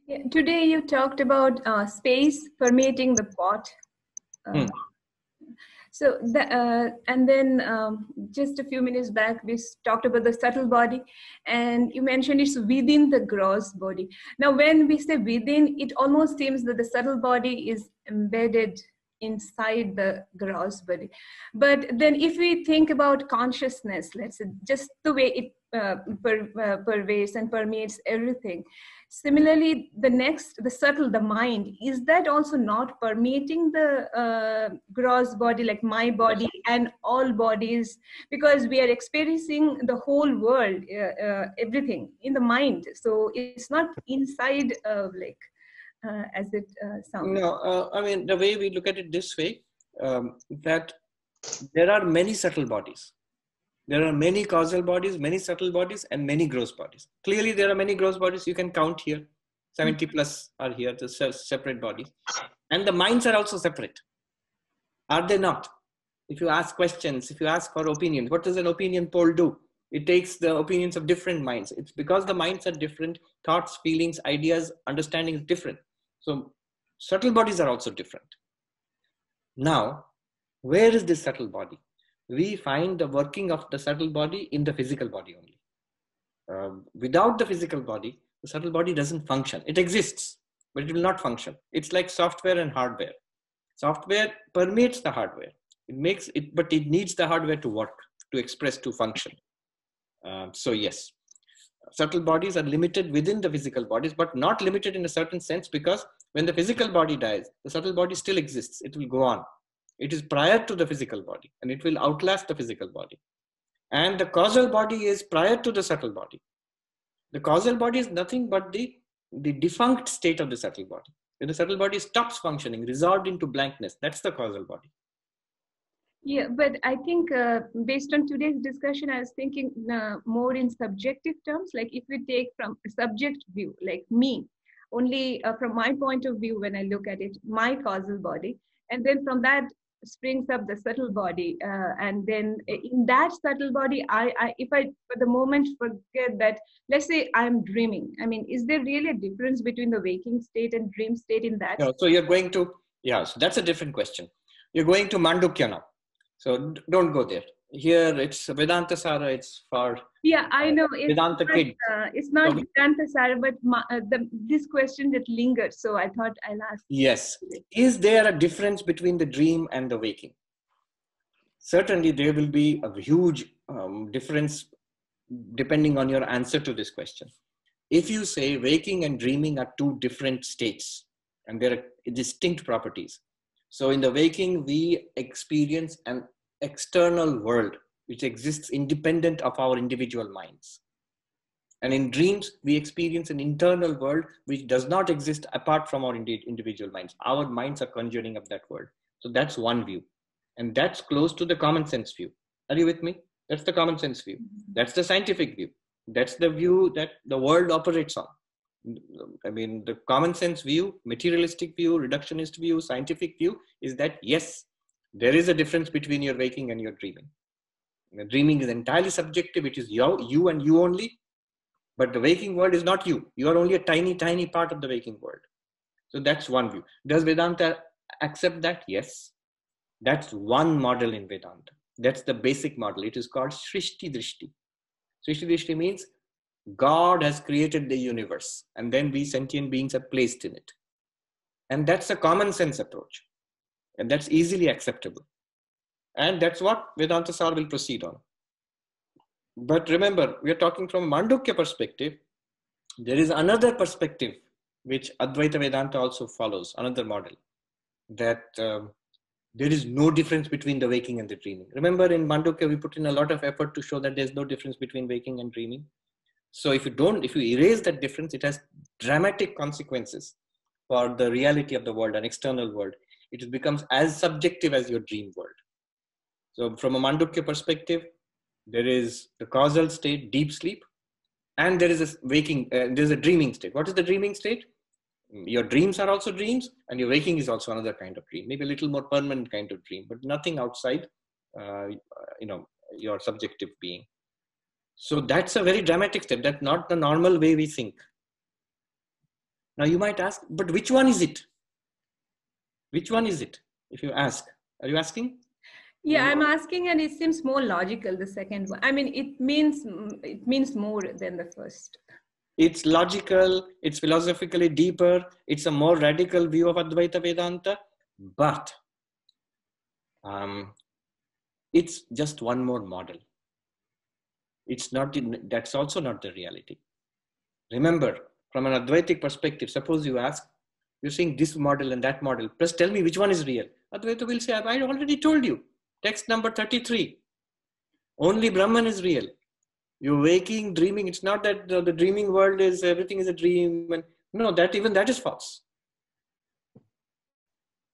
Yeah, 0.07 0.19
today 0.31 0.65
you 0.65 0.81
talked 0.87 1.21
about 1.21 1.61
uh, 1.67 1.87
space 1.87 2.49
permeating 2.59 3.15
the 3.15 3.25
pot. 3.25 3.69
Uh, 4.47 4.53
Hmm. 4.53 4.67
So, 5.91 6.19
the, 6.23 6.43
uh, 6.55 6.91
and 7.07 7.29
then 7.29 7.61
um, 7.63 8.07
just 8.31 8.59
a 8.59 8.65
few 8.65 8.83
minutes 8.83 9.11
back, 9.11 9.43
we 9.45 9.59
talked 9.85 10.07
about 10.07 10.25
the 10.25 10.33
subtle 10.33 10.67
body, 10.67 11.03
and 11.47 11.93
you 11.95 12.03
mentioned 12.03 12.41
it's 12.41 12.59
within 12.59 13.11
the 13.11 13.21
gross 13.21 13.73
body. 13.73 14.09
Now, 14.39 14.53
when 14.53 14.87
we 14.87 14.99
say 14.99 15.17
within, 15.17 15.77
it 15.79 15.93
almost 15.97 16.39
seems 16.39 16.65
that 16.65 16.77
the 16.77 16.85
subtle 16.85 17.19
body 17.19 17.71
is 17.71 17.89
embedded 18.09 18.81
inside 19.21 19.97
the 19.97 20.25
gross 20.37 20.81
body. 20.81 21.11
But 21.55 21.99
then, 21.99 22.15
if 22.15 22.37
we 22.37 22.65
think 22.65 22.91
about 22.91 23.29
consciousness, 23.29 24.11
let's 24.15 24.39
say 24.39 24.47
just 24.65 24.91
the 25.05 25.15
way 25.15 25.33
it 25.35 25.53
uh, 25.77 25.97
per, 26.23 26.49
uh, 26.63 26.77
pervades 26.79 27.35
and 27.35 27.51
permeates 27.51 28.01
everything, 28.07 28.65
similarly 29.11 29.91
the 30.01 30.09
next 30.09 30.55
the 30.63 30.71
subtle 30.71 31.11
the 31.11 31.21
mind 31.21 31.77
is 31.83 32.05
that 32.05 32.29
also 32.29 32.57
not 32.57 33.01
permeating 33.01 33.71
the 33.73 34.09
uh, 34.19 34.75
gross 34.93 35.35
body 35.35 35.65
like 35.65 35.83
my 35.83 36.11
body 36.11 36.49
and 36.69 36.91
all 37.05 37.33
bodies? 37.33 37.99
Because 38.31 38.67
we 38.67 38.81
are 38.81 38.89
experiencing 38.89 39.79
the 39.87 39.97
whole 39.97 40.35
world 40.39 40.83
uh, 40.91 41.23
uh, 41.23 41.45
everything 41.59 42.11
in 42.23 42.33
the 42.33 42.41
mind. 42.41 42.87
So 42.95 43.31
it's 43.35 43.71
not 43.71 43.91
inside 44.07 44.73
like 44.87 45.39
as 46.05 46.53
it 46.53 46.67
uh, 46.85 47.01
sounds 47.11 47.29
No, 47.29 47.55
uh, 47.57 47.91
I 47.93 48.01
mean, 48.03 48.27
the 48.27 48.37
way 48.37 48.57
we 48.57 48.71
look 48.71 48.87
at 48.87 48.99
it 48.99 49.13
this 49.13 49.37
way, 49.37 49.63
um, 50.03 50.37
that 50.63 50.93
there 51.75 51.91
are 51.91 52.05
many 52.05 52.35
subtle 52.35 52.67
bodies. 52.67 53.13
There 53.87 54.05
are 54.05 54.13
many 54.13 54.45
causal 54.45 54.83
bodies, 54.83 55.19
many 55.19 55.39
subtle 55.39 55.73
bodies, 55.73 56.05
and 56.11 56.27
many 56.27 56.47
gross 56.47 56.73
bodies. 56.73 57.09
Clearly, 57.25 57.53
there 57.53 57.71
are 57.71 57.75
many 57.75 57.95
gross 57.95 58.19
bodies 58.19 58.47
you 58.47 58.55
can 58.55 58.71
count 58.71 59.01
here. 59.01 59.27
70 59.73 60.07
plus 60.07 60.51
are 60.59 60.73
here, 60.73 60.95
the 60.99 61.09
separate 61.09 61.81
bodies. 61.81 62.11
And 62.71 62.87
the 62.87 62.93
minds 62.93 63.27
are 63.27 63.37
also 63.37 63.57
separate. 63.57 63.99
Are 65.09 65.27
they 65.27 65.39
not? 65.39 65.69
If 66.29 66.41
you 66.41 66.49
ask 66.49 66.75
questions, 66.75 67.31
if 67.31 67.41
you 67.41 67.47
ask 67.47 67.73
for 67.73 67.89
opinions, 67.89 68.29
what 68.29 68.43
does 68.43 68.57
an 68.57 68.67
opinion 68.67 69.07
poll 69.07 69.33
do? 69.33 69.57
It 69.91 70.07
takes 70.07 70.37
the 70.37 70.55
opinions 70.57 70.97
of 70.97 71.07
different 71.07 71.43
minds. 71.43 71.73
It's 71.73 71.93
because 71.93 72.27
the 72.27 72.35
minds 72.35 72.67
are 72.67 72.73
different, 72.73 73.19
thoughts, 73.45 73.79
feelings, 73.83 74.21
ideas, 74.27 74.71
understanding 74.87 75.37
is 75.37 75.43
different. 75.43 75.79
So 76.21 76.53
subtle 76.99 77.33
bodies 77.33 77.61
are 77.61 77.69
also 77.69 77.91
different. 77.91 78.27
Now, 79.57 80.07
where 80.63 80.91
is 80.91 81.05
this 81.05 81.23
subtle 81.23 81.49
body? 81.49 81.79
We 82.29 82.57
find 82.57 82.99
the 82.99 83.07
working 83.07 83.51
of 83.51 83.65
the 83.71 83.79
subtle 83.79 84.11
body 84.11 84.49
in 84.53 84.65
the 84.65 84.73
physical 84.73 85.09
body 85.09 85.37
only. 85.37 85.59
Um, 86.51 86.85
without 86.95 87.39
the 87.39 87.47
physical 87.47 87.81
body, 87.81 88.21
the 88.43 88.49
subtle 88.49 88.71
body 88.71 88.95
doesn't 88.95 89.27
function. 89.27 89.63
It 89.67 89.79
exists, 89.79 90.39
but 90.75 90.85
it 90.85 90.93
will 90.93 91.03
not 91.03 91.21
function. 91.21 91.57
It's 91.73 91.93
like 91.93 92.11
software 92.11 92.59
and 92.59 92.71
hardware. 92.71 93.13
Software 93.77 94.33
permeates 94.55 95.01
the 95.01 95.11
hardware. 95.11 95.53
It 95.89 95.97
makes 95.97 96.29
it, 96.35 96.55
but 96.55 96.73
it 96.73 96.87
needs 96.89 97.15
the 97.15 97.27
hardware 97.27 97.57
to 97.57 97.69
work, 97.69 97.97
to 98.33 98.39
express, 98.39 98.77
to 98.79 98.93
function. 98.93 99.33
Um, 100.25 100.51
so 100.53 100.73
yes, 100.73 101.13
subtle 101.93 102.21
bodies 102.21 102.57
are 102.57 102.63
limited 102.63 103.11
within 103.13 103.41
the 103.41 103.51
physical 103.51 103.85
bodies, 103.85 104.15
but 104.15 104.35
not 104.35 104.61
limited 104.61 104.97
in 104.97 105.05
a 105.05 105.09
certain 105.09 105.41
sense 105.41 105.69
because 105.69 106.05
when 106.33 106.47
the 106.47 106.53
physical 106.53 106.89
body 106.89 107.17
dies, 107.17 107.49
the 107.65 107.71
subtle 107.71 107.93
body 107.93 108.15
still 108.15 108.39
exists. 108.39 108.83
It 108.83 108.97
will 108.97 109.07
go 109.07 109.23
on. 109.23 109.45
It 109.99 110.13
is 110.13 110.23
prior 110.23 110.65
to 110.65 110.77
the 110.77 110.87
physical 110.87 111.23
body 111.23 111.51
and 111.63 111.71
it 111.71 111.83
will 111.85 111.99
outlast 111.99 112.49
the 112.49 112.55
physical 112.55 112.89
body. 112.89 113.19
And 113.91 114.19
the 114.19 114.27
causal 114.27 114.69
body 114.69 115.07
is 115.07 115.23
prior 115.23 115.57
to 115.57 115.73
the 115.73 115.83
subtle 115.83 116.13
body. 116.13 116.41
The 117.33 117.41
causal 117.41 117.77
body 117.77 117.99
is 117.99 118.11
nothing 118.11 118.49
but 118.49 118.73
the, 118.73 118.95
the 119.33 119.53
defunct 119.53 120.09
state 120.09 120.41
of 120.41 120.51
the 120.51 120.57
subtle 120.57 120.85
body. 120.85 121.13
When 121.39 121.49
the 121.49 121.55
subtle 121.55 121.77
body 121.77 121.99
stops 121.99 122.39
functioning, 122.39 122.85
resolved 122.85 123.29
into 123.29 123.47
blankness, 123.47 123.97
that's 124.01 124.21
the 124.21 124.33
causal 124.33 124.65
body. 124.65 124.91
Yeah, 126.29 126.49
but 126.51 126.77
I 126.83 126.95
think 127.07 127.33
uh, 127.33 127.61
based 127.87 128.13
on 128.13 128.27
today's 128.27 128.61
discussion, 128.61 129.09
I 129.09 129.21
was 129.21 129.33
thinking 129.35 129.71
uh, 129.91 130.17
more 130.27 130.55
in 130.55 130.69
subjective 130.69 131.37
terms. 131.47 131.71
Like 131.73 131.89
if 131.91 132.05
we 132.11 132.27
take 132.27 132.49
from 132.55 132.77
a 132.87 132.91
subject 132.91 133.43
view, 133.55 133.75
like 133.81 134.05
me, 134.11 134.45
only 134.93 135.43
uh, 135.45 135.55
from 135.59 135.75
my 135.75 135.95
point 135.99 136.27
of 136.27 136.39
view, 136.39 136.61
when 136.61 136.77
I 136.77 136.83
look 136.83 137.09
at 137.09 137.23
it, 137.23 137.39
my 137.49 137.77
causal 137.77 138.19
body, 138.19 138.59
and 138.91 139.03
then 139.03 139.25
from 139.25 139.41
that 139.41 139.65
springs 140.05 140.51
up 140.51 140.67
the 140.67 140.77
subtle 140.77 141.11
body, 141.11 141.57
uh, 141.65 141.93
and 141.99 142.27
then 142.27 142.59
in 142.69 143.07
that 143.07 143.33
subtle 143.41 143.73
body, 143.73 144.05
I, 144.11 144.31
I, 144.39 144.55
if 144.59 144.69
I 144.71 144.83
for 144.83 145.19
the 145.19 145.25
moment 145.25 145.67
forget 145.79 146.39
that, 146.41 146.59
let's 146.91 147.07
say 147.07 147.31
I'm 147.35 147.65
dreaming. 147.65 148.13
I 148.23 148.27
mean, 148.27 148.45
is 148.51 148.67
there 148.67 148.85
really 148.85 149.09
a 149.09 149.15
difference 149.15 149.63
between 149.63 149.89
the 149.89 150.03
waking 150.03 150.43
state 150.43 150.75
and 150.75 150.93
dream 150.93 151.17
state 151.17 151.45
in 151.45 151.57
that? 151.61 151.79
No, 151.79 151.95
so 151.97 152.05
you're 152.05 152.31
going 152.35 152.51
to, 152.51 152.71
yeah, 153.03 153.25
so 153.25 153.41
that's 153.41 153.57
a 153.57 153.63
different 153.63 153.95
question. 153.95 154.29
You're 154.75 154.85
going 154.85 155.09
to 155.09 155.17
Mandukya 155.17 155.71
now. 155.71 155.85
So 156.39 156.75
don't 156.91 157.13
go 157.13 157.25
there. 157.25 157.43
Here 157.71 158.19
it's 158.19 158.47
Vedanta 158.47 158.97
Sara, 158.97 159.27
it's 159.27 159.67
for 159.69 159.99
Yeah, 160.23 160.47
I 160.51 160.71
know. 160.71 160.89
It's 160.93 161.09
Vedanta 161.09 161.45
not, 161.45 161.55
Kid. 161.55 161.77
uh, 161.91 162.07
it's 162.15 162.33
not. 162.33 162.55
Vedanta 162.55 163.07
Sara, 163.07 163.37
but 163.37 163.55
ma- 163.63 163.83
uh, 163.91 164.01
the, 164.09 164.27
this 164.33 164.67
question 164.67 165.11
that 165.11 165.29
lingered. 165.29 165.75
So 165.75 165.97
I 165.97 166.09
thought 166.09 166.35
I'll 166.49 166.63
ask. 166.73 166.83
Yes. 166.89 167.37
Is 167.71 167.99
there 167.99 168.27
a 168.27 168.33
difference 168.39 168.81
between 168.81 169.19
the 169.19 169.27
dream 169.27 169.69
and 169.71 169.91
the 169.91 169.99
waking? 169.99 170.33
Certainly, 171.59 172.13
there 172.13 172.33
will 172.33 172.47
be 172.47 172.81
a 172.83 172.99
huge 172.99 173.45
um, 173.69 174.11
difference 174.13 174.67
depending 175.57 175.99
on 175.99 176.09
your 176.09 176.29
answer 176.31 176.59
to 176.61 176.73
this 176.73 176.91
question. 176.91 177.29
If 177.91 178.09
you 178.09 178.25
say 178.25 178.57
waking 178.57 179.05
and 179.05 179.19
dreaming 179.19 179.59
are 179.59 179.73
two 179.77 179.99
different 180.01 180.45
states 180.45 181.05
and 181.47 181.61
there 181.61 181.73
are 181.73 182.11
distinct 182.13 182.65
properties. 182.65 183.21
So, 183.71 183.91
in 183.91 184.01
the 184.01 184.11
waking, 184.11 184.65
we 184.65 185.09
experience 185.17 185.99
an 186.07 186.25
external 186.61 187.39
world 187.39 187.77
which 188.07 188.23
exists 188.23 188.71
independent 188.71 189.43
of 189.43 189.59
our 189.59 189.77
individual 189.77 190.31
minds. 190.31 190.81
And 191.83 191.93
in 191.93 192.11
dreams, 192.11 192.53
we 192.65 192.75
experience 192.75 193.31
an 193.31 193.39
internal 193.39 193.95
world 193.95 194.25
which 194.47 194.67
does 194.67 194.89
not 194.89 195.11
exist 195.11 195.47
apart 195.53 195.89
from 195.89 196.05
our 196.05 196.17
indi- 196.17 196.43
individual 196.49 196.91
minds. 196.91 197.15
Our 197.25 197.49
minds 197.49 197.83
are 197.83 197.87
conjuring 197.87 198.37
up 198.37 198.49
that 198.49 198.63
world. 198.69 198.89
So 199.21 199.29
that's 199.29 199.57
one 199.57 199.85
view. 199.85 200.03
And 200.57 200.75
that's 200.75 201.01
close 201.01 201.33
to 201.35 201.45
the 201.45 201.55
common 201.55 201.87
sense 201.87 202.13
view. 202.13 202.33
Are 202.69 202.77
you 202.77 202.87
with 202.87 203.03
me? 203.03 203.19
That's 203.49 203.63
the 203.63 203.73
common 203.73 203.99
sense 203.99 204.23
view. 204.23 204.37
Mm-hmm. 204.37 204.73
That's 204.75 204.93
the 204.93 205.05
scientific 205.05 205.55
view. 205.55 205.71
That's 206.09 206.35
the 206.35 206.51
view 206.51 206.93
that 206.97 207.11
the 207.27 207.39
world 207.39 207.71
operates 207.71 208.17
on. 208.17 208.27
I 209.45 209.51
mean, 209.51 209.85
the 209.85 209.99
common 210.09 210.35
sense 210.35 210.63
view, 210.63 211.01
materialistic 211.05 211.77
view, 211.77 211.99
reductionist 211.99 212.57
view, 212.59 212.81
scientific 212.81 213.37
view 213.39 213.61
is 213.83 213.97
that 213.97 214.19
yes, 214.23 214.65
there 215.13 215.35
is 215.35 215.49
a 215.49 215.55
difference 215.55 215.91
between 215.91 216.23
your 216.23 216.37
waking 216.37 216.71
and 216.71 216.81
your 216.81 216.93
dreaming. 216.93 217.27
The 218.13 218.25
dreaming 218.25 218.63
is 218.63 218.69
entirely 218.69 219.11
subjective, 219.11 219.67
it 219.67 219.77
is 219.77 219.91
you, 219.91 220.19
you 220.29 220.49
and 220.49 220.63
you 220.63 220.81
only. 220.81 221.19
But 221.99 222.13
the 222.13 222.21
waking 222.21 222.55
world 222.57 222.75
is 222.75 222.85
not 222.85 223.07
you. 223.07 223.31
You 223.37 223.49
are 223.49 223.59
only 223.59 223.75
a 223.75 223.81
tiny, 223.81 224.15
tiny 224.15 224.47
part 224.47 224.73
of 224.73 224.81
the 224.81 224.89
waking 224.89 225.19
world. 225.21 225.41
So 226.09 226.21
that's 226.21 226.49
one 226.49 226.71
view. 226.71 226.85
Does 227.07 227.25
Vedanta 227.25 227.79
accept 228.23 228.63
that? 228.63 228.85
Yes. 228.89 229.33
That's 230.01 230.33
one 230.33 230.81
model 230.81 231.13
in 231.13 231.27
Vedanta. 231.27 231.73
That's 231.99 232.23
the 232.23 232.35
basic 232.35 232.79
model. 232.79 233.03
It 233.03 233.17
is 233.17 233.27
called 233.27 233.51
Srishti 233.51 234.15
Drishti. 234.15 234.51
Srishti 235.29 235.49
Drishti 235.49 235.77
means 235.77 236.07
God 236.77 237.23
has 237.23 237.41
created 237.41 237.89
the 237.89 237.99
universe, 237.99 238.65
and 238.77 238.93
then 238.93 239.11
we 239.11 239.25
sentient 239.25 239.71
beings 239.71 239.95
are 239.95 240.01
placed 240.01 240.45
in 240.45 240.55
it. 240.55 240.73
And 241.71 241.87
that's 241.87 242.11
a 242.11 242.17
common 242.17 242.53
sense 242.53 242.79
approach. 242.79 243.25
And 243.99 244.11
that's 244.11 244.31
easily 244.31 244.69
acceptable. 244.69 245.27
And 246.17 246.41
that's 246.41 246.61
what 246.61 246.89
Vedanta 246.99 247.33
Sar 247.33 247.55
will 247.55 247.67
proceed 247.67 248.03
on. 248.05 248.17
But 249.57 249.89
remember, 249.89 250.37
we 250.43 250.51
are 250.51 250.57
talking 250.57 250.89
from 250.89 251.11
Mandukya 251.11 251.57
perspective. 251.57 252.15
There 252.99 253.17
is 253.17 253.31
another 253.31 253.75
perspective 253.75 254.35
which 254.85 255.11
Advaita 255.21 255.59
Vedanta 255.59 255.99
also 255.99 256.27
follows, 256.27 256.75
another 256.79 257.05
model, 257.05 257.37
that 258.09 258.45
um, 258.59 258.91
there 259.55 259.69
is 259.69 259.85
no 259.85 260.11
difference 260.11 260.49
between 260.49 260.79
the 260.79 260.89
waking 260.89 261.21
and 261.21 261.29
the 261.29 261.37
dreaming. 261.37 261.67
Remember, 261.75 262.07
in 262.07 262.27
Mandukya, 262.27 262.69
we 262.69 262.77
put 262.77 262.97
in 262.97 263.07
a 263.07 263.13
lot 263.13 263.31
of 263.31 263.45
effort 263.45 263.75
to 263.75 263.83
show 263.83 263.99
that 264.01 264.17
there's 264.17 264.35
no 264.35 264.45
difference 264.45 264.77
between 264.77 265.09
waking 265.09 265.41
and 265.41 265.53
dreaming. 265.53 265.85
So 266.53 266.73
if 266.73 266.85
you 266.85 266.91
don't, 266.91 267.25
if 267.25 267.37
you 267.37 267.43
erase 267.43 267.81
that 267.83 268.01
difference, 268.01 268.35
it 268.35 268.43
has 268.43 268.61
dramatic 268.99 269.57
consequences 269.57 270.35
for 270.89 271.15
the 271.15 271.31
reality 271.31 271.75
of 271.75 271.85
the 271.85 271.93
world, 271.93 272.17
an 272.17 272.25
external 272.25 272.75
world. 272.75 272.95
It 273.31 273.51
becomes 273.51 273.85
as 273.91 274.17
subjective 274.17 274.73
as 274.73 274.89
your 274.89 275.01
dream 275.01 275.33
world. 275.37 275.51
So 276.55 276.77
from 276.77 276.97
a 276.97 277.01
Mandukya 277.01 277.45
perspective, 277.45 278.03
there 278.67 278.87
is 278.87 279.29
the 279.39 279.47
causal 279.47 279.89
state, 279.89 280.33
deep 280.33 280.53
sleep, 280.53 280.83
and 281.59 281.81
there 281.81 281.91
is 281.91 282.01
a 282.01 282.17
waking, 282.23 282.69
uh, 282.73 282.89
there's 282.93 283.11
a 283.11 283.17
dreaming 283.17 283.55
state. 283.55 283.75
What 283.75 283.89
is 283.89 283.95
the 283.95 284.03
dreaming 284.03 284.35
state? 284.35 284.65
Your 285.31 285.63
dreams 285.63 285.99
are 285.99 286.09
also 286.09 286.33
dreams, 286.33 286.71
and 286.89 286.99
your 286.99 287.11
waking 287.11 287.37
is 287.37 287.49
also 287.51 287.73
another 287.73 287.93
kind 287.93 288.17
of 288.17 288.27
dream, 288.29 288.49
maybe 288.49 288.65
a 288.65 288.69
little 288.69 288.89
more 288.89 289.03
permanent 289.03 289.51
kind 289.51 289.71
of 289.73 289.85
dream, 289.85 290.07
but 290.09 290.19
nothing 290.23 290.59
outside, 290.59 291.07
uh, 291.61 291.89
you 292.41 292.47
know, 292.47 292.67
your 292.97 293.21
subjective 293.21 293.69
being. 293.81 294.05
So 295.01 295.21
that's 295.21 295.55
a 295.55 295.63
very 295.63 295.81
dramatic 295.81 296.25
step. 296.25 296.43
That's 296.43 296.61
not 296.61 296.89
the 296.89 296.97
normal 296.97 297.39
way 297.39 297.55
we 297.55 297.67
think. 297.67 297.95
Now 299.79 299.85
you 299.85 299.97
might 299.97 300.19
ask, 300.19 300.43
but 300.51 300.73
which 300.73 300.91
one 300.91 301.07
is 301.07 301.23
it? 301.23 301.45
Which 302.91 303.11
one 303.11 303.27
is 303.27 303.41
it? 303.41 303.61
If 303.93 304.03
you 304.03 304.11
ask, 304.11 304.45
are 304.83 304.89
you 304.89 304.97
asking? 304.97 305.39
Yeah, 306.03 306.25
I'm 306.25 306.43
asking, 306.43 306.89
and 306.89 307.01
it 307.01 307.13
seems 307.13 307.45
more 307.45 307.63
logical. 307.63 308.17
The 308.17 308.27
second 308.27 308.69
one. 308.69 308.81
I 308.83 308.91
mean, 308.91 309.15
it 309.15 309.41
means 309.41 309.87
it 310.25 310.47
means 310.47 310.75
more 310.75 311.03
than 311.03 311.37
the 311.37 311.45
first. 311.45 311.97
It's 312.57 312.85
logical. 312.85 313.69
It's 313.83 314.01
philosophically 314.01 314.69
deeper. 314.69 315.25
It's 315.47 315.67
a 315.67 315.71
more 315.71 315.97
radical 315.97 316.49
view 316.49 316.69
of 316.69 316.77
Advaita 316.77 317.23
Vedanta, 317.23 317.79
but 318.37 318.73
um, 320.25 320.73
it's 321.73 322.03
just 322.13 322.43
one 322.43 322.65
more 322.65 322.83
model 322.83 323.17
it's 324.69 324.93
not 324.93 325.17
in, 325.17 325.41
that's 325.49 325.75
also 325.75 326.01
not 326.01 326.23
the 326.23 326.33
reality. 326.33 326.77
Remember 327.73 328.19
from 328.53 328.67
an 328.67 328.75
advaitic 328.75 329.21
perspective 329.21 329.71
suppose 329.71 330.07
you 330.07 330.19
ask 330.19 330.47
you're 331.03 331.13
saying 331.13 331.37
this 331.37 331.55
model 331.55 331.93
and 331.93 332.03
that 332.03 332.23
model 332.23 332.49
plus 332.59 332.73
tell 332.73 332.91
me 332.91 333.03
which 333.03 333.19
one 333.19 333.31
is 333.31 333.47
real. 333.47 333.65
Advaita 333.95 334.27
will 334.27 334.41
say 334.41 334.53
i 334.53 334.83
already 334.83 335.17
told 335.17 335.45
you. 335.45 335.61
Text 336.05 336.29
number 336.29 336.51
33 336.51 337.19
only 338.21 338.51
brahman 338.51 338.87
is 338.87 339.03
real. 339.03 339.27
You're 340.01 340.21
waking 340.21 340.75
dreaming. 340.75 341.09
It's 341.09 341.23
not 341.23 341.43
that 341.43 341.69
the, 341.69 341.81
the 341.81 341.93
dreaming 341.93 342.33
world 342.33 342.61
is 342.61 342.83
everything 342.83 343.19
is 343.19 343.27
a 343.27 343.33
dream 343.33 343.93
and 343.93 344.03
no 344.33 344.53
that 344.53 344.75
even 344.75 344.93
that 344.93 345.09
is 345.09 345.19
false. 345.19 345.63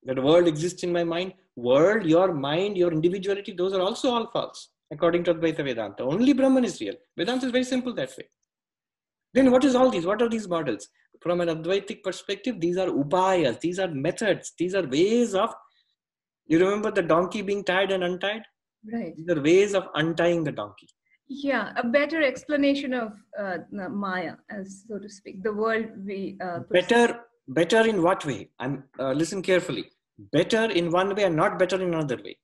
That 0.02 0.22
world 0.22 0.46
exists 0.46 0.82
in 0.82 0.92
my 0.92 1.04
mind. 1.04 1.34
World 1.56 2.04
your 2.04 2.32
mind 2.32 2.76
your 2.76 2.92
individuality 2.92 3.52
those 3.52 3.72
are 3.72 3.80
also 3.80 4.10
all 4.10 4.26
false 4.26 4.70
according 4.92 5.24
to 5.24 5.34
Advaita 5.34 5.64
Vedanta. 5.64 6.02
Only 6.02 6.32
Brahman 6.32 6.64
is 6.64 6.80
real. 6.80 6.94
Vedanta 7.16 7.46
is 7.46 7.52
very 7.52 7.64
simple 7.64 7.94
that 7.94 8.10
way. 8.16 8.26
Then 9.32 9.50
what 9.50 9.64
is 9.64 9.74
all 9.74 9.90
these? 9.90 10.06
What 10.06 10.22
are 10.22 10.28
these 10.28 10.48
models? 10.48 10.88
From 11.20 11.40
an 11.40 11.48
Advaitic 11.48 12.02
perspective, 12.02 12.60
these 12.60 12.76
are 12.76 12.88
upayas, 12.88 13.60
these 13.60 13.78
are 13.78 13.88
methods, 13.88 14.52
these 14.58 14.74
are 14.74 14.86
ways 14.86 15.34
of, 15.34 15.54
you 16.46 16.58
remember 16.58 16.90
the 16.90 17.02
donkey 17.02 17.40
being 17.40 17.64
tied 17.64 17.90
and 17.90 18.04
untied? 18.04 18.42
Right. 18.92 19.16
These 19.16 19.28
are 19.30 19.40
ways 19.40 19.74
of 19.74 19.88
untying 19.94 20.44
the 20.44 20.52
donkey. 20.52 20.88
Yeah, 21.26 21.72
a 21.76 21.86
better 21.86 22.22
explanation 22.22 22.92
of 22.92 23.14
uh, 23.40 23.58
Maya, 23.70 24.34
as 24.50 24.84
so 24.86 24.98
to 24.98 25.08
speak, 25.08 25.42
the 25.42 25.52
world 25.52 25.86
we. 26.04 26.36
Uh, 26.44 26.58
better, 26.70 27.20
better 27.48 27.86
in 27.86 28.02
what 28.02 28.26
way? 28.26 28.50
I'm 28.58 28.84
uh, 28.98 29.12
listen 29.12 29.40
carefully. 29.40 29.86
Better 30.32 30.70
in 30.70 30.92
one 30.92 31.14
way 31.14 31.22
and 31.24 31.34
not 31.34 31.58
better 31.58 31.76
in 31.80 31.94
another 31.94 32.18
way 32.22 32.36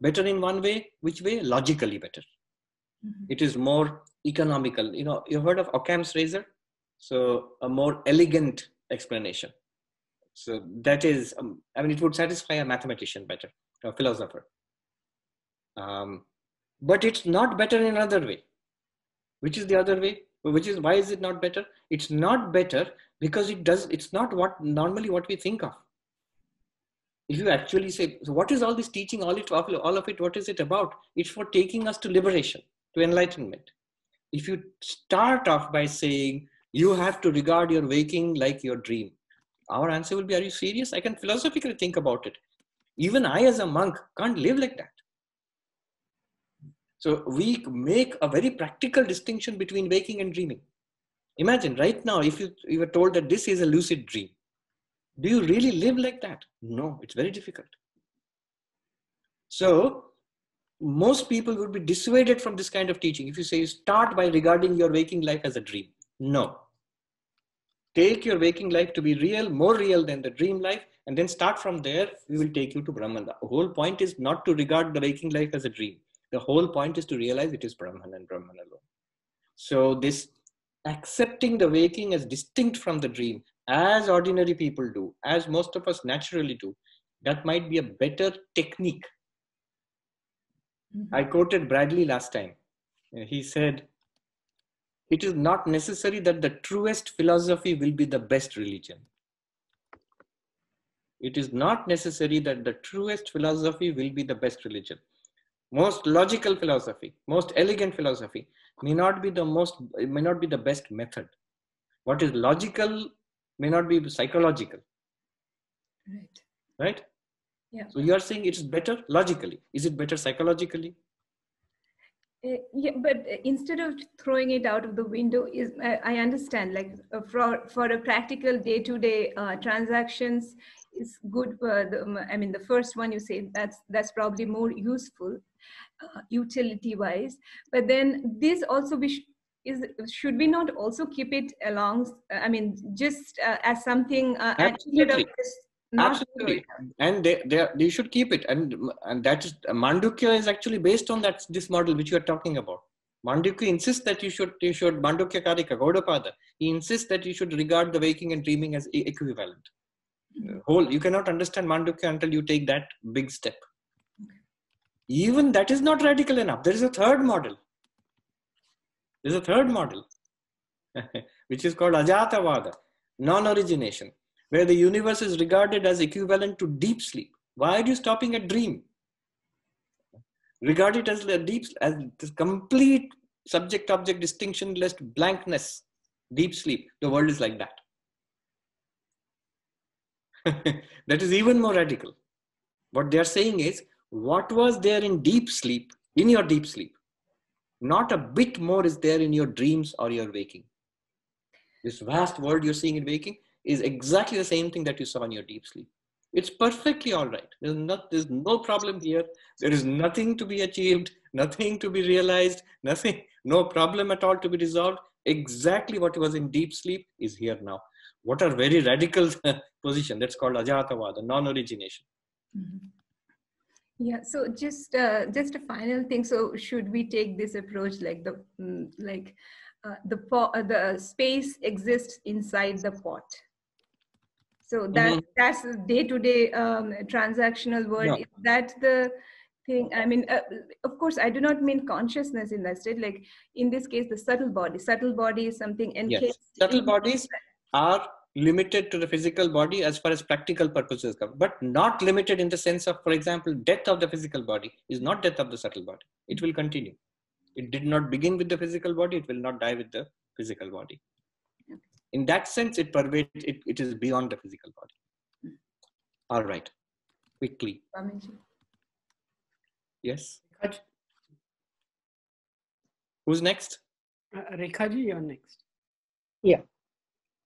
better 0.00 0.24
in 0.24 0.40
one 0.40 0.62
way 0.62 0.90
which 1.00 1.22
way? 1.22 1.40
Logically 1.40 1.98
better. 1.98 2.22
Mm-hmm. 3.04 3.24
it 3.28 3.42
is 3.42 3.56
more 3.56 4.02
economical. 4.26 4.94
You 4.94 5.04
know 5.04 5.22
you 5.28 5.40
heard 5.40 5.58
of 5.58 5.70
occam's 5.74 6.14
razor? 6.14 6.46
So 6.98 7.50
a 7.62 7.68
more 7.68 8.02
elegant 8.06 8.68
explanation. 8.90 9.50
So 10.34 10.62
that 10.82 11.04
is 11.04 11.34
um, 11.38 11.62
i 11.76 11.82
mean 11.82 11.90
it 11.92 12.00
would 12.00 12.14
satisfy 12.14 12.54
a 12.54 12.64
mathematician 12.64 13.26
better 13.26 13.48
a 13.84 13.92
philosopher. 13.92 14.46
Um, 15.76 16.24
but 16.80 17.04
it's 17.04 17.26
not 17.26 17.58
better 17.58 17.78
in 17.78 17.96
another 17.96 18.26
way. 18.26 18.44
Which 19.40 19.58
is 19.58 19.66
the 19.66 19.76
other 19.76 20.00
way? 20.00 20.22
Which 20.42 20.66
is 20.66 20.80
why 20.80 20.94
is 20.94 21.10
it 21.10 21.20
not 21.20 21.42
better? 21.42 21.64
It's 21.90 22.10
not 22.10 22.52
better 22.52 22.86
because 23.20 23.50
it 23.50 23.64
does 23.64 23.86
it's 23.86 24.12
not 24.12 24.32
what 24.32 24.62
normally 24.62 25.10
what 25.10 25.28
we 25.28 25.36
think 25.36 25.62
of 25.62 25.72
if 27.28 27.38
you 27.38 27.48
actually 27.50 27.90
say, 27.90 28.18
so 28.24 28.32
what 28.32 28.50
is 28.52 28.62
all 28.62 28.74
this 28.74 28.88
teaching, 28.88 29.22
all, 29.22 29.36
it, 29.36 29.50
all 29.50 29.96
of 29.96 30.08
it, 30.08 30.20
what 30.20 30.36
is 30.36 30.48
it 30.48 30.60
about? 30.60 30.94
It's 31.16 31.30
for 31.30 31.44
taking 31.46 31.88
us 31.88 31.98
to 31.98 32.10
liberation, 32.10 32.62
to 32.94 33.02
enlightenment. 33.02 33.62
If 34.32 34.46
you 34.46 34.62
start 34.80 35.48
off 35.48 35.72
by 35.72 35.86
saying, 35.86 36.48
you 36.72 36.94
have 36.94 37.20
to 37.22 37.32
regard 37.32 37.70
your 37.70 37.86
waking 37.86 38.34
like 38.34 38.62
your 38.62 38.76
dream, 38.76 39.10
our 39.70 39.90
answer 39.90 40.14
will 40.14 40.24
be, 40.24 40.34
are 40.36 40.42
you 40.42 40.50
serious? 40.50 40.92
I 40.92 41.00
can 41.00 41.16
philosophically 41.16 41.74
think 41.74 41.96
about 41.96 42.26
it. 42.26 42.36
Even 42.98 43.26
I, 43.26 43.42
as 43.42 43.58
a 43.58 43.66
monk, 43.66 43.96
can't 44.16 44.38
live 44.38 44.58
like 44.58 44.76
that. 44.76 44.90
So 46.98 47.24
we 47.26 47.64
make 47.68 48.14
a 48.22 48.28
very 48.28 48.50
practical 48.50 49.04
distinction 49.04 49.58
between 49.58 49.88
waking 49.88 50.20
and 50.20 50.32
dreaming. 50.32 50.60
Imagine 51.38 51.76
right 51.76 52.02
now, 52.04 52.20
if 52.20 52.40
you, 52.40 52.50
you 52.64 52.78
were 52.78 52.86
told 52.86 53.14
that 53.14 53.28
this 53.28 53.48
is 53.48 53.60
a 53.60 53.66
lucid 53.66 54.06
dream, 54.06 54.28
do 55.20 55.28
you 55.28 55.42
really 55.42 55.72
live 55.72 55.98
like 55.98 56.20
that? 56.22 56.44
No, 56.62 57.00
it's 57.02 57.14
very 57.14 57.30
difficult. 57.30 57.68
So, 59.48 60.04
most 60.80 61.28
people 61.28 61.54
would 61.56 61.72
be 61.72 61.80
dissuaded 61.80 62.42
from 62.42 62.56
this 62.56 62.68
kind 62.68 62.90
of 62.90 63.00
teaching 63.00 63.28
if 63.28 63.38
you 63.38 63.44
say 63.44 63.64
start 63.64 64.14
by 64.14 64.26
regarding 64.26 64.76
your 64.76 64.92
waking 64.92 65.22
life 65.22 65.40
as 65.44 65.56
a 65.56 65.60
dream. 65.60 65.88
No. 66.20 66.58
Take 67.94 68.26
your 68.26 68.38
waking 68.38 68.68
life 68.70 68.92
to 68.92 69.00
be 69.00 69.14
real, 69.14 69.48
more 69.48 69.76
real 69.76 70.04
than 70.04 70.20
the 70.20 70.28
dream 70.28 70.60
life, 70.60 70.82
and 71.06 71.16
then 71.16 71.28
start 71.28 71.58
from 71.58 71.78
there. 71.78 72.10
We 72.28 72.36
will 72.36 72.52
take 72.52 72.74
you 72.74 72.82
to 72.82 72.92
Brahman. 72.92 73.24
The 73.24 73.46
whole 73.46 73.70
point 73.70 74.02
is 74.02 74.18
not 74.18 74.44
to 74.44 74.54
regard 74.54 74.92
the 74.92 75.00
waking 75.00 75.30
life 75.30 75.50
as 75.54 75.64
a 75.64 75.70
dream. 75.70 75.96
The 76.32 76.38
whole 76.38 76.68
point 76.68 76.98
is 76.98 77.06
to 77.06 77.16
realize 77.16 77.54
it 77.54 77.64
is 77.64 77.74
Brahman 77.74 78.12
and 78.12 78.28
Brahman 78.28 78.56
alone. 78.56 78.82
So, 79.54 79.94
this 79.94 80.28
accepting 80.84 81.56
the 81.56 81.68
waking 81.68 82.12
as 82.12 82.26
distinct 82.26 82.76
from 82.76 82.98
the 82.98 83.08
dream 83.08 83.42
as 83.68 84.08
ordinary 84.08 84.54
people 84.54 84.90
do, 84.92 85.14
as 85.24 85.48
most 85.48 85.76
of 85.76 85.86
us 85.88 86.04
naturally 86.04 86.54
do, 86.54 86.74
that 87.22 87.44
might 87.44 87.68
be 87.68 87.78
a 87.78 87.82
better 87.82 88.32
technique. 88.54 89.04
Mm-hmm. 90.96 91.14
I 91.14 91.24
quoted 91.24 91.68
Bradley 91.68 92.04
last 92.04 92.32
time. 92.32 92.52
He 93.12 93.42
said, 93.42 93.86
It 95.10 95.24
is 95.24 95.34
not 95.34 95.66
necessary 95.66 96.20
that 96.20 96.42
the 96.42 96.50
truest 96.50 97.10
philosophy 97.10 97.74
will 97.74 97.92
be 97.92 98.04
the 98.04 98.18
best 98.18 98.56
religion. 98.56 98.98
It 101.20 101.38
is 101.38 101.52
not 101.52 101.88
necessary 101.88 102.38
that 102.40 102.64
the 102.64 102.74
truest 102.74 103.30
philosophy 103.30 103.90
will 103.90 104.10
be 104.10 104.22
the 104.22 104.34
best 104.34 104.64
religion. 104.64 104.98
Most 105.72 106.06
logical 106.06 106.54
philosophy, 106.54 107.14
most 107.26 107.52
elegant 107.56 107.94
philosophy 107.94 108.46
may 108.82 108.94
not 108.94 109.22
be 109.22 109.30
the 109.30 109.44
most, 109.44 109.74
may 109.96 110.20
not 110.20 110.40
be 110.40 110.46
the 110.46 110.58
best 110.58 110.90
method. 110.90 111.28
What 112.04 112.22
is 112.22 112.32
logical 112.32 113.10
may 113.58 113.68
not 113.68 113.88
be 113.88 114.08
psychological. 114.08 114.80
Right. 116.08 116.40
Right? 116.78 117.02
Yeah. 117.72 117.84
So 117.88 117.98
you 118.00 118.14
are 118.14 118.20
saying 118.20 118.44
it 118.44 118.56
is 118.56 118.62
better 118.62 118.98
logically. 119.08 119.60
Is 119.72 119.86
it 119.86 119.96
better 119.96 120.16
psychologically? 120.16 120.94
Uh, 122.46 122.58
yeah, 122.74 122.92
but 122.96 123.24
instead 123.44 123.80
of 123.80 123.94
throwing 124.20 124.50
it 124.50 124.66
out 124.66 124.84
of 124.84 124.94
the 124.94 125.04
window, 125.04 125.46
is 125.52 125.70
I, 125.82 125.98
I 126.04 126.16
understand 126.18 126.74
like 126.74 126.92
uh, 127.12 127.22
for 127.22 127.66
for 127.68 127.86
a 127.86 127.98
practical 127.98 128.58
day-to-day 128.58 129.32
uh, 129.36 129.56
transactions 129.56 130.54
is 131.00 131.18
good. 131.30 131.56
for 131.58 131.88
The, 131.90 132.26
I 132.30 132.36
mean, 132.36 132.52
the 132.52 132.60
first 132.60 132.96
one 132.96 133.10
you 133.10 133.18
say 133.18 133.48
that's 133.52 133.78
that's 133.88 134.12
probably 134.12 134.44
more 134.44 134.70
useful, 134.70 135.38
uh, 136.02 136.20
utility-wise. 136.28 137.36
But 137.72 137.88
then 137.88 138.36
this 138.38 138.62
also 138.68 138.96
be 138.96 139.26
is 139.66 139.84
should 140.12 140.36
we 140.36 140.46
not 140.46 140.74
also 140.76 141.06
keep 141.06 141.32
it 141.32 141.52
along 141.64 142.06
i 142.30 142.48
mean 142.48 142.76
just 142.94 143.38
uh, 143.46 143.56
as 143.62 143.84
something 143.84 144.36
uh, 144.38 144.54
absolutely 144.58 145.26
absolutely 145.98 146.64
and 146.98 147.24
they, 147.24 147.42
they 147.46 147.66
they 147.76 147.88
should 147.88 148.10
keep 148.10 148.32
it 148.32 148.44
and 148.48 148.74
and 149.04 149.22
that 149.22 149.44
is 149.44 149.54
mandukya 149.84 150.36
is 150.42 150.48
actually 150.48 150.78
based 150.78 151.10
on 151.10 151.22
that 151.22 151.42
this 151.48 151.70
model 151.70 151.94
which 151.94 152.10
you 152.10 152.16
are 152.16 152.28
talking 152.32 152.56
about 152.58 152.80
Mandukya 153.26 153.66
insists 153.66 154.04
that 154.04 154.22
you 154.22 154.30
should, 154.30 154.52
you 154.60 154.72
should, 154.72 155.02
Mandukya 155.02 155.44
Karika, 155.44 155.76
Gaudapada, 155.76 156.30
he 156.58 156.70
insists 156.70 157.08
that 157.08 157.26
you 157.26 157.34
should 157.34 157.52
regard 157.54 157.92
the 157.92 157.98
waking 157.98 158.32
and 158.32 158.44
dreaming 158.44 158.76
as 158.76 158.88
equivalent. 158.92 159.68
Whole, 160.66 160.90
you 160.92 161.00
cannot 161.00 161.28
understand 161.28 161.66
Mandukya 161.66 162.08
until 162.08 162.32
you 162.32 162.42
take 162.42 162.66
that 162.66 162.88
big 163.12 163.30
step. 163.30 163.56
Even 165.08 165.50
that 165.52 165.70
is 165.70 165.80
not 165.80 166.02
radical 166.02 166.38
enough. 166.38 166.62
There 166.62 166.74
is 166.74 166.82
a 166.82 166.88
third 166.88 167.22
model. 167.22 167.56
There's 169.26 169.38
a 169.38 169.40
third 169.40 169.68
model, 169.72 170.06
which 171.48 171.64
is 171.64 171.74
called 171.74 171.94
Ajatavada, 171.94 172.72
non-origination, 173.18 174.12
where 174.50 174.64
the 174.64 174.72
universe 174.72 175.20
is 175.20 175.40
regarded 175.40 175.84
as 175.84 175.98
equivalent 175.98 176.60
to 176.60 176.68
deep 176.68 177.02
sleep. 177.02 177.32
Why 177.56 177.80
are 177.80 177.84
you 177.84 177.96
stopping 177.96 178.36
at 178.36 178.46
dream? 178.46 178.84
Regard 180.62 180.94
it 180.94 181.08
as 181.08 181.24
a 181.24 181.38
deep, 181.38 181.64
as 181.80 181.96
this 182.20 182.30
complete 182.30 183.12
subject-object 183.48 184.20
distinctionless 184.20 184.94
blankness, 185.00 185.82
deep 186.32 186.54
sleep. 186.54 186.88
The 187.00 187.10
world 187.10 187.28
is 187.28 187.40
like 187.40 187.58
that. 187.58 187.80
that 191.08 191.20
is 191.20 191.32
even 191.32 191.60
more 191.60 191.74
radical. 191.74 192.14
What 192.92 193.10
they 193.10 193.18
are 193.18 193.24
saying 193.24 193.58
is, 193.58 193.82
what 194.10 194.52
was 194.52 194.78
there 194.78 195.02
in 195.02 195.20
deep 195.20 195.50
sleep, 195.50 195.92
in 196.14 196.28
your 196.28 196.44
deep 196.44 196.64
sleep, 196.64 196.95
not 197.80 198.12
a 198.12 198.18
bit 198.18 198.58
more 198.58 198.84
is 198.86 198.98
there 198.98 199.20
in 199.20 199.32
your 199.32 199.46
dreams 199.46 199.94
or 199.98 200.10
your 200.10 200.32
waking. 200.32 200.64
This 201.84 202.00
vast 202.00 202.38
world 202.38 202.64
you're 202.64 202.74
seeing 202.74 202.96
in 202.96 203.04
waking 203.04 203.36
is 203.64 203.80
exactly 203.80 204.38
the 204.38 204.44
same 204.44 204.70
thing 204.70 204.84
that 204.84 204.98
you 204.98 205.06
saw 205.06 205.22
in 205.24 205.32
your 205.32 205.42
deep 205.42 205.66
sleep. 205.66 205.88
It's 206.32 206.50
perfectly 206.50 207.12
all 207.12 207.26
right. 207.26 207.48
There's, 207.60 207.76
not, 207.76 208.10
there's 208.10 208.28
no 208.28 208.58
problem 208.58 209.00
here. 209.00 209.24
There 209.60 209.70
is 209.70 209.84
nothing 209.84 210.36
to 210.38 210.44
be 210.44 210.62
achieved, 210.62 211.10
nothing 211.32 211.78
to 211.78 211.90
be 211.90 212.02
realized, 212.02 212.62
nothing, 212.82 213.22
no 213.44 213.64
problem 213.64 214.10
at 214.10 214.24
all 214.24 214.36
to 214.36 214.48
be 214.48 214.58
resolved. 214.58 214.98
Exactly 215.24 215.98
what 215.98 216.16
was 216.16 216.34
in 216.34 216.50
deep 216.50 216.72
sleep 216.72 217.06
is 217.18 217.36
here 217.36 217.58
now. 217.62 217.80
What 218.22 218.42
a 218.42 218.50
very 218.50 218.80
radical 218.80 219.30
position. 219.84 220.18
That's 220.18 220.36
called 220.36 220.56
Ajatavada, 220.56 221.24
non-origination. 221.24 222.04
Mm-hmm. 222.56 222.86
Yeah. 223.98 224.22
So 224.22 224.48
just 224.48 224.94
uh, 224.94 225.26
just 225.26 225.54
a 225.54 225.60
final 225.60 226.04
thing. 226.04 226.24
So 226.24 226.54
should 226.56 226.90
we 226.90 227.08
take 227.08 227.38
this 227.38 227.54
approach 227.54 228.00
like 228.00 228.24
the 228.24 228.44
mm, 228.60 228.92
like 228.98 229.34
uh, 229.84 229.94
the 230.04 230.18
pot, 230.18 230.56
uh, 230.56 230.62
the 230.62 230.98
space 230.98 231.58
exists 231.62 232.18
inside 232.24 232.78
the 232.78 232.92
pot? 232.92 233.24
So 234.66 234.86
that 234.88 235.12
mm-hmm. 235.12 235.20
that's 235.36 235.62
day 235.86 236.04
to 236.04 236.18
day 236.18 236.50
transactional 237.04 237.88
world. 237.88 238.06
Yeah. 238.06 238.14
Is 238.16 238.42
that 238.42 238.74
the 238.80 239.10
thing? 239.64 239.90
I 239.94 240.04
mean, 240.04 240.26
uh, 240.28 240.40
of 240.84 240.98
course, 240.98 241.18
I 241.18 241.30
do 241.30 241.40
not 241.40 241.62
mean 241.62 241.86
consciousness 241.86 242.52
in 242.52 242.62
that 242.64 242.78
state. 242.78 243.00
Like 243.00 243.24
in 243.54 243.70
this 243.70 243.86
case, 243.86 244.08
the 244.10 244.18
subtle 244.18 244.50
body. 244.50 244.78
Subtle 244.78 245.14
body 245.14 245.46
is 245.46 245.56
something 245.56 245.96
encased. 245.96 246.22
Yes. 246.22 246.36
Subtle 246.58 246.82
bodies 246.82 247.28
are 247.72 248.06
limited 248.36 248.90
to 248.90 248.98
the 248.98 249.08
physical 249.08 249.48
body 249.48 249.82
as 249.82 249.98
far 249.98 250.12
as 250.12 250.20
practical 250.20 250.68
purposes 250.68 251.16
go, 251.16 251.32
but 251.36 251.60
not 251.62 252.02
limited 252.02 252.38
in 252.38 252.50
the 252.50 252.56
sense 252.56 252.86
of, 252.86 253.02
for 253.02 253.12
example, 253.12 253.54
death 253.54 253.88
of 253.88 253.98
the 253.98 254.06
physical 254.06 254.42
body 254.42 254.70
is 254.90 255.00
not 255.00 255.22
death 255.22 255.40
of 255.40 255.50
the 255.50 255.56
subtle 255.56 255.82
body. 255.82 256.04
It 256.28 256.42
will 256.42 256.52
continue. 256.52 256.94
It 257.56 257.70
did 257.70 257.86
not 257.86 258.10
begin 258.10 258.36
with 258.36 258.50
the 258.50 258.58
physical 258.58 258.94
body. 258.94 259.16
It 259.16 259.28
will 259.28 259.40
not 259.40 259.58
die 259.58 259.72
with 259.72 259.90
the 259.90 260.06
physical 260.36 260.70
body. 260.70 261.00
In 262.12 262.26
that 262.26 262.46
sense 262.46 262.76
it 262.76 262.92
pervades 262.92 263.30
it, 263.34 263.62
it 263.66 263.80
is 263.80 263.94
beyond 263.94 264.30
the 264.30 264.36
physical 264.36 264.70
body. 264.78 265.54
All 266.28 266.44
right. 266.44 266.70
Quickly. 267.38 267.82
Yes. 270.02 270.40
Who's 273.24 273.40
next? 273.40 273.78
Uh, 274.36 274.42
rekhaji 274.56 275.06
you're 275.06 275.20
next. 275.20 275.64
Yeah. 276.42 276.60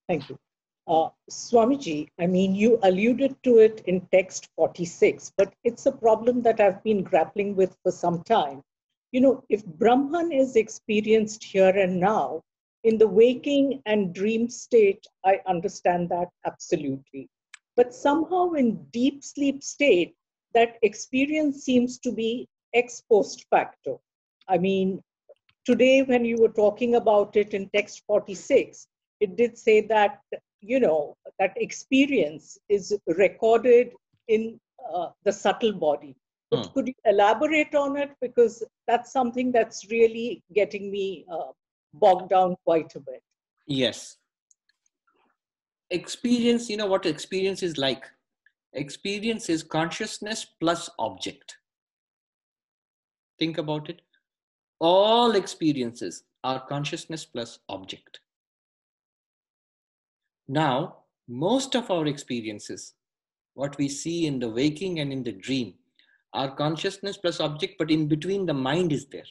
Thank 0.07 0.29
you 0.29 0.37
uh, 0.87 1.09
Swamiji, 1.29 2.09
I 2.19 2.27
mean, 2.27 2.55
you 2.55 2.79
alluded 2.83 3.35
to 3.43 3.59
it 3.59 3.81
in 3.85 4.01
text 4.11 4.49
46, 4.55 5.33
but 5.37 5.53
it's 5.63 5.85
a 5.85 5.91
problem 5.91 6.41
that 6.41 6.59
I've 6.59 6.83
been 6.83 7.03
grappling 7.03 7.55
with 7.55 7.75
for 7.83 7.91
some 7.91 8.23
time. 8.23 8.61
You 9.11 9.21
know, 9.21 9.43
if 9.49 9.65
Brahman 9.65 10.31
is 10.31 10.55
experienced 10.55 11.43
here 11.43 11.69
and 11.69 11.99
now, 11.99 12.41
in 12.83 12.97
the 12.97 13.07
waking 13.07 13.81
and 13.85 14.13
dream 14.13 14.49
state, 14.49 15.05
I 15.23 15.39
understand 15.47 16.09
that 16.09 16.29
absolutely. 16.45 17.29
But 17.75 17.93
somehow 17.93 18.51
in 18.53 18.83
deep 18.91 19.23
sleep 19.23 19.63
state, 19.63 20.15
that 20.53 20.77
experience 20.81 21.63
seems 21.63 21.99
to 21.99 22.11
be 22.11 22.47
ex 22.73 23.01
post 23.01 23.45
facto. 23.49 24.01
I 24.47 24.57
mean, 24.57 25.01
today 25.65 26.01
when 26.03 26.25
you 26.25 26.37
were 26.37 26.49
talking 26.49 26.95
about 26.95 27.35
it 27.35 27.53
in 27.53 27.69
text 27.69 28.03
46, 28.07 28.87
it 29.19 29.35
did 29.35 29.57
say 29.57 29.81
that, 29.81 30.21
you 30.61 30.79
know, 30.79 31.15
that 31.39 31.53
experience 31.55 32.57
is 32.69 32.97
recorded 33.07 33.91
in 34.27 34.59
uh, 34.93 35.09
the 35.25 35.31
subtle 35.31 35.73
body. 35.73 36.15
Hmm. 36.53 36.63
could 36.73 36.87
you 36.87 36.93
elaborate 37.05 37.73
on 37.75 37.95
it? 37.95 38.09
Because 38.19 38.63
that's 38.85 39.13
something 39.13 39.51
that's 39.53 39.89
really 39.89 40.43
getting 40.53 40.91
me 40.91 41.25
uh, 41.31 41.51
bogged 41.93 42.29
down 42.29 42.55
quite 42.65 42.93
a 42.95 42.99
bit. 42.99 43.23
Yes. 43.67 44.17
Experience, 45.91 46.69
you 46.69 46.77
know 46.77 46.87
what 46.87 47.05
experience 47.05 47.63
is 47.63 47.77
like? 47.77 48.09
Experience 48.73 49.49
is 49.49 49.63
consciousness 49.63 50.45
plus 50.59 50.89
object. 50.99 51.57
Think 53.39 53.57
about 53.57 53.89
it. 53.89 54.01
All 54.79 55.35
experiences 55.35 56.23
are 56.43 56.59
consciousness 56.67 57.25
plus 57.25 57.59
object. 57.69 58.19
Now, 60.51 60.97
most 61.29 61.75
of 61.75 61.89
our 61.89 62.07
experiences, 62.07 62.93
what 63.53 63.77
we 63.77 63.87
see 63.87 64.25
in 64.27 64.37
the 64.37 64.49
waking 64.49 64.99
and 64.99 65.13
in 65.13 65.23
the 65.23 65.31
dream, 65.31 65.75
are 66.33 66.53
consciousness 66.53 67.15
plus 67.15 67.39
object, 67.39 67.75
but 67.79 67.89
in 67.89 68.09
between 68.09 68.45
the 68.45 68.53
mind 68.53 68.91
is 68.91 69.05
there. 69.05 69.29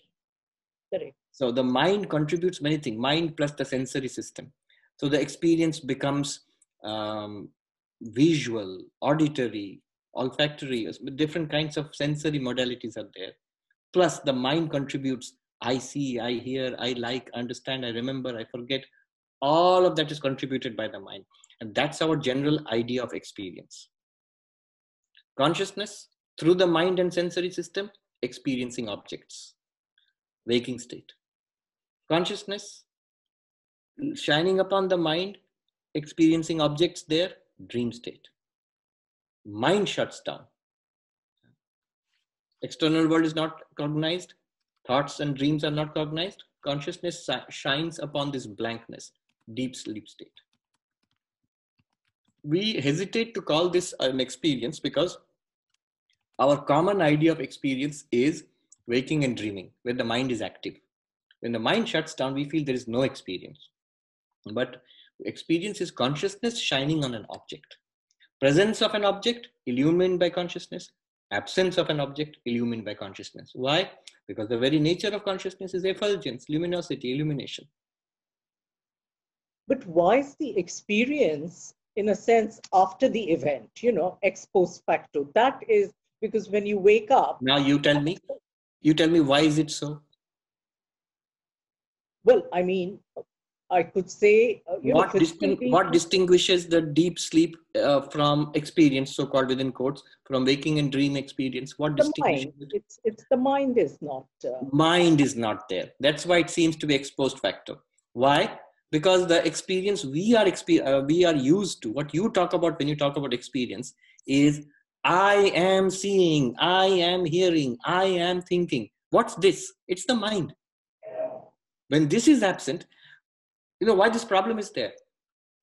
Correct. 0.93 1.15
So 1.31 1.53
the 1.53 1.63
mind 1.63 2.09
contributes 2.09 2.63
many 2.63 2.79
things, 2.79 2.99
mind 2.99 3.37
plus 3.37 3.53
the 3.53 3.67
sensory 3.67 4.09
system. 4.09 4.51
So 4.97 5.11
the 5.11 5.21
experience 5.21 5.79
becomes 5.79 6.41
um, 6.85 7.51
visual, 8.01 8.81
auditory, 9.03 9.83
olfactory, 10.15 10.91
different 11.17 11.51
kinds 11.51 11.77
of 11.77 11.95
sensory 11.95 12.41
modalities 12.41 12.97
are 12.97 13.11
there. 13.15 13.33
Plus 13.93 14.21
the 14.21 14.33
mind 14.33 14.71
contributes, 14.71 15.35
I 15.61 15.77
see, 15.77 16.19
I 16.19 16.33
hear, 16.33 16.75
I 16.79 16.95
like, 16.95 17.29
understand, 17.35 17.85
I 17.85 17.91
remember, 17.91 18.39
I 18.39 18.45
forget. 18.45 18.83
All 19.41 19.87
of 19.87 19.97
that 19.97 20.11
is 20.11 20.21
contributed 20.21 20.77
by 20.77 20.89
the 20.89 21.01
mind. 21.01 21.25
And 21.61 21.75
that's 21.75 22.03
our 22.03 22.17
general 22.17 22.59
idea 22.69 23.03
of 23.03 23.13
experience. 23.13 23.89
Consciousness 25.37 26.09
through 26.39 26.55
the 26.55 26.67
mind 26.67 26.99
and 26.99 27.13
sensory 27.13 27.51
system, 27.51 27.91
experiencing 28.23 28.89
objects, 28.89 29.55
waking 30.47 30.79
state 30.79 31.13
consciousness 32.11 32.85
shining 34.15 34.59
upon 34.59 34.89
the 34.89 34.97
mind, 34.97 35.39
experiencing 35.95 36.61
objects 36.61 37.03
there, 37.03 37.31
dream 37.69 37.93
state. 37.93 38.27
Mind 39.47 39.89
shuts 39.89 40.21
down. 40.21 40.41
External 42.63 43.09
world 43.09 43.25
is 43.25 43.35
not 43.35 43.61
cognized, 43.77 44.35
thoughts 44.87 45.21
and 45.21 45.37
dreams 45.37 45.65
are 45.65 45.71
not 45.71 45.95
cognized. 45.95 46.43
Consciousness 46.67 47.29
shines 47.49 47.99
upon 48.01 48.31
this 48.33 48.47
blankness, 48.47 49.13
deep 49.55 49.77
sleep 49.77 50.09
state. 50.09 50.33
We 52.43 52.81
hesitate 52.81 53.35
to 53.35 53.43
call 53.43 53.69
this 53.69 53.95
an 54.01 54.21
experience 54.21 54.81
because 54.81 55.19
our 56.39 56.57
common 56.57 57.03
idea 57.03 57.33
of 57.33 57.41
experience 57.41 58.05
is 58.11 58.45
waking 58.87 59.25
and 59.25 59.37
dreaming, 59.37 59.71
where 59.83 59.95
the 59.95 60.05
mind 60.05 60.33
is 60.33 60.41
active. 60.41 60.75
When 61.41 61.53
the 61.53 61.59
mind 61.59 61.89
shuts 61.89 62.15
down, 62.15 62.35
we 62.35 62.49
feel 62.49 62.65
there 62.65 62.75
is 62.75 62.89
no 62.89 63.03
experience. 63.03 63.69
But 64.53 64.83
experience 65.25 65.81
is 65.81 65.91
consciousness 65.91 66.59
shining 66.59 67.05
on 67.05 67.15
an 67.15 67.27
object. 67.29 67.77
Presence 68.41 68.81
of 68.81 68.95
an 68.95 69.05
object 69.05 69.49
illumined 69.67 70.19
by 70.19 70.31
consciousness, 70.31 70.93
absence 71.31 71.77
of 71.77 71.91
an 71.91 72.01
object 72.01 72.39
illumined 72.47 72.85
by 72.87 72.95
consciousness. 72.95 73.51
Why? 73.55 73.91
Because 74.27 74.49
the 74.49 74.59
very 74.59 74.79
nature 74.79 75.09
of 75.09 75.25
consciousness 75.25 75.75
is 75.75 75.85
effulgence, 75.85 76.47
luminosity, 76.49 77.13
illumination. 77.15 77.67
But 79.71 79.87
why 79.87 80.17
is 80.17 80.35
the 80.35 80.59
experience, 80.59 81.75
in 81.95 82.09
a 82.09 82.15
sense, 82.17 82.61
after 82.75 83.09
the 83.09 83.23
event, 83.31 83.71
you 83.81 83.93
know, 83.93 84.19
ex 84.25 84.45
post 84.45 84.83
facto? 84.85 85.29
That 85.37 85.63
is 85.69 85.93
because 86.21 86.51
when 86.51 86.67
you 86.67 86.77
wake 86.77 87.13
up. 87.13 87.39
Now 87.41 87.57
you 87.57 87.79
tell 87.79 88.01
me, 88.01 88.19
you 88.83 88.95
tell 88.95 89.09
me 89.09 89.21
why 89.21 89.41
is 89.43 89.59
it 89.59 89.71
so? 89.71 90.01
Well, 92.25 92.43
I 92.53 92.63
mean, 92.65 92.99
I 93.71 93.85
could 93.85 94.11
say, 94.11 94.65
uh, 94.69 94.75
what, 94.83 95.15
know, 95.15 95.21
disting- 95.21 95.71
what 95.71 95.93
distinguishes 95.93 96.67
the 96.67 96.81
deep 96.83 97.21
sleep 97.21 97.57
uh, 97.77 98.01
from 98.01 98.51
experience, 98.55 99.15
so-called 99.15 99.51
within 99.51 99.71
quotes, 99.71 100.03
from 100.25 100.45
waking 100.45 100.81
and 100.81 100.91
dream 100.91 101.17
experience? 101.17 101.79
What 101.79 101.97
the 101.97 102.03
distinguishes 102.03 102.47
mind. 102.47 102.73
it? 102.73 102.83
It's 102.83 102.99
it's 103.05 103.25
the 103.31 103.37
mind 103.37 103.79
is 103.79 103.97
not. 104.03 104.27
Uh, 104.45 104.65
Mind 104.73 105.21
is 105.21 105.37
not 105.37 105.69
there. 105.69 105.93
That's 106.01 106.27
why 106.27 106.39
it 106.39 106.51
seems 106.51 106.75
to 106.79 106.89
be 106.89 106.97
ex 106.97 107.13
post 107.13 107.39
facto. 107.39 107.81
Why? 108.15 108.59
Because 108.91 109.27
the 109.29 109.45
experience 109.47 110.05
we 110.05 110.35
are 110.35 110.47
uh, 110.47 111.03
we 111.03 111.25
are 111.25 111.35
used 111.35 111.83
to. 111.83 111.91
What 111.91 112.13
you 112.13 112.31
talk 112.31 112.53
about 112.53 112.79
when 112.79 112.89
you 112.89 112.97
talk 112.97 113.17
about 113.17 113.33
experience 113.33 113.95
is 114.27 114.67
I 115.05 115.53
am 115.55 115.91
seeing, 115.91 116.55
I 116.59 116.87
am 116.87 117.25
hearing, 117.25 117.79
I 117.85 118.05
am 118.05 118.43
thinking. 118.43 118.91
What's 119.11 119.35
this? 119.37 119.73
It's 119.89 120.05
the 120.05 120.15
mind. 120.15 120.55
When 121.89 122.09
this 122.09 122.29
is 122.29 122.43
absent, 122.43 122.87
you 123.81 123.87
know 123.87 123.95
why 123.95 124.09
this 124.11 124.25
problem 124.25 124.59
is 124.59 124.71
there? 124.73 124.93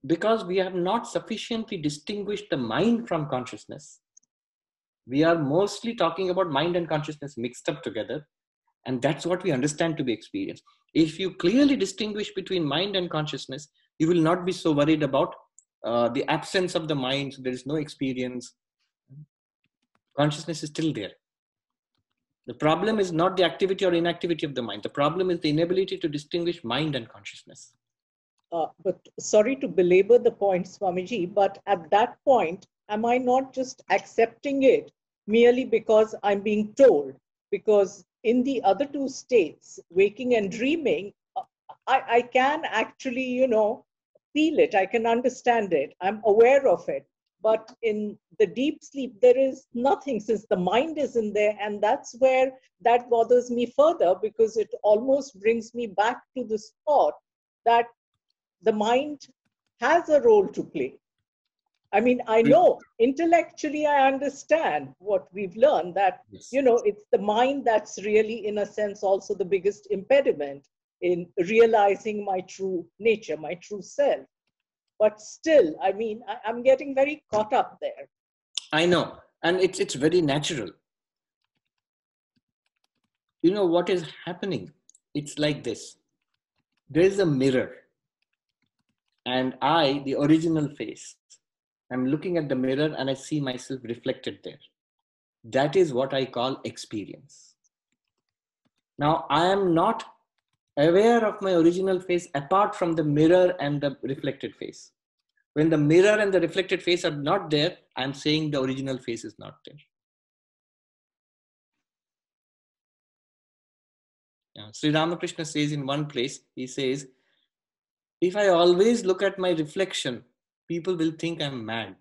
Because 0.05 0.43
we 0.43 0.57
have 0.57 0.73
not 0.73 1.07
sufficiently 1.07 1.77
distinguished 1.77 2.49
the 2.49 2.57
mind 2.57 3.07
from 3.07 3.29
consciousness. 3.29 3.99
We 5.07 5.23
are 5.23 5.37
mostly 5.37 5.95
talking 5.95 6.29
about 6.29 6.49
mind 6.49 6.75
and 6.75 6.89
consciousness 6.89 7.37
mixed 7.37 7.69
up 7.69 7.83
together, 7.83 8.27
and 8.85 9.01
that's 9.01 9.25
what 9.25 9.43
we 9.43 9.51
understand 9.51 9.97
to 9.97 10.03
be 10.03 10.11
experience. 10.11 10.61
If 10.93 11.19
you 11.19 11.33
clearly 11.33 11.75
distinguish 11.75 12.33
between 12.33 12.63
mind 12.65 12.95
and 12.95 13.09
consciousness, 13.09 13.67
you 13.99 14.07
will 14.07 14.21
not 14.21 14.45
be 14.45 14.51
so 14.51 14.71
worried 14.71 15.03
about 15.03 15.35
uh, 15.83 16.09
the 16.09 16.23
absence 16.29 16.75
of 16.75 16.87
the 16.87 16.95
mind. 16.95 17.33
So 17.33 17.41
there 17.41 17.53
is 17.53 17.65
no 17.65 17.75
experience. 17.75 18.53
Consciousness 20.17 20.63
is 20.63 20.69
still 20.69 20.93
there. 20.93 21.11
The 22.47 22.53
problem 22.53 22.99
is 22.99 23.11
not 23.11 23.35
the 23.35 23.43
activity 23.43 23.85
or 23.85 23.93
inactivity 23.93 24.45
of 24.45 24.55
the 24.55 24.61
mind. 24.61 24.83
The 24.83 24.89
problem 24.89 25.29
is 25.29 25.39
the 25.41 25.49
inability 25.49 25.97
to 25.97 26.07
distinguish 26.07 26.63
mind 26.63 26.95
and 26.95 27.07
consciousness. 27.09 27.73
uh, 28.51 28.67
but 28.83 28.99
sorry 29.19 29.55
to 29.57 29.67
belabor 29.67 30.17
the 30.17 30.31
point, 30.31 30.65
Swamiji, 30.65 31.33
but 31.33 31.59
at 31.67 31.89
that 31.91 32.17
point, 32.23 32.65
am 32.89 33.05
I 33.05 33.17
not 33.17 33.53
just 33.53 33.83
accepting 33.89 34.63
it 34.63 34.91
merely 35.27 35.65
because 35.65 36.15
I'm 36.23 36.41
being 36.41 36.73
told? 36.75 37.13
Because 37.51 38.05
in 38.23 38.43
the 38.43 38.61
other 38.63 38.85
two 38.85 39.07
states, 39.07 39.79
waking 39.89 40.35
and 40.35 40.51
dreaming, 40.51 41.13
I, 41.87 42.01
I 42.07 42.21
can 42.21 42.63
actually, 42.65 43.23
you 43.23 43.47
know, 43.47 43.85
feel 44.33 44.59
it, 44.59 44.75
I 44.75 44.85
can 44.85 45.05
understand 45.05 45.73
it, 45.73 45.93
I'm 46.01 46.21
aware 46.25 46.67
of 46.67 46.87
it. 46.89 47.07
But 47.41 47.71
in 47.83 48.17
the 48.39 48.47
deep 48.47 48.83
sleep, 48.83 49.21
there 49.21 49.37
is 49.37 49.67
nothing 49.73 50.19
since 50.19 50.45
the 50.49 50.57
mind 50.57 50.97
is 50.97 51.15
in 51.15 51.33
there. 51.33 51.55
And 51.61 51.81
that's 51.81 52.15
where 52.19 52.51
that 52.81 53.09
bothers 53.09 53.51
me 53.51 53.71
further 53.77 54.15
because 54.21 54.57
it 54.57 54.69
almost 54.83 55.39
brings 55.39 55.73
me 55.73 55.87
back 55.87 56.17
to 56.35 56.43
the 56.43 56.57
spot 56.57 57.13
that 57.65 57.85
the 58.63 58.73
mind 58.73 59.27
has 59.79 60.09
a 60.09 60.21
role 60.21 60.47
to 60.47 60.63
play. 60.63 60.95
I 61.93 62.01
mean, 62.01 62.21
I 62.27 62.41
know 62.41 62.79
intellectually 62.99 63.85
I 63.85 64.07
understand 64.07 64.93
what 64.99 65.27
we've 65.33 65.55
learned 65.55 65.95
that, 65.95 66.23
Yes. 66.29 66.49
you 66.51 66.61
know, 66.61 66.77
it's 66.85 67.05
the 67.11 67.17
mind 67.19 67.63
that's 67.65 68.03
really, 68.03 68.45
in 68.45 68.57
a 68.57 68.65
sense, 68.65 69.03
also 69.03 69.33
the 69.33 69.45
biggest 69.45 69.87
impediment 69.89 70.67
in 71.01 71.27
realizing 71.47 72.25
my 72.25 72.41
true 72.41 72.85
nature, 72.99 73.37
my 73.37 73.53
true 73.55 73.81
self. 73.81 74.25
But 74.99 75.21
still, 75.21 75.75
I 75.81 75.91
mean, 75.93 76.23
I, 76.27 76.37
I'm 76.45 76.61
getting 76.63 76.93
very 76.93 77.23
caught 77.31 77.53
up 77.53 77.77
there. 77.81 78.09
I 78.73 78.85
know, 78.85 79.17
and 79.43 79.61
it's 79.61 79.79
it's 79.79 79.93
very 79.93 80.21
natural. 80.21 80.71
You 83.43 83.51
know 83.51 83.65
what 83.65 83.89
is 83.89 84.03
happening? 84.25 84.73
It's 85.13 85.39
like 85.39 85.63
this. 85.63 85.95
There 86.89 87.03
is 87.03 87.19
a 87.19 87.25
mirror, 87.25 87.71
and 89.25 89.55
I, 89.61 90.01
the 90.03 90.15
original 90.15 90.67
face, 90.75 91.15
I'm 91.91 92.05
looking 92.07 92.37
at 92.37 92.49
the 92.49 92.55
mirror 92.55 92.93
and 92.97 93.09
I 93.09 93.13
see 93.13 93.39
myself 93.39 93.81
reflected 93.83 94.39
there. 94.43 94.59
That 95.43 95.75
is 95.75 95.93
what 95.93 96.13
I 96.13 96.25
call 96.25 96.59
experience. 96.65 97.55
Now 98.99 99.25
I 99.29 99.45
am 99.45 99.73
not 99.73 100.03
aware 100.77 101.25
of 101.25 101.41
my 101.41 101.53
original 101.53 101.99
face 101.99 102.27
apart 102.35 102.75
from 102.75 102.93
the 102.93 103.03
mirror 103.03 103.55
and 103.59 103.79
the 103.79 103.97
reflected 104.03 104.55
face. 104.55 104.91
When 105.53 105.69
the 105.69 105.77
mirror 105.77 106.19
and 106.19 106.33
the 106.33 106.41
reflected 106.41 106.83
face 106.83 107.03
are 107.05 107.11
not 107.15 107.49
there, 107.49 107.77
I'm 107.95 108.13
saying 108.13 108.51
the 108.51 108.61
original 108.61 108.97
face 108.97 109.25
is 109.25 109.39
not 109.39 109.55
there. 109.65 109.79
Yeah. 114.55 114.67
Sri 114.73 114.91
Ramakrishna 114.91 115.45
says 115.45 115.71
in 115.71 115.85
one 115.85 116.07
place, 116.07 116.41
he 116.55 116.67
says, 116.67 117.07
if 118.19 118.35
I 118.35 118.47
always 118.49 119.05
look 119.05 119.21
at 119.21 119.39
my 119.39 119.51
reflection, 119.51 120.23
people 120.67 120.95
will 120.95 121.11
think 121.11 121.41
I'm 121.41 121.65
mad. 121.65 121.95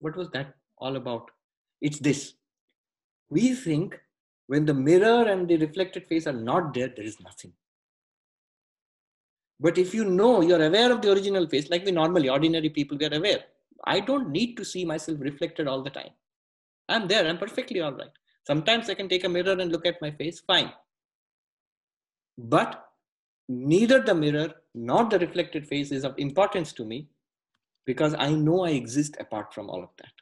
What 0.00 0.16
was 0.16 0.30
that 0.30 0.54
all 0.78 0.96
about? 0.96 1.30
It's 1.80 1.98
this. 1.98 2.34
We 3.30 3.54
think 3.54 3.98
when 4.46 4.64
the 4.64 4.74
mirror 4.74 5.28
and 5.28 5.46
the 5.48 5.56
reflected 5.56 6.06
face 6.06 6.26
are 6.26 6.32
not 6.32 6.72
there, 6.74 6.88
there 6.88 7.04
is 7.04 7.20
nothing. 7.20 7.52
But 9.60 9.76
if 9.76 9.92
you 9.92 10.04
know, 10.04 10.40
you're 10.40 10.64
aware 10.64 10.92
of 10.92 11.02
the 11.02 11.12
original 11.12 11.48
face, 11.48 11.68
like 11.68 11.84
we 11.84 11.90
normally, 11.90 12.28
ordinary 12.28 12.70
people, 12.70 12.96
we 12.96 13.06
are 13.06 13.14
aware. 13.14 13.44
I 13.84 14.00
don't 14.00 14.30
need 14.30 14.56
to 14.56 14.64
see 14.64 14.84
myself 14.84 15.18
reflected 15.20 15.66
all 15.66 15.82
the 15.82 15.90
time. 15.90 16.10
I'm 16.88 17.08
there, 17.08 17.26
I'm 17.26 17.38
perfectly 17.38 17.80
all 17.80 17.92
right. 17.92 18.10
Sometimes 18.46 18.88
I 18.88 18.94
can 18.94 19.08
take 19.08 19.24
a 19.24 19.28
mirror 19.28 19.52
and 19.52 19.70
look 19.70 19.84
at 19.84 20.00
my 20.00 20.10
face, 20.10 20.40
fine. 20.40 20.72
But 22.38 22.84
neither 23.48 24.00
the 24.00 24.14
mirror 24.14 24.54
nor 24.74 25.04
the 25.04 25.18
reflected 25.18 25.66
face 25.66 25.90
is 25.90 26.04
of 26.04 26.14
importance 26.18 26.72
to 26.74 26.84
me 26.84 27.08
because 27.88 28.14
I 28.18 28.32
know 28.34 28.64
I 28.66 28.72
exist 28.72 29.16
apart 29.18 29.54
from 29.54 29.70
all 29.70 29.82
of 29.82 29.88
that. 29.96 30.12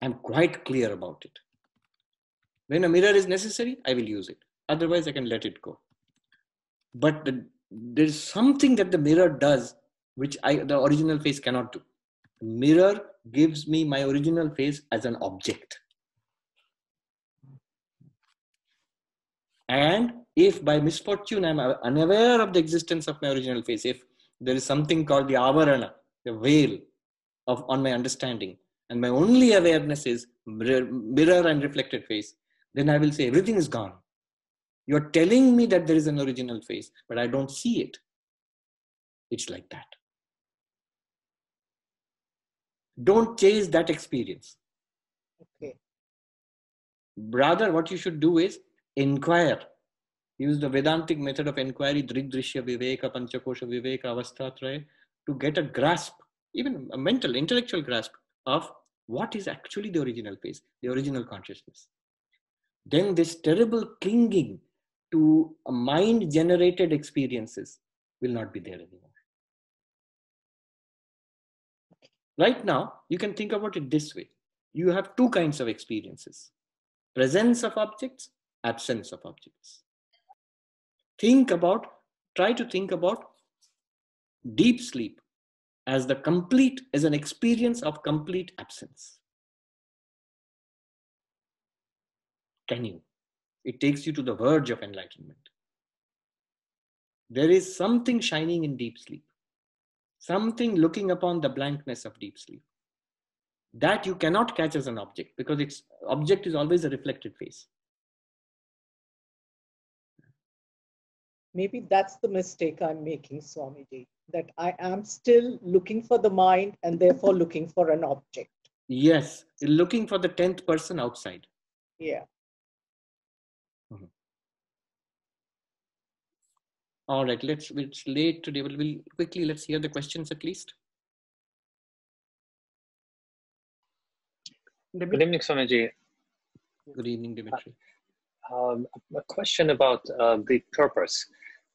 I'm 0.00 0.14
quite 0.14 0.64
clear 0.64 0.90
about 0.94 1.22
it. 1.22 1.38
When 2.68 2.84
a 2.84 2.88
mirror 2.88 3.14
is 3.14 3.26
necessary, 3.26 3.76
I 3.86 3.92
will 3.92 4.08
use 4.08 4.30
it. 4.30 4.38
Otherwise, 4.70 5.06
I 5.06 5.12
can 5.12 5.28
let 5.28 5.44
it 5.44 5.60
go. 5.60 5.78
But 6.94 7.26
the, 7.26 7.44
there's 7.70 8.18
something 8.18 8.74
that 8.76 8.90
the 8.90 8.96
mirror 8.96 9.28
does 9.28 9.74
which 10.14 10.38
I, 10.42 10.56
the 10.56 10.80
original 10.80 11.18
face 11.18 11.38
cannot 11.38 11.72
do. 11.72 11.82
The 12.40 12.46
mirror 12.46 13.02
gives 13.30 13.68
me 13.68 13.84
my 13.84 14.02
original 14.04 14.48
face 14.48 14.80
as 14.90 15.04
an 15.04 15.16
object. 15.20 15.78
And 19.68 20.12
if 20.34 20.64
by 20.64 20.80
misfortune 20.80 21.44
I'm 21.44 21.60
unaware 21.60 22.40
of 22.40 22.54
the 22.54 22.60
existence 22.60 23.08
of 23.08 23.20
my 23.20 23.28
original 23.28 23.62
face, 23.62 23.84
if 23.84 24.00
there 24.40 24.54
is 24.54 24.64
something 24.64 25.04
called 25.04 25.28
the 25.28 25.34
avarana, 25.34 25.90
the 26.26 26.34
veil 26.34 26.78
of 27.46 27.64
on 27.68 27.82
my 27.82 27.92
understanding, 27.92 28.56
and 28.90 29.00
my 29.00 29.08
only 29.08 29.52
awareness 29.54 30.04
is 30.06 30.26
mirror, 30.44 30.84
mirror 30.84 31.48
and 31.48 31.62
reflected 31.62 32.04
face, 32.04 32.34
then 32.74 32.90
I 32.90 32.98
will 32.98 33.12
say 33.12 33.28
everything 33.28 33.56
is 33.56 33.68
gone. 33.68 33.92
You're 34.86 35.08
telling 35.18 35.56
me 35.56 35.66
that 35.66 35.86
there 35.86 35.96
is 35.96 36.06
an 36.06 36.20
original 36.20 36.60
face, 36.60 36.90
but 37.08 37.18
I 37.18 37.26
don't 37.26 37.50
see 37.50 37.80
it. 37.80 37.98
It's 39.30 39.48
like 39.48 39.68
that. 39.70 39.86
Don't 43.02 43.38
chase 43.38 43.68
that 43.68 43.90
experience. 43.90 44.56
Okay. 45.42 45.74
Rather, 47.16 47.72
what 47.72 47.90
you 47.90 47.96
should 47.96 48.20
do 48.20 48.38
is 48.38 48.60
inquire. 48.96 49.60
Use 50.38 50.58
the 50.60 50.68
Vedantic 50.68 51.18
method 51.18 51.48
of 51.48 51.58
inquiry, 51.58 52.02
Drigdrishya 52.02 52.62
Viveka, 52.62 53.12
Panchakosha 53.12 53.64
Viveka, 53.64 54.04
Avastatraya, 54.04 54.84
to 55.26 55.34
get 55.34 55.58
a 55.58 55.62
grasp, 55.62 56.14
even 56.54 56.88
a 56.92 56.98
mental, 56.98 57.36
intellectual 57.36 57.82
grasp 57.82 58.12
of 58.46 58.70
what 59.06 59.36
is 59.36 59.48
actually 59.48 59.90
the 59.90 60.02
original 60.02 60.36
face, 60.42 60.60
the 60.82 60.88
original 60.88 61.24
consciousness. 61.24 61.88
Then 62.84 63.14
this 63.14 63.36
terrible 63.40 63.84
clinging 64.00 64.60
to 65.12 65.54
mind 65.68 66.32
generated 66.32 66.92
experiences 66.92 67.78
will 68.20 68.30
not 68.30 68.52
be 68.52 68.60
there 68.60 68.74
anymore. 68.74 69.00
Right 72.38 72.64
now, 72.64 72.92
you 73.08 73.18
can 73.18 73.34
think 73.34 73.52
about 73.52 73.76
it 73.76 73.90
this 73.90 74.14
way 74.14 74.28
you 74.76 74.90
have 74.90 75.16
two 75.16 75.30
kinds 75.30 75.58
of 75.60 75.68
experiences 75.68 76.50
presence 77.14 77.62
of 77.62 77.76
objects, 77.78 78.28
absence 78.62 79.10
of 79.10 79.20
objects. 79.24 79.80
Think 81.18 81.50
about, 81.50 81.86
try 82.36 82.52
to 82.52 82.64
think 82.66 82.92
about 82.92 83.24
deep 84.54 84.80
sleep 84.80 85.20
as 85.86 86.06
the 86.06 86.16
complete, 86.16 86.80
as 86.94 87.04
an 87.04 87.14
experience 87.14 87.82
of 87.82 88.02
complete 88.02 88.52
absence. 88.58 89.18
Can 92.68 92.84
you? 92.84 93.00
It 93.64 93.80
takes 93.80 94.06
you 94.06 94.12
to 94.12 94.22
the 94.22 94.34
verge 94.34 94.70
of 94.70 94.82
enlightenment. 94.82 95.38
There 97.30 97.50
is 97.50 97.76
something 97.76 98.20
shining 98.20 98.64
in 98.64 98.76
deep 98.76 98.98
sleep, 98.98 99.24
something 100.18 100.76
looking 100.76 101.10
upon 101.10 101.40
the 101.40 101.48
blankness 101.48 102.04
of 102.04 102.18
deep 102.18 102.38
sleep. 102.38 102.62
That 103.74 104.06
you 104.06 104.14
cannot 104.14 104.56
catch 104.56 104.74
as 104.76 104.86
an 104.86 104.98
object 104.98 105.36
because 105.36 105.60
its 105.60 105.82
object 106.06 106.46
is 106.46 106.54
always 106.54 106.84
a 106.84 106.90
reflected 106.90 107.36
face. 107.36 107.66
maybe 111.56 111.80
that's 111.90 112.16
the 112.16 112.28
mistake 112.28 112.82
I'm 112.82 113.02
making, 113.02 113.40
Swamiji, 113.40 114.06
that 114.32 114.50
I 114.58 114.74
am 114.78 115.04
still 115.04 115.58
looking 115.62 116.02
for 116.02 116.18
the 116.18 116.30
mind 116.30 116.76
and 116.82 116.98
therefore 116.98 117.34
looking 117.34 117.68
for 117.68 117.90
an 117.90 118.04
object. 118.04 118.50
Yes, 118.88 119.44
looking 119.62 120.06
for 120.06 120.18
the 120.18 120.28
10th 120.28 120.66
person 120.66 121.00
outside. 121.00 121.46
Yeah. 121.98 122.22
All 127.08 127.24
right, 127.24 127.42
let's, 127.44 127.70
it's 127.70 128.02
late 128.08 128.42
today. 128.42 128.62
We'll, 128.62 128.76
we'll 128.76 128.96
quickly, 129.14 129.44
let's 129.44 129.64
hear 129.64 129.78
the 129.78 129.88
questions 129.88 130.32
at 130.32 130.42
least. 130.42 130.74
Good 134.98 135.22
evening, 135.22 135.38
Swamiji. 135.38 135.90
Good 136.94 137.06
evening, 137.06 137.34
Dimitri. 137.36 137.74
Um, 138.52 138.86
a 139.16 139.20
question 139.28 139.70
about 139.70 140.00
uh, 140.18 140.38
the 140.48 140.62
purpose. 140.72 141.26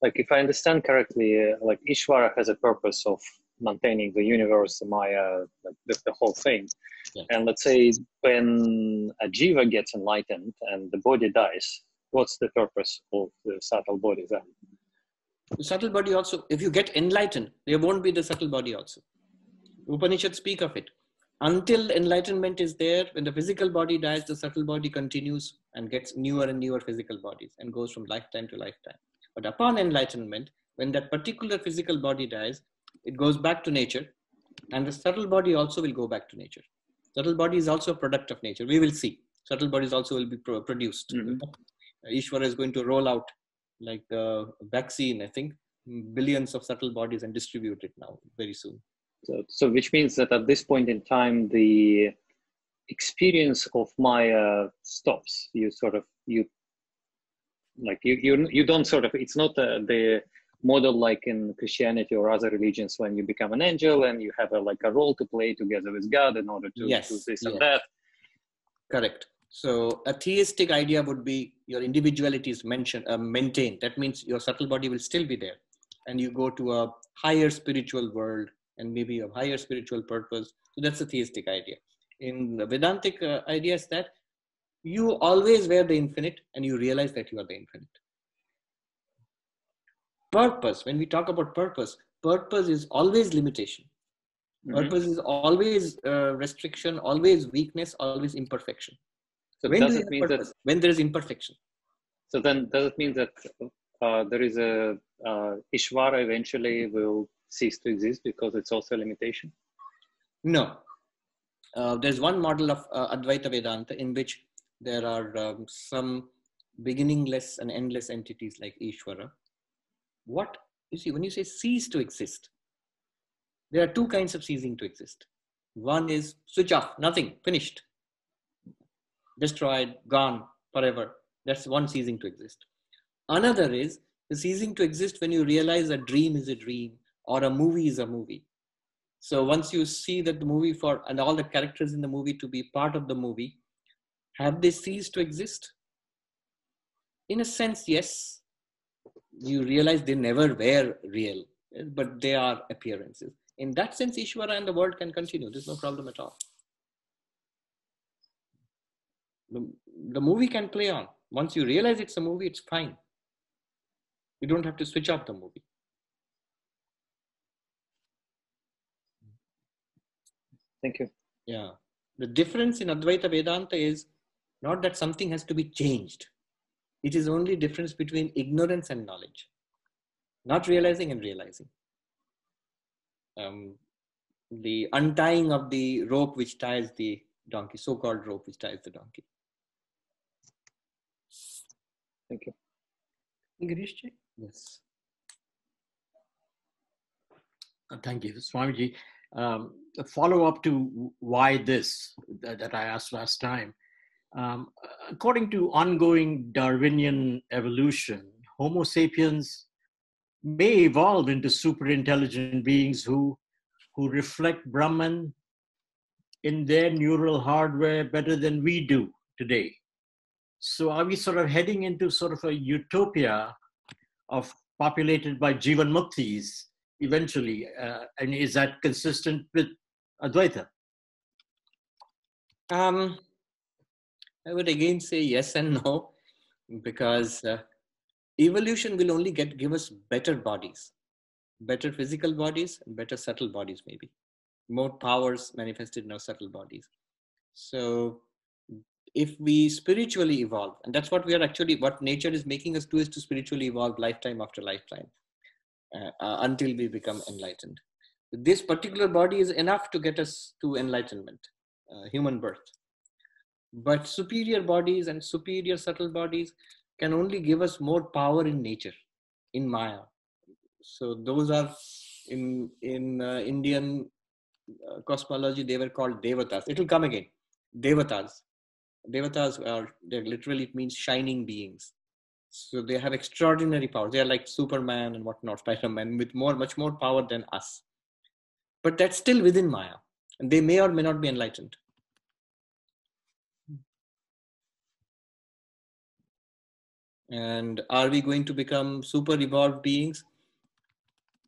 Like, 0.02 0.14
if 0.16 0.32
I 0.32 0.40
understand 0.40 0.84
correctly, 0.84 1.52
uh, 1.52 1.56
like 1.62 1.80
Ishvara 1.90 2.32
has 2.38 2.50
a 2.50 2.56
purpose 2.56 3.04
of 3.06 3.20
maintaining 3.62 4.12
the 4.14 4.24
universe, 4.24 4.80
the 4.80 4.86
Maya, 4.86 5.46
like 5.64 5.76
the, 5.86 6.00
the 6.06 6.14
whole 6.20 6.34
thing. 6.34 6.68
Yeah. 7.16 7.24
And 7.30 7.46
let's 7.46 7.64
say 7.64 7.92
when 8.22 9.12
a 9.22 9.28
jiva 9.28 9.70
gets 9.70 9.94
enlightened 9.94 10.54
and 10.72 10.92
the 10.92 10.98
body 11.00 11.30
dies, 11.30 11.82
what's 12.12 12.38
the 12.38 12.50
purpose 12.50 13.02
of 13.14 13.30
the 13.46 13.58
subtle 13.62 13.98
body 13.98 14.26
then? 14.30 14.42
The 15.58 15.64
subtle 15.64 15.90
body 15.90 16.14
also, 16.14 16.46
if 16.50 16.62
you 16.62 16.72
get 16.72 16.96
enlightened, 16.96 17.52
there 17.68 17.80
won't 17.80 18.04
be 18.04 18.12
the 18.12 18.24
subtle 18.24 18.48
body 18.48 18.74
also. 18.74 19.02
Upanishads 19.88 20.38
speak 20.38 20.62
of 20.62 20.76
it. 20.78 20.90
Until 21.42 21.90
enlightenment 21.92 22.62
is 22.62 22.76
there, 22.76 23.06
when 23.14 23.24
the 23.24 23.32
physical 23.32 23.70
body 23.70 23.98
dies, 23.98 24.26
the 24.26 24.36
subtle 24.36 24.64
body 24.64 24.90
continues 24.90 25.56
and 25.74 25.90
gets 25.90 26.16
newer 26.16 26.46
and 26.46 26.60
newer 26.60 26.80
physical 26.80 27.18
bodies 27.18 27.54
and 27.60 27.74
goes 27.74 27.92
from 27.92 28.06
lifetime 28.06 28.48
to 28.50 28.58
lifetime. 28.58 28.98
But 29.36 29.46
upon 29.46 29.78
enlightenment, 29.78 30.50
when 30.76 30.92
that 30.94 31.12
particular 31.12 31.58
physical 31.58 31.98
body 31.98 32.28
dies, 32.28 32.62
it 33.06 33.18
goes 33.18 33.38
back 33.38 33.64
to 33.64 33.72
nature, 33.72 34.14
and 34.74 34.86
the 34.86 34.92
subtle 34.92 35.28
body 35.28 35.54
also 35.56 35.82
will 35.82 35.92
go 35.94 36.08
back 36.08 36.30
to 36.30 36.38
nature. 36.38 36.62
Subtle 37.14 37.36
body 37.36 37.58
is 37.58 37.68
also 37.68 37.92
a 37.92 37.96
product 37.96 38.32
of 38.32 38.42
nature. 38.44 38.66
We 38.66 38.80
will 38.80 38.92
see. 38.92 39.22
Subtle 39.44 39.70
bodies 39.70 39.94
also 39.94 40.16
will 40.16 40.26
be 40.26 40.38
pro- 40.38 40.62
produced. 40.62 41.14
Mhm. 41.14 41.40
Ishvara 42.10 42.44
is 42.44 42.56
going 42.56 42.74
to 42.74 42.84
roll 42.84 43.08
out 43.08 43.30
like 43.80 44.04
the 44.10 44.52
vaccine, 44.72 45.22
I 45.22 45.28
think, 45.28 45.54
billions 46.14 46.56
of 46.56 46.64
subtle 46.64 46.92
bodies 46.92 47.24
and 47.24 47.34
distribute 47.34 47.84
it 47.84 47.94
now 47.98 48.20
very 48.38 48.54
soon. 48.54 48.82
So, 49.24 49.44
so 49.48 49.70
which 49.70 49.92
means 49.94 50.16
that 50.16 50.32
at 50.32 50.48
this 50.48 50.64
point 50.64 50.90
in 50.90 51.02
time, 51.02 51.48
the 51.50 52.12
experience 52.90 53.68
of 53.74 53.90
Maya 53.98 54.68
stops. 54.84 55.50
You 55.54 55.72
sort 55.72 55.96
of 55.96 56.04
you 56.26 56.46
like 57.78 58.00
you 58.04 58.18
you 58.22 58.48
you 58.52 58.66
don't 58.66 58.86
sort 58.86 59.06
of. 59.06 59.12
It's 59.14 59.36
not 59.36 59.58
uh, 59.58 59.80
the 59.80 60.24
model 60.64 60.94
like 60.98 61.24
in 61.26 61.54
Christianity 61.58 62.16
or 62.16 62.30
other 62.30 62.50
religions 62.50 62.96
when 62.98 63.16
you 63.18 63.24
become 63.24 63.52
an 63.54 63.62
angel 63.62 64.04
and 64.04 64.22
you 64.22 64.32
have 64.38 64.52
a 64.54 64.60
like 64.60 64.80
a 64.84 64.92
role 64.92 65.16
to 65.16 65.26
play 65.26 65.54
together 65.54 65.92
with 65.92 66.12
God 66.12 66.38
in 66.38 66.50
order 66.50 66.70
to 66.70 66.88
Yes, 66.88 67.10
do 67.10 67.20
this 67.28 67.44
and 67.44 67.60
that. 67.60 67.82
Correct. 68.92 69.26
So 69.50 70.02
a 70.06 70.14
theistic 70.14 70.72
idea 70.72 71.02
would 71.02 71.26
be 71.26 71.54
your 71.68 71.82
individuality 71.82 72.52
is 72.52 72.64
mentioned, 72.64 73.06
uh, 73.08 73.18
maintained. 73.18 73.80
That 73.82 73.98
means 73.98 74.24
your 74.24 74.40
subtle 74.40 74.68
body 74.68 74.88
will 74.88 75.00
still 75.00 75.26
be 75.26 75.36
there, 75.36 75.58
and 76.08 76.22
you 76.22 76.32
go 76.32 76.50
to 76.50 76.74
a 76.74 76.94
higher 77.14 77.50
spiritual 77.50 78.14
world 78.14 78.50
and 78.78 78.94
maybe 78.94 79.20
a 79.20 79.28
higher 79.28 79.58
spiritual 79.58 80.02
purpose. 80.04 80.54
So 80.74 80.82
that's 80.82 81.02
a 81.02 81.06
theistic 81.06 81.48
idea. 81.48 81.76
In 82.20 82.56
the 82.56 82.66
Vedantic 82.66 83.22
uh, 83.22 83.42
idea 83.48 83.76
is 83.76 83.88
that 83.88 84.10
you 84.84 85.12
always 85.20 85.68
were 85.68 85.84
the 85.84 85.98
infinite, 85.98 86.40
and 86.56 86.66
you 86.66 86.78
realize 86.78 87.14
that 87.14 87.32
you 87.32 87.40
are 87.40 87.46
the 87.46 87.56
infinite. 87.56 87.88
Purpose. 90.32 90.86
When 90.86 90.98
we 90.98 91.06
talk 91.06 91.30
about 91.30 91.54
purpose, 91.54 91.98
purpose 92.24 92.68
is 92.68 92.88
always 92.90 93.34
limitation. 93.34 93.86
Mhm. 94.66 94.76
Purpose 94.76 95.06
is 95.06 95.20
always 95.20 96.00
uh, 96.06 96.36
restriction, 96.36 97.00
always 97.00 97.48
weakness, 97.52 97.96
always 98.00 98.36
imperfection. 98.36 98.98
So 99.60 99.70
when 99.70 99.82
does 99.82 99.96
it 99.96 100.10
mean 100.10 100.28
that 100.28 100.52
when 100.64 100.80
there 100.80 100.90
is 100.90 101.00
imperfection 101.00 101.56
So 102.30 102.40
then, 102.40 102.70
does 102.74 102.88
it 102.88 102.98
mean 102.98 103.14
that 103.14 103.34
uh, 104.02 104.24
there 104.24 104.42
is 104.42 104.58
a 104.58 104.98
uh, 105.26 105.56
Ishvara 105.76 106.24
eventually 106.24 106.88
will 106.88 107.30
cease 107.50 107.78
to 107.80 107.90
exist 107.90 108.22
because 108.24 108.56
it's 108.56 108.72
also 108.72 108.96
a 108.96 108.98
limitation? 108.98 109.52
no 110.44 110.78
uh, 111.76 111.96
there's 111.98 112.20
one 112.20 112.40
model 112.42 112.72
of 112.72 112.86
uh, 112.92 113.16
advaita 113.16 113.50
vedanta 113.52 113.96
in 113.96 114.14
which 114.14 114.44
there 114.82 115.06
are 115.06 115.38
um, 115.38 115.66
some 115.68 116.30
beginningless 116.84 117.58
and 117.60 117.72
endless 117.72 118.10
entities 118.10 118.58
like 118.62 118.76
ishvara 118.82 119.30
what 120.26 120.58
you 120.92 120.98
see 120.98 121.12
when 121.12 121.24
you 121.24 121.30
say 121.30 121.44
cease 121.44 121.88
to 121.88 122.00
exist 122.00 122.50
there 123.72 123.84
are 123.84 123.88
two 123.88 124.08
kinds 124.08 124.36
of 124.36 124.44
ceasing 124.44 124.76
to 124.78 124.86
exist. 124.86 125.26
One 125.74 126.10
is 126.10 126.36
switch 126.46 126.72
off 126.74 127.00
nothing 127.00 127.38
finished 127.44 127.82
destroyed 129.40 129.96
gone 130.08 130.44
forever. 130.74 131.16
That's 131.46 131.66
one 131.66 131.88
ceasing 131.88 132.20
to 132.20 132.28
exist. 132.28 132.66
Another 133.30 133.74
is 133.74 134.00
the 134.30 134.36
ceasing 134.36 134.76
to 134.76 134.84
exist 134.84 135.20
when 135.20 135.32
you 135.32 135.46
realize 135.46 135.90
a 135.90 135.98
dream 135.98 136.36
is 136.36 136.50
a 136.50 136.56
dream 136.56 136.94
or 137.24 137.44
a 137.44 137.50
movie 137.50 137.88
is 137.88 138.00
a 138.00 138.06
movie. 138.06 138.44
So 139.20 139.44
once 139.44 139.72
you 139.72 139.86
see 139.86 140.22
that 140.22 140.40
the 140.40 140.46
movie 140.46 140.74
for 140.74 141.02
and 141.08 141.20
all 141.20 141.36
the 141.36 141.44
characters 141.44 141.94
in 141.94 142.02
the 142.02 142.08
movie 142.08 142.34
to 142.36 142.48
be 142.48 142.64
part 142.74 142.96
of 142.96 143.08
the 143.08 143.16
movie 143.16 143.58
have 144.34 144.62
they 144.62 144.72
ceased 144.72 145.14
to 145.14 145.20
exist? 145.20 145.74
In 147.30 147.42
a 147.42 147.46
sense 147.46 147.84
yes. 147.88 148.42
You 149.34 149.64
realize 149.64 150.04
they 150.04 150.16
never 150.16 150.54
were 150.54 150.98
real 151.04 151.44
eh, 151.76 151.84
but 151.88 152.22
they 152.22 152.36
are 152.36 152.62
appearances. 152.70 153.32
In 153.58 153.72
that 153.72 153.96
sense 153.96 154.18
ishvara 154.18 154.58
and 154.58 154.68
the 154.68 154.74
world 154.74 154.98
can 154.98 155.12
continue. 155.12 155.50
There's 155.50 155.68
no 155.68 155.76
problem 155.76 156.08
at 156.08 156.20
all. 156.20 156.38
The, 159.50 159.70
the 160.12 160.22
movie 160.22 160.48
can 160.48 160.70
play 160.70 160.90
on. 160.90 161.08
Once 161.30 161.56
you 161.56 161.66
realize 161.66 162.00
it's 162.00 162.18
a 162.18 162.22
movie 162.22 162.48
it's 162.48 162.60
fine. 162.60 162.96
You 164.42 164.48
don't 164.48 164.66
have 164.66 164.78
to 164.78 164.86
switch 164.86 165.10
off 165.10 165.26
the 165.26 165.34
movie. 165.34 165.64
Thank 170.82 171.00
you. 171.00 171.10
Yeah. 171.46 171.72
The 172.18 172.28
difference 172.28 172.82
in 172.82 172.88
Advaita 172.90 173.30
Vedanta 173.30 173.76
is 173.76 174.08
not 174.62 174.82
that 174.82 174.98
something 174.98 175.30
has 175.32 175.44
to 175.46 175.54
be 175.54 175.66
changed. 175.66 176.26
It 177.04 177.16
is 177.16 177.28
only 177.28 177.56
difference 177.56 177.94
between 177.94 178.32
ignorance 178.36 178.90
and 178.90 179.06
knowledge, 179.06 179.48
not 180.46 180.68
realizing 180.68 181.12
and 181.12 181.22
realizing. 181.22 181.68
Um, 183.38 183.76
the 184.52 184.88
untying 184.94 185.52
of 185.52 185.70
the 185.70 186.04
rope 186.04 186.38
which 186.38 186.58
ties 186.58 186.92
the 186.98 187.22
donkey, 187.50 187.78
so-called 187.78 188.28
rope 188.28 188.46
which 188.46 188.60
ties 188.60 188.80
the 188.84 188.92
donkey. 188.92 189.24
Thank 192.30 192.46
you. 192.46 192.54
Girish 193.68 193.96
ji? 193.96 194.14
Yes. 194.38 194.80
Uh, 197.92 197.98
Thank 198.04 198.24
you, 198.24 198.34
Swamiji. 198.34 198.96
Um, 199.36 199.74
a 199.98 200.04
follow 200.04 200.46
up 200.46 200.64
to 200.64 201.12
why 201.20 201.58
this 201.58 202.14
that, 202.42 202.60
that 202.60 202.74
I 202.74 202.84
asked 202.84 203.14
last 203.14 203.42
time. 203.42 203.74
Um, 204.34 204.70
according 205.10 205.50
to 205.52 205.72
ongoing 205.74 206.52
Darwinian 206.52 207.42
evolution, 207.52 208.32
Homo 208.58 208.84
sapiens 208.84 209.68
may 210.44 210.86
evolve 210.86 211.30
into 211.30 211.50
super 211.50 211.88
intelligent 211.88 212.64
beings 212.64 213.04
who, 213.04 213.38
who 213.96 214.10
reflect 214.10 214.66
Brahman 214.72 215.34
in 216.44 216.66
their 216.66 216.90
neural 216.90 217.40
hardware 217.40 218.06
better 218.06 218.36
than 218.36 218.64
we 218.64 218.88
do 218.88 219.12
today. 219.38 219.76
So, 220.60 220.92
are 220.92 221.06
we 221.06 221.16
sort 221.16 221.38
of 221.38 221.50
heading 221.50 221.84
into 221.84 222.10
sort 222.10 222.34
of 222.34 222.44
a 222.44 222.54
utopia 222.54 223.56
of 224.30 224.54
populated 224.80 225.40
by 225.40 225.54
Jivan 225.54 225.92
Muktis 225.92 226.64
eventually. 227.02 227.68
Uh, 227.80 228.06
and 228.20 228.34
is 228.34 228.54
that 228.54 228.82
consistent 228.82 229.46
with 229.54 229.68
Advaita? 230.24 230.68
Um, 232.72 233.18
I 234.48 234.54
would 234.54 234.68
again 234.68 235.00
say 235.00 235.22
yes 235.22 235.56
and 235.56 235.84
no, 235.84 236.12
because 236.82 237.44
uh, 237.44 237.60
evolution 238.40 238.98
will 238.98 239.12
only 239.12 239.32
get 239.32 239.58
give 239.58 239.74
us 239.74 239.90
better 239.90 240.36
bodies, 240.36 240.92
better 241.62 241.92
physical 241.92 242.34
bodies, 242.34 242.82
and 242.86 242.96
better 242.96 243.18
subtle 243.18 243.50
bodies, 243.50 243.84
maybe 243.86 244.10
more 244.70 244.90
powers 244.90 245.52
manifested 245.56 246.06
in 246.06 246.12
our 246.12 246.20
subtle 246.20 246.50
bodies. 246.50 246.88
So, 247.54 248.22
if 249.14 249.36
we 249.40 249.70
spiritually 249.70 250.40
evolve, 250.40 250.76
and 250.86 250.96
that's 250.96 251.12
what 251.12 251.26
we 251.26 251.36
are 251.36 251.44
actually, 251.44 251.76
what 251.76 252.02
nature 252.02 252.30
is 252.30 252.46
making 252.46 252.78
us 252.78 252.86
do 252.86 252.98
is 252.98 253.10
to 253.10 253.22
spiritually 253.22 253.66
evolve 253.66 254.00
lifetime 254.00 254.42
after 254.42 254.62
lifetime 254.62 255.08
uh, 255.94 256.12
uh, 256.22 256.38
until 256.42 256.76
we 256.76 256.88
become 256.88 257.22
enlightened. 257.30 257.80
This 258.32 258.62
particular 258.62 259.10
body 259.10 259.40
is 259.40 259.52
enough 259.52 259.92
to 259.92 260.00
get 260.00 260.18
us 260.18 260.54
to 260.62 260.78
enlightenment, 260.78 261.40
uh, 261.92 262.08
human 262.12 262.40
birth. 262.40 262.62
But 263.74 264.08
superior 264.08 264.62
bodies 264.62 265.08
and 265.08 265.24
superior 265.24 265.78
subtle 265.78 266.10
bodies 266.10 266.54
can 267.00 267.14
only 267.14 267.40
give 267.40 267.62
us 267.62 267.80
more 267.80 268.04
power 268.04 268.46
in 268.46 268.62
nature. 268.62 268.94
in 269.54 269.68
Maya. 269.68 270.00
So 270.82 271.14
those 271.14 271.52
are 271.52 271.70
in 272.28 272.70
in 272.82 273.22
uh, 273.22 273.40
Indian 273.40 274.10
uh, 274.90 275.02
cosmology 275.02 275.64
they 275.64 275.78
were 275.78 275.90
called 275.90 276.22
devatas. 276.24 276.64
It 276.68 276.80
will 276.80 276.86
come 276.94 277.04
again. 277.04 277.26
Devatas. 277.88 278.42
Devatas 279.10 279.60
are 279.74 279.94
literally 280.10 280.64
it 280.64 280.76
means 280.76 280.96
shining 280.96 281.46
beings. 281.46 281.94
So 282.50 282.82
they 282.82 282.98
have 282.98 283.14
extraordinary 283.14 283.88
power. 283.88 284.10
They 284.12 284.20
are 284.20 284.26
like 284.26 284.48
Superman 284.48 285.16
and 285.16 285.24
whatnot, 285.24 285.60
Spider-Man, 285.66 286.18
with 286.18 286.36
more, 286.36 286.56
much 286.56 286.78
more 286.78 286.92
power 286.92 287.26
than 287.28 287.46
us. 287.54 287.84
But 288.84 288.98
that's 288.98 289.18
still 289.18 289.42
within 289.42 289.70
Maya. 289.70 289.96
And 290.40 290.52
they 290.52 290.62
may 290.62 290.82
or 290.82 290.90
may 290.90 291.02
not 291.02 291.22
be 291.22 291.30
enlightened. 291.30 291.78
And 297.32 297.82
are 297.90 298.10
we 298.10 298.22
going 298.22 298.44
to 298.46 298.54
become 298.54 299.02
super 299.02 299.40
evolved 299.40 299.82
beings? 299.82 300.26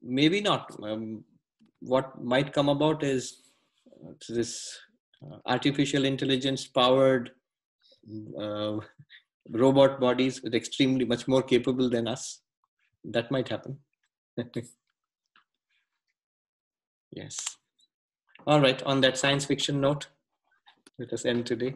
Maybe 0.01 0.39
not. 0.39 0.72
Um, 0.81 1.26
what 1.81 2.23
might 2.23 2.53
come 2.53 2.69
about 2.69 3.03
is 3.03 3.41
uh, 4.05 4.14
this 4.30 4.80
uh, 5.22 5.38
artificial 5.45 6.05
intelligence 6.05 6.65
powered 6.65 7.31
uh, 8.39 8.77
robot 9.49 9.99
bodies 9.99 10.41
with 10.41 10.55
extremely 10.55 11.03
much 11.03 11.27
more 11.27 11.43
capable 11.43 11.89
than 11.89 12.07
us. 12.07 12.39
That 13.03 13.30
might 13.30 13.49
happen. 13.49 13.80
yes. 17.11 17.57
All 18.47 18.61
right, 18.61 18.81
on 18.84 19.01
that 19.01 19.18
science 19.18 19.43
fiction 19.45 19.81
note, 19.81 20.07
let 20.97 21.11
us 21.11 21.26
end 21.26 21.45
today. 21.45 21.76